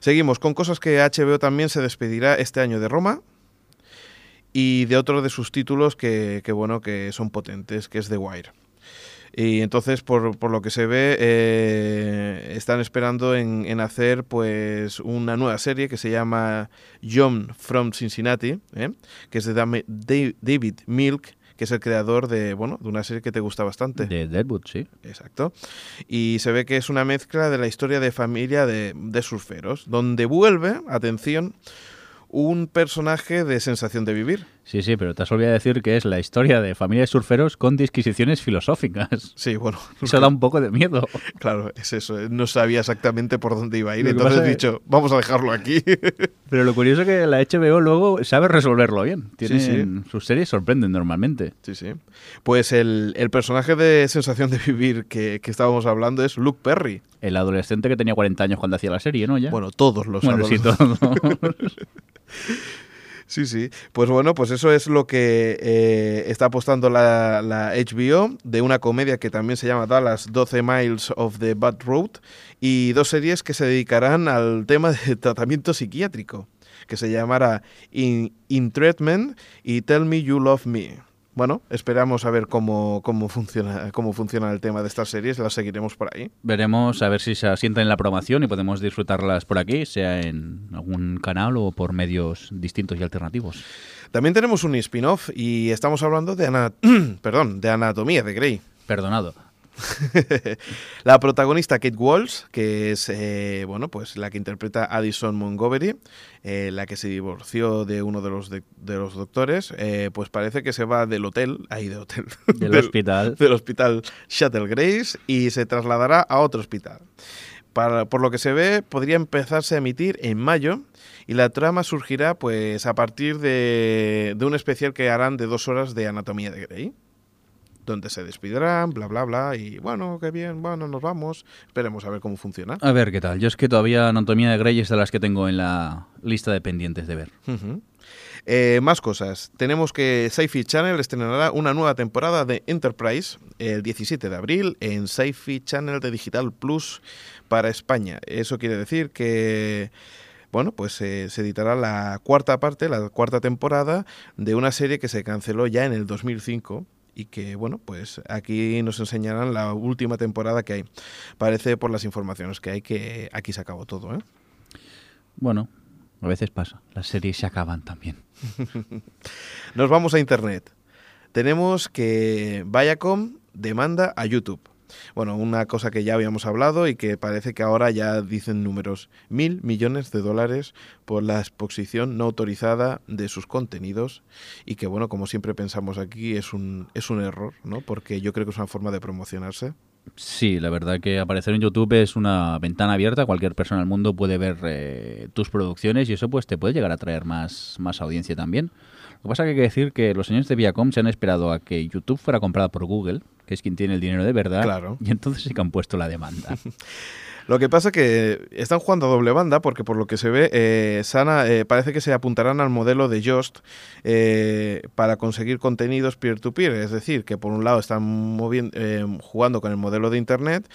Seguimos 0.00 0.38
con 0.40 0.52
cosas 0.54 0.80
que 0.80 0.98
HBO 0.98 1.38
también 1.38 1.68
se 1.68 1.80
despedirá 1.80 2.34
este 2.34 2.60
año 2.60 2.80
de 2.80 2.88
Roma 2.88 3.20
y 4.52 4.86
de 4.86 4.96
otro 4.96 5.22
de 5.22 5.30
sus 5.30 5.52
títulos 5.52 5.94
que, 5.94 6.42
que, 6.44 6.50
bueno, 6.52 6.80
que 6.80 7.12
son 7.12 7.30
potentes, 7.30 7.88
que 7.88 7.98
es 7.98 8.08
The 8.08 8.16
Wire. 8.16 8.50
Y 9.34 9.60
entonces, 9.60 10.02
por, 10.02 10.36
por 10.38 10.50
lo 10.50 10.60
que 10.60 10.70
se 10.70 10.86
ve, 10.86 11.16
eh, 11.18 12.54
están 12.56 12.80
esperando 12.80 13.36
en, 13.36 13.64
en 13.66 13.80
hacer 13.80 14.24
pues 14.24 15.00
una 15.00 15.36
nueva 15.36 15.56
serie 15.58 15.88
que 15.88 15.96
se 15.96 16.10
llama 16.10 16.70
John 17.02 17.48
from 17.56 17.92
Cincinnati, 17.92 18.60
¿eh? 18.74 18.90
que 19.30 19.38
es 19.38 19.44
de 19.44 19.54
David 19.54 20.80
Milk, 20.86 21.36
que 21.56 21.64
es 21.64 21.70
el 21.70 21.80
creador 21.80 22.26
de, 22.26 22.54
bueno, 22.54 22.78
de 22.80 22.88
una 22.88 23.04
serie 23.04 23.20
que 23.20 23.32
te 23.32 23.40
gusta 23.40 23.64
bastante. 23.64 24.06
De 24.06 24.26
Deadwood, 24.26 24.62
sí. 24.64 24.88
Exacto. 25.02 25.52
Y 26.08 26.38
se 26.40 26.52
ve 26.52 26.64
que 26.64 26.78
es 26.78 26.88
una 26.88 27.04
mezcla 27.04 27.50
de 27.50 27.58
la 27.58 27.66
historia 27.66 28.00
de 28.00 28.12
familia 28.12 28.64
de, 28.66 28.94
de 28.96 29.22
surferos, 29.22 29.84
donde 29.86 30.24
vuelve, 30.24 30.80
atención, 30.88 31.54
un 32.28 32.66
personaje 32.66 33.44
de 33.44 33.60
sensación 33.60 34.04
de 34.04 34.14
vivir. 34.14 34.46
Sí, 34.70 34.82
sí, 34.82 34.96
pero 34.96 35.16
te 35.16 35.24
has 35.24 35.32
olvidado 35.32 35.54
decir 35.54 35.82
que 35.82 35.96
es 35.96 36.04
la 36.04 36.20
historia 36.20 36.60
de 36.60 36.76
familias 36.76 37.08
de 37.08 37.12
surferos 37.12 37.56
con 37.56 37.76
disquisiciones 37.76 38.40
filosóficas. 38.40 39.32
Sí, 39.34 39.56
bueno. 39.56 39.80
Eso 40.00 40.20
da 40.20 40.28
un 40.28 40.38
poco 40.38 40.60
de 40.60 40.70
miedo. 40.70 41.08
Claro, 41.40 41.72
es 41.74 41.92
eso. 41.92 42.16
No 42.28 42.46
sabía 42.46 42.78
exactamente 42.78 43.40
por 43.40 43.56
dónde 43.56 43.78
iba 43.78 43.90
a 43.90 43.96
ir. 43.96 44.06
Entonces 44.06 44.40
he 44.42 44.48
dicho, 44.48 44.80
vamos 44.86 45.10
a 45.10 45.16
dejarlo 45.16 45.50
aquí. 45.50 45.82
Pero 46.50 46.62
lo 46.62 46.72
curioso 46.72 47.02
es 47.02 47.08
que 47.08 47.26
la 47.26 47.38
HBO 47.40 47.80
luego 47.80 48.22
sabe 48.22 48.46
resolverlo 48.46 49.02
bien. 49.02 49.30
Sí, 49.40 49.48
Tienen, 49.48 50.04
Sus 50.08 50.24
series 50.26 50.48
sorprenden 50.48 50.92
normalmente. 50.92 51.52
Sí, 51.62 51.74
sí. 51.74 51.92
Pues 52.44 52.70
el, 52.70 53.12
el 53.16 53.28
personaje 53.30 53.74
de 53.74 54.06
Sensación 54.06 54.50
de 54.50 54.58
Vivir 54.64 55.06
que, 55.06 55.40
que 55.42 55.50
estábamos 55.50 55.84
hablando 55.86 56.24
es 56.24 56.36
Luke 56.36 56.60
Perry. 56.62 57.02
El 57.20 57.36
adolescente 57.36 57.88
que 57.88 57.96
tenía 57.96 58.14
40 58.14 58.44
años 58.44 58.60
cuando 58.60 58.76
hacía 58.76 58.90
la 58.92 59.00
serie, 59.00 59.26
¿no? 59.26 59.36
Ya. 59.36 59.50
Bueno, 59.50 59.72
todos 59.72 60.06
los 60.06 60.22
Bueno, 60.22 60.44
sí, 60.46 60.54
adolescentes. 60.54 60.98
todos. 61.00 61.40
Sí, 63.30 63.46
sí. 63.46 63.70
Pues 63.92 64.10
bueno, 64.10 64.34
pues 64.34 64.50
eso 64.50 64.72
es 64.72 64.88
lo 64.88 65.06
que 65.06 65.56
eh, 65.60 66.24
está 66.26 66.46
apostando 66.46 66.90
la, 66.90 67.42
la 67.42 67.74
HBO 67.76 68.36
de 68.42 68.60
una 68.60 68.80
comedia 68.80 69.18
que 69.18 69.30
también 69.30 69.56
se 69.56 69.68
llama 69.68 69.86
Dallas 69.86 70.26
12 70.32 70.62
Miles 70.62 71.12
of 71.16 71.38
the 71.38 71.54
Bad 71.54 71.76
Road 71.86 72.10
y 72.58 72.92
dos 72.92 73.06
series 73.06 73.44
que 73.44 73.54
se 73.54 73.66
dedicarán 73.66 74.26
al 74.26 74.66
tema 74.66 74.90
de 74.90 75.14
tratamiento 75.20 75.74
psiquiátrico 75.74 76.48
que 76.88 76.96
se 76.96 77.08
llamará 77.08 77.62
In, 77.92 78.32
In 78.48 78.72
Treatment 78.72 79.38
y 79.62 79.82
Tell 79.82 80.06
Me 80.06 80.24
You 80.24 80.40
Love 80.40 80.66
Me. 80.66 80.98
Bueno, 81.34 81.62
esperamos 81.70 82.24
a 82.24 82.30
ver 82.30 82.48
cómo, 82.48 83.02
cómo, 83.02 83.28
funciona, 83.28 83.90
cómo 83.92 84.12
funciona 84.12 84.50
el 84.50 84.60
tema 84.60 84.82
de 84.82 84.88
estas 84.88 85.08
series, 85.08 85.38
las 85.38 85.54
seguiremos 85.54 85.94
por 85.96 86.08
ahí. 86.14 86.30
Veremos 86.42 87.02
a 87.02 87.08
ver 87.08 87.20
si 87.20 87.34
se 87.34 87.46
asientan 87.46 87.82
en 87.82 87.88
la 87.88 87.96
programación 87.96 88.42
y 88.42 88.48
podemos 88.48 88.80
disfrutarlas 88.80 89.44
por 89.44 89.58
aquí, 89.58 89.86
sea 89.86 90.20
en 90.20 90.68
algún 90.72 91.18
canal 91.22 91.56
o 91.56 91.70
por 91.70 91.92
medios 91.92 92.48
distintos 92.52 92.98
y 92.98 93.02
alternativos. 93.02 93.62
También 94.10 94.34
tenemos 94.34 94.64
un 94.64 94.74
spin-off 94.74 95.30
y 95.34 95.70
estamos 95.70 96.02
hablando 96.02 96.34
de, 96.34 96.46
ana- 96.48 96.72
perdón, 97.22 97.60
de 97.60 97.70
Anatomía 97.70 98.22
de 98.24 98.32
Grey. 98.34 98.60
Perdonado. 98.86 99.32
la 101.04 101.18
protagonista 101.20 101.78
Kate 101.78 101.96
Walsh, 101.96 102.42
que 102.50 102.92
es 102.92 103.08
eh, 103.08 103.64
bueno, 103.66 103.88
pues 103.88 104.16
la 104.16 104.30
que 104.30 104.38
interpreta 104.38 104.84
a 104.84 104.96
Addison 104.98 105.34
Montgomery, 105.36 105.96
eh, 106.42 106.70
la 106.72 106.86
que 106.86 106.96
se 106.96 107.08
divorció 107.08 107.84
de 107.84 108.02
uno 108.02 108.20
de 108.22 108.30
los 108.30 108.50
de, 108.50 108.62
de 108.76 108.94
los 108.96 109.14
doctores, 109.14 109.72
eh, 109.78 110.10
pues 110.12 110.28
parece 110.28 110.62
que 110.62 110.72
se 110.72 110.84
va 110.84 111.06
del 111.06 111.24
hotel, 111.24 111.66
ahí 111.70 111.88
de 111.88 111.96
hotel, 111.96 112.26
Del 112.56 112.76
hospital. 112.76 113.34
del 113.36 113.52
hospital 113.52 114.02
Shuttle 114.28 114.66
Grace 114.68 115.18
y 115.26 115.50
se 115.50 115.66
trasladará 115.66 116.20
a 116.20 116.40
otro 116.40 116.60
hospital. 116.60 117.00
Para- 117.72 118.04
por 118.06 118.20
lo 118.20 118.30
que 118.32 118.38
se 118.38 118.52
ve, 118.52 118.82
podría 118.82 119.14
empezarse 119.16 119.76
a 119.76 119.78
emitir 119.78 120.18
en 120.22 120.38
mayo 120.38 120.80
y 121.28 121.34
la 121.34 121.50
trama 121.50 121.84
surgirá 121.84 122.34
pues 122.34 122.84
a 122.86 122.94
partir 122.96 123.38
de, 123.38 124.34
de 124.36 124.44
un 124.44 124.54
especial 124.56 124.92
que 124.92 125.08
harán 125.08 125.36
de 125.36 125.46
dos 125.46 125.68
horas 125.68 125.94
de 125.94 126.08
Anatomía 126.08 126.50
de 126.50 126.62
Grey 126.66 126.92
donde 127.86 128.10
se 128.10 128.24
despidirán, 128.24 128.90
bla, 128.90 129.06
bla, 129.06 129.24
bla, 129.24 129.56
y 129.56 129.78
bueno, 129.78 130.18
qué 130.20 130.30
bien, 130.30 130.62
bueno, 130.62 130.88
nos 130.88 131.02
vamos. 131.02 131.44
Esperemos 131.66 132.04
a 132.04 132.10
ver 132.10 132.20
cómo 132.20 132.36
funciona. 132.36 132.78
A 132.80 132.92
ver 132.92 133.10
qué 133.12 133.20
tal. 133.20 133.38
Yo 133.38 133.48
es 133.48 133.56
que 133.56 133.68
todavía 133.68 134.08
Anatomía 134.08 134.50
de 134.50 134.58
Grey 134.58 134.80
es 134.80 134.88
de 134.88 134.96
las 134.96 135.10
que 135.10 135.20
tengo 135.20 135.48
en 135.48 135.56
la 135.56 136.06
lista 136.22 136.52
de 136.52 136.60
pendientes 136.60 137.06
de 137.06 137.16
ver. 137.16 137.30
Eh, 138.46 138.80
más 138.82 139.00
cosas. 139.00 139.50
Tenemos 139.56 139.92
que 139.92 140.28
Sci-Fi 140.30 140.64
Channel 140.64 140.98
estrenará 140.98 141.52
una 141.52 141.74
nueva 141.74 141.94
temporada 141.94 142.44
de 142.44 142.62
Enterprise 142.66 143.38
el 143.58 143.82
17 143.82 144.28
de 144.28 144.36
abril 144.36 144.76
en 144.80 145.08
Sci-Fi 145.08 145.60
Channel 145.60 146.00
de 146.00 146.10
Digital 146.10 146.52
Plus 146.52 147.02
para 147.48 147.68
España. 147.68 148.20
Eso 148.26 148.58
quiere 148.58 148.76
decir 148.76 149.10
que 149.10 149.90
bueno, 150.52 150.72
pues 150.72 151.00
eh, 151.00 151.28
se 151.30 151.42
editará 151.42 151.76
la 151.76 152.18
cuarta 152.22 152.58
parte, 152.58 152.88
la 152.88 153.08
cuarta 153.10 153.40
temporada 153.40 154.04
de 154.36 154.56
una 154.56 154.72
serie 154.72 154.98
que 154.98 155.06
se 155.08 155.22
canceló 155.22 155.66
ya 155.66 155.84
en 155.84 155.92
el 155.92 156.06
2005 156.06 156.86
y 157.20 157.26
que, 157.26 157.54
bueno, 157.54 157.78
pues 157.78 158.20
aquí 158.28 158.82
nos 158.82 158.98
enseñarán 158.98 159.52
la 159.52 159.74
última 159.74 160.16
temporada 160.16 160.62
que 160.62 160.72
hay. 160.72 160.84
Parece 161.36 161.76
por 161.76 161.90
las 161.90 162.04
informaciones 162.04 162.60
que 162.60 162.70
hay 162.70 162.82
que 162.82 163.28
aquí 163.32 163.52
se 163.52 163.60
acabó 163.60 163.84
todo, 163.84 164.14
¿eh? 164.14 164.18
Bueno, 165.36 165.68
a 166.22 166.28
veces 166.28 166.50
pasa. 166.50 166.80
Las 166.94 167.06
series 167.06 167.36
se 167.36 167.46
acaban 167.46 167.82
también. 167.82 168.16
Nos 169.74 169.90
vamos 169.90 170.14
a 170.14 170.18
Internet. 170.18 170.72
Tenemos 171.32 171.88
que 171.88 172.64
Viacom 172.66 173.38
demanda 173.52 174.12
a 174.16 174.26
YouTube. 174.26 174.69
Bueno, 175.14 175.36
una 175.36 175.66
cosa 175.66 175.90
que 175.90 176.04
ya 176.04 176.14
habíamos 176.14 176.46
hablado 176.46 176.88
y 176.88 176.96
que 176.96 177.16
parece 177.16 177.54
que 177.54 177.62
ahora 177.62 177.90
ya 177.90 178.20
dicen 178.22 178.64
números. 178.64 179.10
Mil 179.28 179.60
millones 179.62 180.10
de 180.10 180.20
dólares 180.20 180.74
por 181.04 181.22
la 181.22 181.40
exposición 181.40 182.16
no 182.16 182.24
autorizada 182.24 183.00
de 183.06 183.28
sus 183.28 183.46
contenidos 183.46 184.22
y 184.64 184.76
que, 184.76 184.86
bueno, 184.86 185.08
como 185.08 185.26
siempre 185.26 185.54
pensamos 185.54 185.98
aquí, 185.98 186.36
es 186.36 186.52
un, 186.52 186.88
es 186.94 187.10
un 187.10 187.22
error, 187.22 187.54
¿no? 187.64 187.80
Porque 187.80 188.20
yo 188.20 188.32
creo 188.32 188.46
que 188.46 188.50
es 188.50 188.58
una 188.58 188.66
forma 188.66 188.90
de 188.90 189.00
promocionarse. 189.00 189.74
Sí, 190.16 190.60
la 190.60 190.70
verdad 190.70 191.00
que 191.00 191.18
aparecer 191.18 191.54
en 191.54 191.60
YouTube 191.60 191.92
es 191.92 192.16
una 192.16 192.58
ventana 192.58 192.94
abierta. 192.94 193.26
Cualquier 193.26 193.54
persona 193.54 193.80
del 193.80 193.88
mundo 193.88 194.14
puede 194.14 194.38
ver 194.38 194.58
eh, 194.64 195.28
tus 195.32 195.50
producciones 195.50 196.08
y 196.08 196.14
eso 196.14 196.28
pues 196.28 196.46
te 196.46 196.58
puede 196.58 196.74
llegar 196.74 196.90
a 196.90 196.96
traer 196.96 197.24
más, 197.24 197.76
más 197.78 198.00
audiencia 198.00 198.34
también. 198.34 198.70
Lo 199.22 199.28
que 199.28 199.28
pasa 199.28 199.42
que 199.44 199.50
hay 199.50 199.56
que 199.56 199.62
decir 199.62 199.92
que 199.92 200.14
los 200.14 200.26
señores 200.26 200.48
de 200.48 200.54
Viacom 200.56 200.92
se 200.92 201.00
han 201.00 201.06
esperado 201.06 201.52
a 201.52 201.58
que 201.60 201.86
YouTube 201.86 202.18
fuera 202.18 202.40
comprada 202.40 202.68
por 202.68 202.84
Google, 202.86 203.20
que 203.46 203.54
es 203.54 203.62
quien 203.62 203.76
tiene 203.76 203.94
el 203.94 204.00
dinero 204.00 204.24
de 204.24 204.32
verdad, 204.32 204.62
Claro. 204.62 204.96
y 205.04 205.10
entonces 205.10 205.42
sí 205.42 205.52
que 205.52 205.60
han 205.60 205.70
puesto 205.70 205.96
la 205.96 206.08
demanda. 206.08 206.56
Lo 207.46 207.58
que 207.58 207.68
pasa 207.68 207.90
que 207.90 208.46
están 208.52 208.78
jugando 208.78 209.06
a 209.06 209.08
doble 209.08 209.32
banda 209.32 209.60
porque 209.60 209.82
por 209.82 209.96
lo 209.96 210.06
que 210.06 210.16
se 210.16 210.30
ve, 210.30 210.50
eh, 210.52 211.00
Sana 211.02 211.48
eh, 211.48 211.64
parece 211.64 211.92
que 211.92 212.00
se 212.00 212.12
apuntarán 212.12 212.60
al 212.60 212.70
modelo 212.70 213.08
de 213.08 213.22
Yoast 213.22 213.58
eh, 214.04 214.82
para 214.94 215.16
conseguir 215.16 215.58
contenidos 215.58 216.16
peer-to-peer. 216.16 216.72
Es 216.72 216.92
decir, 216.92 217.24
que 217.24 217.38
por 217.38 217.50
un 217.50 217.64
lado 217.64 217.80
están 217.80 218.02
moviendo, 218.04 218.78
jugando 219.20 219.60
con 219.60 219.72
el 219.72 219.78
modelo 219.78 220.10
de 220.10 220.18
Internet, 220.18 220.68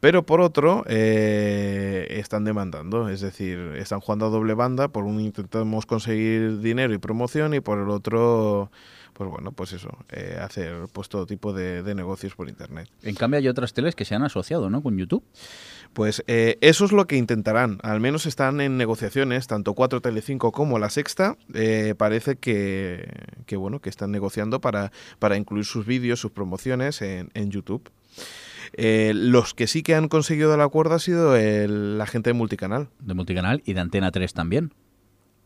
pero 0.00 0.24
por 0.24 0.40
otro 0.40 0.84
eh, 0.88 2.06
están 2.10 2.44
demandando. 2.44 3.08
Es 3.08 3.20
decir, 3.20 3.58
están 3.76 4.00
jugando 4.00 4.26
a 4.26 4.30
doble 4.30 4.54
banda. 4.54 4.88
Por 4.88 5.04
un 5.04 5.20
intentamos 5.20 5.86
conseguir 5.86 6.60
dinero 6.60 6.94
y 6.94 6.98
promoción 6.98 7.54
y 7.54 7.60
por 7.60 7.78
el 7.78 7.90
otro... 7.90 8.70
Pues 9.12 9.28
bueno, 9.28 9.52
pues 9.52 9.74
eso, 9.74 9.90
eh, 10.08 10.38
hacer 10.40 10.86
pues 10.94 11.10
todo 11.10 11.26
tipo 11.26 11.52
de, 11.52 11.82
de 11.82 11.94
negocios 11.94 12.34
por 12.34 12.48
internet. 12.48 12.88
en 13.02 13.14
cambio 13.14 13.36
hay 13.36 13.48
otras 13.48 13.74
teles 13.74 13.94
que 13.94 14.06
se 14.06 14.14
han 14.14 14.22
asociado 14.22 14.70
¿no? 14.70 14.82
con 14.82 14.96
YouTube. 14.96 15.22
Pues 15.92 16.24
eh, 16.26 16.56
eso 16.62 16.86
es 16.86 16.92
lo 16.92 17.06
que 17.06 17.16
intentarán. 17.16 17.80
Al 17.82 18.00
menos 18.00 18.24
están 18.24 18.62
en 18.62 18.78
negociaciones, 18.78 19.46
tanto 19.46 19.74
4 19.74 20.00
Telecinco 20.00 20.52
como 20.52 20.78
la 20.78 20.88
Sexta. 20.88 21.36
eh, 21.52 21.94
parece 21.98 22.36
que, 22.36 23.12
que, 23.44 23.56
bueno, 23.56 23.80
que 23.80 23.90
están 23.90 24.10
negociando 24.10 24.62
para, 24.62 24.90
para 25.18 25.36
incluir 25.36 25.66
sus 25.66 25.84
vídeos, 25.84 26.18
sus 26.20 26.30
promociones 26.30 27.02
en, 27.02 27.30
en 27.34 27.50
YouTube. 27.50 27.90
Eh, 28.74 29.12
los 29.14 29.54
que 29.54 29.66
sí 29.66 29.82
que 29.82 29.94
han 29.94 30.08
conseguido 30.08 30.54
el 30.54 30.60
acuerdo 30.60 30.94
ha 30.94 30.98
sido 30.98 31.36
el- 31.36 31.98
la 31.98 32.06
gente 32.06 32.30
de 32.30 32.34
Multicanal. 32.34 32.88
De 33.00 33.14
Multicanal 33.14 33.62
y 33.64 33.72
de 33.74 33.80
Antena 33.80 34.10
3 34.10 34.32
también. 34.34 34.72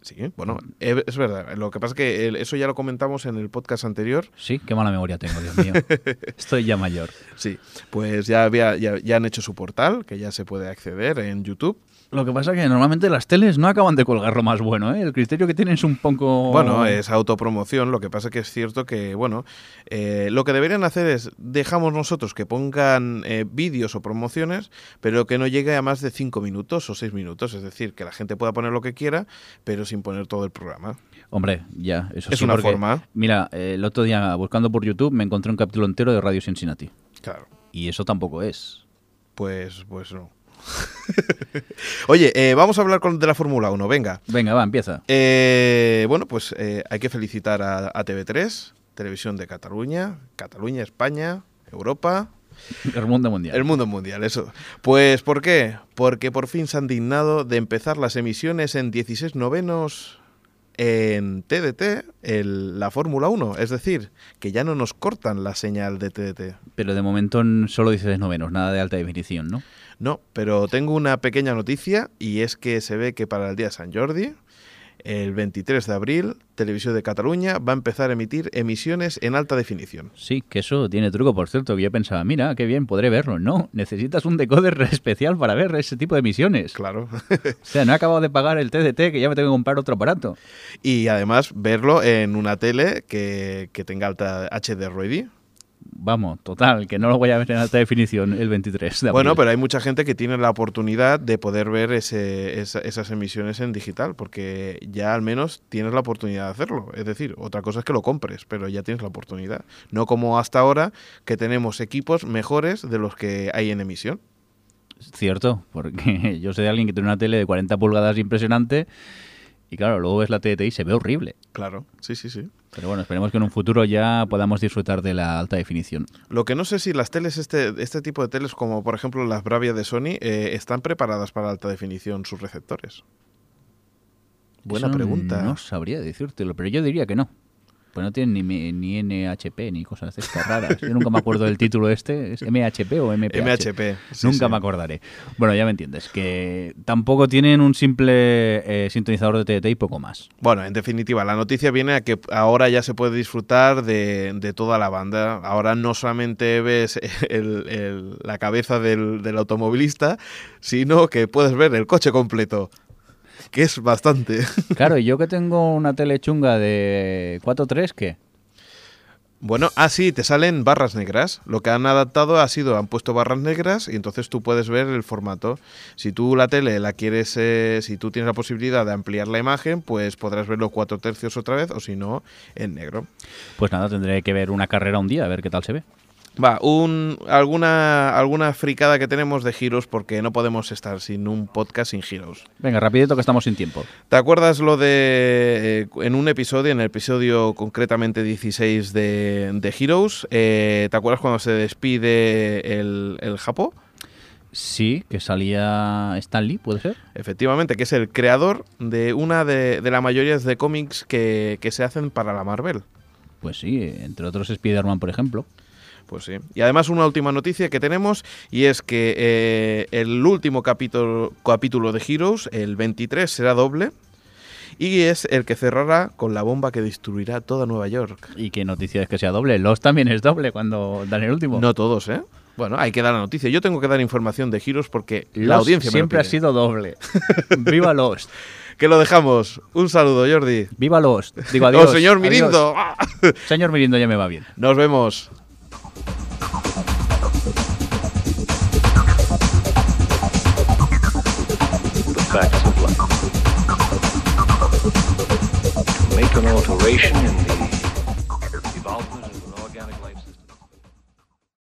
Sí, 0.02 0.16
bueno, 0.36 0.58
eh, 0.80 1.02
es 1.06 1.16
verdad. 1.16 1.56
Lo 1.56 1.70
que 1.70 1.80
pasa 1.80 1.92
es 1.92 1.94
que 1.96 2.28
eso 2.38 2.56
ya 2.56 2.66
lo 2.66 2.74
comentamos 2.74 3.24
en 3.24 3.36
el 3.38 3.48
podcast 3.48 3.84
anterior. 3.86 4.26
Sí, 4.36 4.58
qué 4.58 4.74
mala 4.74 4.90
memoria 4.90 5.16
tengo, 5.16 5.40
Dios 5.40 5.56
mío. 5.56 5.72
Estoy 6.36 6.64
ya 6.64 6.76
mayor. 6.76 7.08
Sí, 7.36 7.58
pues 7.88 8.26
ya, 8.26 8.44
había, 8.44 8.76
ya, 8.76 8.98
ya 8.98 9.16
han 9.16 9.24
hecho 9.24 9.40
su 9.40 9.54
portal, 9.54 10.04
que 10.04 10.18
ya 10.18 10.30
se 10.30 10.44
puede 10.44 10.68
acceder 10.68 11.18
en 11.20 11.42
YouTube. 11.42 11.78
Lo 12.14 12.24
que 12.24 12.32
pasa 12.32 12.52
es 12.52 12.60
que 12.60 12.68
normalmente 12.68 13.10
las 13.10 13.26
teles 13.26 13.58
no 13.58 13.66
acaban 13.66 13.96
de 13.96 14.04
colgar 14.04 14.36
lo 14.36 14.44
más 14.44 14.60
bueno, 14.60 14.94
¿eh? 14.94 15.02
El 15.02 15.12
criterio 15.12 15.48
que 15.48 15.54
tienen 15.54 15.74
es 15.74 15.82
un 15.82 15.96
poco... 15.96 16.52
Bueno, 16.52 16.86
es 16.86 17.10
autopromoción, 17.10 17.90
lo 17.90 17.98
que 17.98 18.08
pasa 18.08 18.30
que 18.30 18.38
es 18.38 18.50
cierto 18.52 18.86
que, 18.86 19.16
bueno, 19.16 19.44
eh, 19.86 20.28
lo 20.30 20.44
que 20.44 20.52
deberían 20.52 20.84
hacer 20.84 21.08
es, 21.08 21.32
dejamos 21.38 21.92
nosotros 21.92 22.32
que 22.32 22.46
pongan 22.46 23.24
eh, 23.26 23.44
vídeos 23.50 23.96
o 23.96 24.00
promociones, 24.00 24.70
pero 25.00 25.26
que 25.26 25.38
no 25.38 25.48
llegue 25.48 25.74
a 25.74 25.82
más 25.82 26.00
de 26.02 26.12
5 26.12 26.40
minutos 26.40 26.88
o 26.88 26.94
6 26.94 27.12
minutos, 27.12 27.52
es 27.52 27.62
decir, 27.62 27.94
que 27.94 28.04
la 28.04 28.12
gente 28.12 28.36
pueda 28.36 28.52
poner 28.52 28.70
lo 28.70 28.80
que 28.80 28.94
quiera, 28.94 29.26
pero 29.64 29.84
sin 29.84 30.02
poner 30.02 30.28
todo 30.28 30.44
el 30.44 30.52
programa. 30.52 30.96
Hombre, 31.30 31.64
ya, 31.76 32.10
eso 32.14 32.30
Es 32.30 32.38
sí, 32.38 32.44
una 32.44 32.54
porque, 32.54 32.68
forma. 32.68 33.02
Mira, 33.12 33.48
eh, 33.50 33.72
el 33.74 33.84
otro 33.84 34.04
día 34.04 34.36
buscando 34.36 34.70
por 34.70 34.84
YouTube 34.84 35.12
me 35.12 35.24
encontré 35.24 35.50
un 35.50 35.56
capítulo 35.56 35.84
entero 35.84 36.12
de 36.12 36.20
Radio 36.20 36.40
Cincinnati. 36.40 36.90
Claro. 37.22 37.48
Y 37.72 37.88
eso 37.88 38.04
tampoco 38.04 38.40
es. 38.40 38.86
Pues, 39.34 39.84
pues 39.88 40.12
no. 40.12 40.30
Oye, 42.08 42.32
eh, 42.34 42.54
vamos 42.54 42.78
a 42.78 42.82
hablar 42.82 43.00
con, 43.00 43.18
de 43.18 43.26
la 43.26 43.34
Fórmula 43.34 43.70
1, 43.70 43.88
venga. 43.88 44.20
Venga, 44.26 44.54
va, 44.54 44.62
empieza. 44.62 45.02
Eh, 45.08 46.06
bueno, 46.08 46.26
pues 46.26 46.54
eh, 46.58 46.82
hay 46.90 46.98
que 46.98 47.08
felicitar 47.08 47.62
a, 47.62 47.88
a 47.94 48.04
TV3, 48.04 48.72
Televisión 48.94 49.36
de 49.36 49.46
Cataluña, 49.46 50.18
Cataluña, 50.36 50.82
España, 50.82 51.42
Europa, 51.70 52.28
El 52.94 53.06
mundo 53.06 53.30
mundial. 53.30 53.56
El 53.56 53.64
mundo 53.64 53.86
mundial, 53.86 54.24
eso. 54.24 54.52
Pues, 54.82 55.22
¿por 55.22 55.42
qué? 55.42 55.76
Porque 55.94 56.30
por 56.30 56.46
fin 56.46 56.66
se 56.66 56.76
han 56.76 56.86
dignado 56.86 57.44
de 57.44 57.56
empezar 57.56 57.96
las 57.96 58.16
emisiones 58.16 58.74
en 58.74 58.90
16 58.90 59.34
novenos 59.34 60.18
en 60.76 61.42
TDT, 61.42 62.04
el- 62.22 62.78
la 62.80 62.90
Fórmula 62.90 63.28
1. 63.28 63.56
Es 63.58 63.70
decir, 63.70 64.10
que 64.40 64.52
ya 64.52 64.64
no 64.64 64.74
nos 64.74 64.94
cortan 64.94 65.44
la 65.44 65.54
señal 65.54 65.98
de 65.98 66.10
TDT. 66.10 66.56
Pero 66.74 66.94
de 66.94 67.02
momento 67.02 67.42
solo 67.68 67.90
dices 67.90 68.18
novenos, 68.18 68.50
nada 68.52 68.72
de 68.72 68.80
alta 68.80 68.96
definición, 68.96 69.48
¿no? 69.48 69.62
No, 70.00 70.20
pero 70.32 70.66
tengo 70.66 70.92
una 70.94 71.18
pequeña 71.18 71.54
noticia 71.54 72.10
y 72.18 72.40
es 72.40 72.56
que 72.56 72.80
se 72.80 72.96
ve 72.96 73.14
que 73.14 73.26
para 73.28 73.50
el 73.50 73.56
día 73.56 73.66
de 73.66 73.72
San 73.72 73.92
Jordi 73.92 74.32
El 75.04 75.34
23 75.34 75.86
de 75.86 75.92
abril, 75.92 76.36
Televisión 76.54 76.94
de 76.94 77.02
Cataluña 77.02 77.58
va 77.58 77.72
a 77.72 77.76
empezar 77.76 78.08
a 78.08 78.14
emitir 78.14 78.48
emisiones 78.54 79.18
en 79.22 79.34
alta 79.34 79.54
definición. 79.54 80.10
Sí, 80.14 80.42
que 80.48 80.60
eso 80.60 80.88
tiene 80.88 81.10
truco, 81.10 81.34
por 81.34 81.50
cierto, 81.50 81.76
que 81.76 81.82
yo 81.82 81.90
pensaba, 81.90 82.24
mira, 82.24 82.54
qué 82.54 82.64
bien, 82.64 82.86
podré 82.86 83.10
verlo. 83.10 83.38
No, 83.38 83.68
necesitas 83.74 84.24
un 84.24 84.38
decoder 84.38 84.80
especial 84.90 85.36
para 85.36 85.52
ver 85.52 85.74
ese 85.74 85.98
tipo 85.98 86.14
de 86.14 86.20
emisiones. 86.20 86.72
Claro. 86.72 87.10
O 87.12 87.54
sea, 87.60 87.84
no 87.84 87.92
he 87.92 87.94
acabado 87.94 88.22
de 88.22 88.30
pagar 88.30 88.56
el 88.56 88.70
TDT, 88.70 89.12
que 89.12 89.20
ya 89.20 89.28
me 89.28 89.34
tengo 89.34 89.50
que 89.50 89.54
comprar 89.54 89.78
otro 89.78 89.94
aparato. 89.94 90.38
y 90.82 91.08
además 91.08 91.52
verlo 91.54 92.02
en 92.02 92.34
una 92.34 92.56
tele 92.56 93.04
que, 93.06 93.68
que 93.74 93.84
tenga 93.84 94.06
alta 94.06 94.48
HD 94.48 94.88
ready. 94.88 95.28
Vamos, 95.96 96.40
total, 96.42 96.86
que 96.88 96.98
no 96.98 97.08
lo 97.08 97.18
voy 97.18 97.30
a 97.30 97.38
ver 97.38 97.50
en 97.52 97.56
alta 97.58 97.78
definición 97.78 98.32
el 98.32 98.48
23 98.48 98.80
de 99.00 99.08
abril. 99.08 99.12
Bueno, 99.12 99.36
pero 99.36 99.50
hay 99.50 99.56
mucha 99.56 99.78
gente 99.80 100.04
que 100.04 100.14
tiene 100.16 100.36
la 100.36 100.50
oportunidad 100.50 101.20
de 101.20 101.38
poder 101.38 101.70
ver 101.70 101.92
ese- 101.92 102.60
esa- 102.60 102.80
esas 102.80 103.10
emisiones 103.12 103.60
en 103.60 103.72
digital, 103.72 104.14
porque 104.16 104.80
ya 104.90 105.14
al 105.14 105.22
menos 105.22 105.62
tienes 105.68 105.92
la 105.94 106.00
oportunidad 106.00 106.46
de 106.46 106.50
hacerlo. 106.50 106.88
Es 106.94 107.04
decir, 107.04 107.34
otra 107.38 107.62
cosa 107.62 107.78
es 107.78 107.84
que 107.84 107.92
lo 107.92 108.02
compres, 108.02 108.44
pero 108.44 108.68
ya 108.68 108.82
tienes 108.82 109.02
la 109.02 109.08
oportunidad. 109.08 109.64
No 109.92 110.04
como 110.06 110.38
hasta 110.38 110.58
ahora, 110.58 110.92
que 111.24 111.36
tenemos 111.36 111.80
equipos 111.80 112.24
mejores 112.26 112.88
de 112.90 112.98
los 112.98 113.14
que 113.14 113.50
hay 113.54 113.70
en 113.70 113.80
emisión. 113.80 114.20
Cierto, 114.98 115.64
porque 115.72 116.38
yo 116.40 116.52
sé 116.54 116.62
de 116.62 116.68
alguien 116.68 116.86
que 116.88 116.92
tiene 116.92 117.08
una 117.08 117.16
tele 117.18 117.36
de 117.36 117.46
40 117.46 117.76
pulgadas 117.76 118.18
impresionante 118.18 118.86
y 119.70 119.76
claro, 119.76 119.98
luego 119.98 120.18
ves 120.18 120.30
la 120.30 120.40
TDT 120.40 120.62
y 120.62 120.70
se 120.70 120.84
ve 120.84 120.92
horrible. 120.92 121.36
Claro, 121.52 121.86
sí, 122.00 122.14
sí, 122.16 122.30
sí. 122.30 122.48
Pero 122.74 122.88
bueno, 122.88 123.02
esperemos 123.02 123.30
que 123.30 123.36
en 123.36 123.44
un 123.44 123.50
futuro 123.50 123.84
ya 123.84 124.26
podamos 124.28 124.60
disfrutar 124.60 125.02
de 125.02 125.14
la 125.14 125.38
alta 125.38 125.56
definición. 125.56 126.06
Lo 126.28 126.44
que 126.44 126.54
no 126.54 126.64
sé 126.64 126.78
si 126.78 126.92
las 126.92 127.10
teles, 127.10 127.38
este, 127.38 127.72
este 127.82 128.02
tipo 128.02 128.22
de 128.22 128.28
teles, 128.28 128.54
como 128.54 128.82
por 128.82 128.94
ejemplo 128.94 129.24
las 129.24 129.44
Bravia 129.44 129.72
de 129.72 129.84
Sony, 129.84 130.18
eh, 130.20 130.50
están 130.54 130.80
preparadas 130.80 131.32
para 131.32 131.50
alta 131.50 131.68
definición 131.68 132.24
sus 132.24 132.40
receptores. 132.40 133.04
Buena 134.64 134.88
Eso 134.88 134.96
pregunta. 134.96 135.42
No 135.42 135.56
sabría 135.56 136.00
decírtelo, 136.00 136.54
pero 136.54 136.68
yo 136.68 136.82
diría 136.82 137.06
que 137.06 137.16
no. 137.16 137.28
Pues 137.94 138.04
no 138.04 138.12
tienen 138.12 138.34
ni, 138.46 138.72
ni 138.72 139.02
NHP 139.02 139.70
ni 139.72 139.84
cosas 139.84 140.14
de 140.16 140.20
estas 140.20 140.46
raras. 140.48 140.76
Yo 140.80 140.88
nunca 140.88 141.10
me 141.10 141.18
acuerdo 141.18 141.44
del 141.44 141.56
título 141.56 141.88
este. 141.88 142.32
¿Es 142.34 142.42
MHP 142.42 142.92
o 143.00 143.16
MPH? 143.16 143.36
MHP. 143.40 143.80
sí, 144.12 144.26
nunca 144.26 144.46
sí. 144.46 144.50
me 144.50 144.56
acordaré. 144.56 145.00
Bueno, 145.38 145.54
ya 145.54 145.64
me 145.64 145.70
entiendes. 145.70 146.08
Que 146.08 146.74
tampoco 146.84 147.28
tienen 147.28 147.60
un 147.60 147.74
simple 147.74 148.06
eh, 148.86 148.90
sintonizador 148.90 149.44
de 149.44 149.60
TDT 149.60 149.66
y 149.70 149.74
poco 149.76 150.00
más. 150.00 150.28
Bueno, 150.40 150.64
en 150.64 150.72
definitiva, 150.72 151.24
la 151.24 151.36
noticia 151.36 151.70
viene 151.70 151.94
a 151.94 152.00
que 152.00 152.18
ahora 152.32 152.68
ya 152.68 152.82
se 152.82 152.94
puede 152.94 153.16
disfrutar 153.16 153.84
de, 153.84 154.32
de 154.34 154.52
toda 154.52 154.78
la 154.78 154.88
banda. 154.88 155.36
Ahora 155.36 155.74
no 155.76 155.94
solamente 155.94 156.60
ves 156.60 156.98
el- 157.30 157.68
el- 157.68 158.16
la 158.24 158.38
cabeza 158.38 158.80
del, 158.80 159.22
del 159.22 159.38
automovilista, 159.38 160.18
sino 160.60 161.06
que 161.08 161.28
puedes 161.28 161.54
ver 161.54 161.74
el 161.74 161.86
coche 161.86 162.10
completo, 162.10 162.70
que 163.50 163.62
es 163.62 163.80
bastante. 163.80 164.40
Claro, 164.76 164.98
y 164.98 165.04
yo 165.04 165.18
que 165.18 165.26
tengo 165.26 165.74
una 165.74 165.94
tele 165.94 166.18
chunga 166.18 166.58
de 166.58 167.40
4.3, 167.44 167.92
¿qué? 167.92 168.16
Bueno, 169.46 169.68
ah, 169.76 169.90
sí, 169.90 170.10
te 170.10 170.24
salen 170.24 170.64
barras 170.64 170.94
negras. 170.94 171.42
Lo 171.44 171.60
que 171.60 171.68
han 171.68 171.84
adaptado 171.84 172.40
ha 172.40 172.48
sido, 172.48 172.78
han 172.78 172.86
puesto 172.86 173.12
barras 173.12 173.38
negras 173.38 173.88
y 173.88 173.94
entonces 173.94 174.30
tú 174.30 174.42
puedes 174.42 174.70
ver 174.70 174.86
el 174.86 175.02
formato. 175.02 175.58
Si 175.96 176.12
tú 176.12 176.34
la 176.34 176.48
tele 176.48 176.80
la 176.80 176.94
quieres, 176.94 177.36
eh, 177.36 177.80
si 177.82 177.98
tú 177.98 178.10
tienes 178.10 178.26
la 178.26 178.32
posibilidad 178.32 178.86
de 178.86 178.92
ampliar 178.92 179.28
la 179.28 179.38
imagen, 179.38 179.82
pues 179.82 180.16
podrás 180.16 180.46
verlo 180.46 180.70
cuatro 180.70 180.96
tercios 180.96 181.36
otra 181.36 181.56
vez 181.56 181.70
o 181.72 181.80
si 181.80 181.94
no, 181.94 182.22
en 182.54 182.74
negro. 182.74 183.06
Pues 183.58 183.70
nada, 183.70 183.90
tendré 183.90 184.22
que 184.22 184.32
ver 184.32 184.50
una 184.50 184.66
carrera 184.66 184.98
un 184.98 185.08
día 185.08 185.26
a 185.26 185.28
ver 185.28 185.42
qué 185.42 185.50
tal 185.50 185.62
se 185.62 185.74
ve. 185.74 185.82
Va, 186.42 186.58
un, 186.62 187.18
alguna, 187.28 188.18
alguna 188.18 188.52
fricada 188.54 188.98
que 188.98 189.06
tenemos 189.06 189.44
de 189.44 189.54
Heroes 189.58 189.86
porque 189.86 190.20
no 190.20 190.32
podemos 190.32 190.72
estar 190.72 191.00
sin 191.00 191.28
un 191.28 191.46
podcast 191.46 191.92
sin 191.92 192.02
Heroes. 192.08 192.44
Venga, 192.58 192.80
rapidito 192.80 193.14
que 193.14 193.20
estamos 193.20 193.44
sin 193.44 193.54
tiempo. 193.54 193.84
¿Te 194.08 194.16
acuerdas 194.16 194.58
lo 194.58 194.76
de 194.76 195.86
eh, 195.86 195.86
en 196.02 196.14
un 196.16 196.26
episodio, 196.26 196.72
en 196.72 196.80
el 196.80 196.86
episodio 196.86 197.54
concretamente 197.54 198.24
16 198.24 198.92
de, 198.92 199.50
de 199.54 199.74
Heroes? 199.78 200.26
eh, 200.30 200.88
¿Te 200.90 200.96
acuerdas 200.96 201.20
cuando 201.20 201.38
se 201.38 201.52
despide 201.52 202.80
el, 202.80 203.16
el 203.20 203.38
Japo? 203.38 203.72
Sí, 204.50 205.04
que 205.08 205.20
salía 205.20 206.14
Stan 206.18 206.46
Lee, 206.46 206.58
¿puede 206.58 206.80
ser? 206.80 206.96
Efectivamente, 207.14 207.74
que 207.74 207.82
es 207.84 207.92
el 207.92 208.08
creador 208.08 208.64
de 208.78 209.12
una 209.12 209.44
de, 209.44 209.80
de 209.80 209.90
la 209.90 210.00
mayoría 210.00 210.38
de 210.38 210.56
cómics 210.56 211.04
que, 211.04 211.58
que 211.60 211.72
se 211.72 211.82
hacen 211.82 212.10
para 212.10 212.32
la 212.32 212.44
Marvel. 212.44 212.82
Pues 213.40 213.58
sí, 213.58 213.82
entre 214.00 214.26
otros 214.26 214.50
Spider-Man, 214.50 215.00
por 215.00 215.10
ejemplo. 215.10 215.44
Pues 216.06 216.24
sí. 216.24 216.38
Y 216.54 216.60
además 216.60 216.88
una 216.88 217.06
última 217.06 217.32
noticia 217.32 217.70
que 217.70 217.80
tenemos 217.80 218.24
y 218.50 218.64
es 218.64 218.82
que 218.82 219.14
eh, 219.16 219.86
el 219.90 220.24
último 220.24 220.62
capítulo, 220.62 221.32
capítulo 221.44 221.92
de 221.92 222.02
Heroes, 222.06 222.48
el 222.52 222.76
23, 222.76 223.30
será 223.30 223.54
doble 223.54 223.90
y 224.78 225.02
es 225.02 225.26
el 225.30 225.44
que 225.44 225.54
cerrará 225.54 226.10
con 226.16 226.34
la 226.34 226.42
bomba 226.42 226.72
que 226.72 226.82
destruirá 226.82 227.40
toda 227.40 227.66
Nueva 227.66 227.88
York. 227.88 228.30
Y 228.36 228.50
qué 228.50 228.64
noticia 228.64 229.02
es 229.02 229.08
que 229.08 229.18
sea 229.18 229.30
doble. 229.30 229.58
Los 229.58 229.80
también 229.80 230.08
es 230.08 230.22
doble 230.22 230.52
cuando 230.52 231.04
dan 231.08 231.22
el 231.22 231.30
último. 231.30 231.60
No 231.60 231.74
todos, 231.74 232.08
¿eh? 232.08 232.22
Bueno, 232.56 232.76
hay 232.78 232.92
que 232.92 233.02
dar 233.02 233.14
la 233.14 233.20
noticia. 233.20 233.50
Yo 233.50 233.60
tengo 233.60 233.80
que 233.80 233.88
dar 233.88 234.00
información 234.00 234.50
de 234.50 234.62
Heroes 234.64 234.88
porque 234.88 235.26
la 235.34 235.56
audiencia 235.56 235.90
me 235.90 235.92
lo 235.92 235.98
siempre 235.98 236.20
ha 236.20 236.24
sido 236.24 236.52
doble. 236.52 236.96
Viva 237.58 237.92
Lost. 237.94 238.30
Que 238.78 238.88
lo 238.88 238.98
dejamos. 238.98 239.60
Un 239.72 239.88
saludo, 239.88 240.26
Jordi. 240.30 240.68
Viva 240.76 241.00
Lost. 241.00 241.38
Digo 241.52 241.66
adiós. 241.66 241.90
¡Oh, 241.90 241.92
señor 241.92 242.18
adiós. 242.18 242.22
Mirindo! 242.22 242.74
Señor 243.46 243.72
Mirindo 243.72 243.98
ya 243.98 244.06
me 244.06 244.16
va 244.16 244.26
bien. 244.28 244.44
Nos 244.56 244.76
vemos. 244.76 245.30
Facts 252.34 252.66
of 252.66 252.82
life. 252.82 252.98
Make 256.16 256.34
an 256.34 256.46
alteration 256.46 257.16
in 257.16 257.36
the 257.46 257.63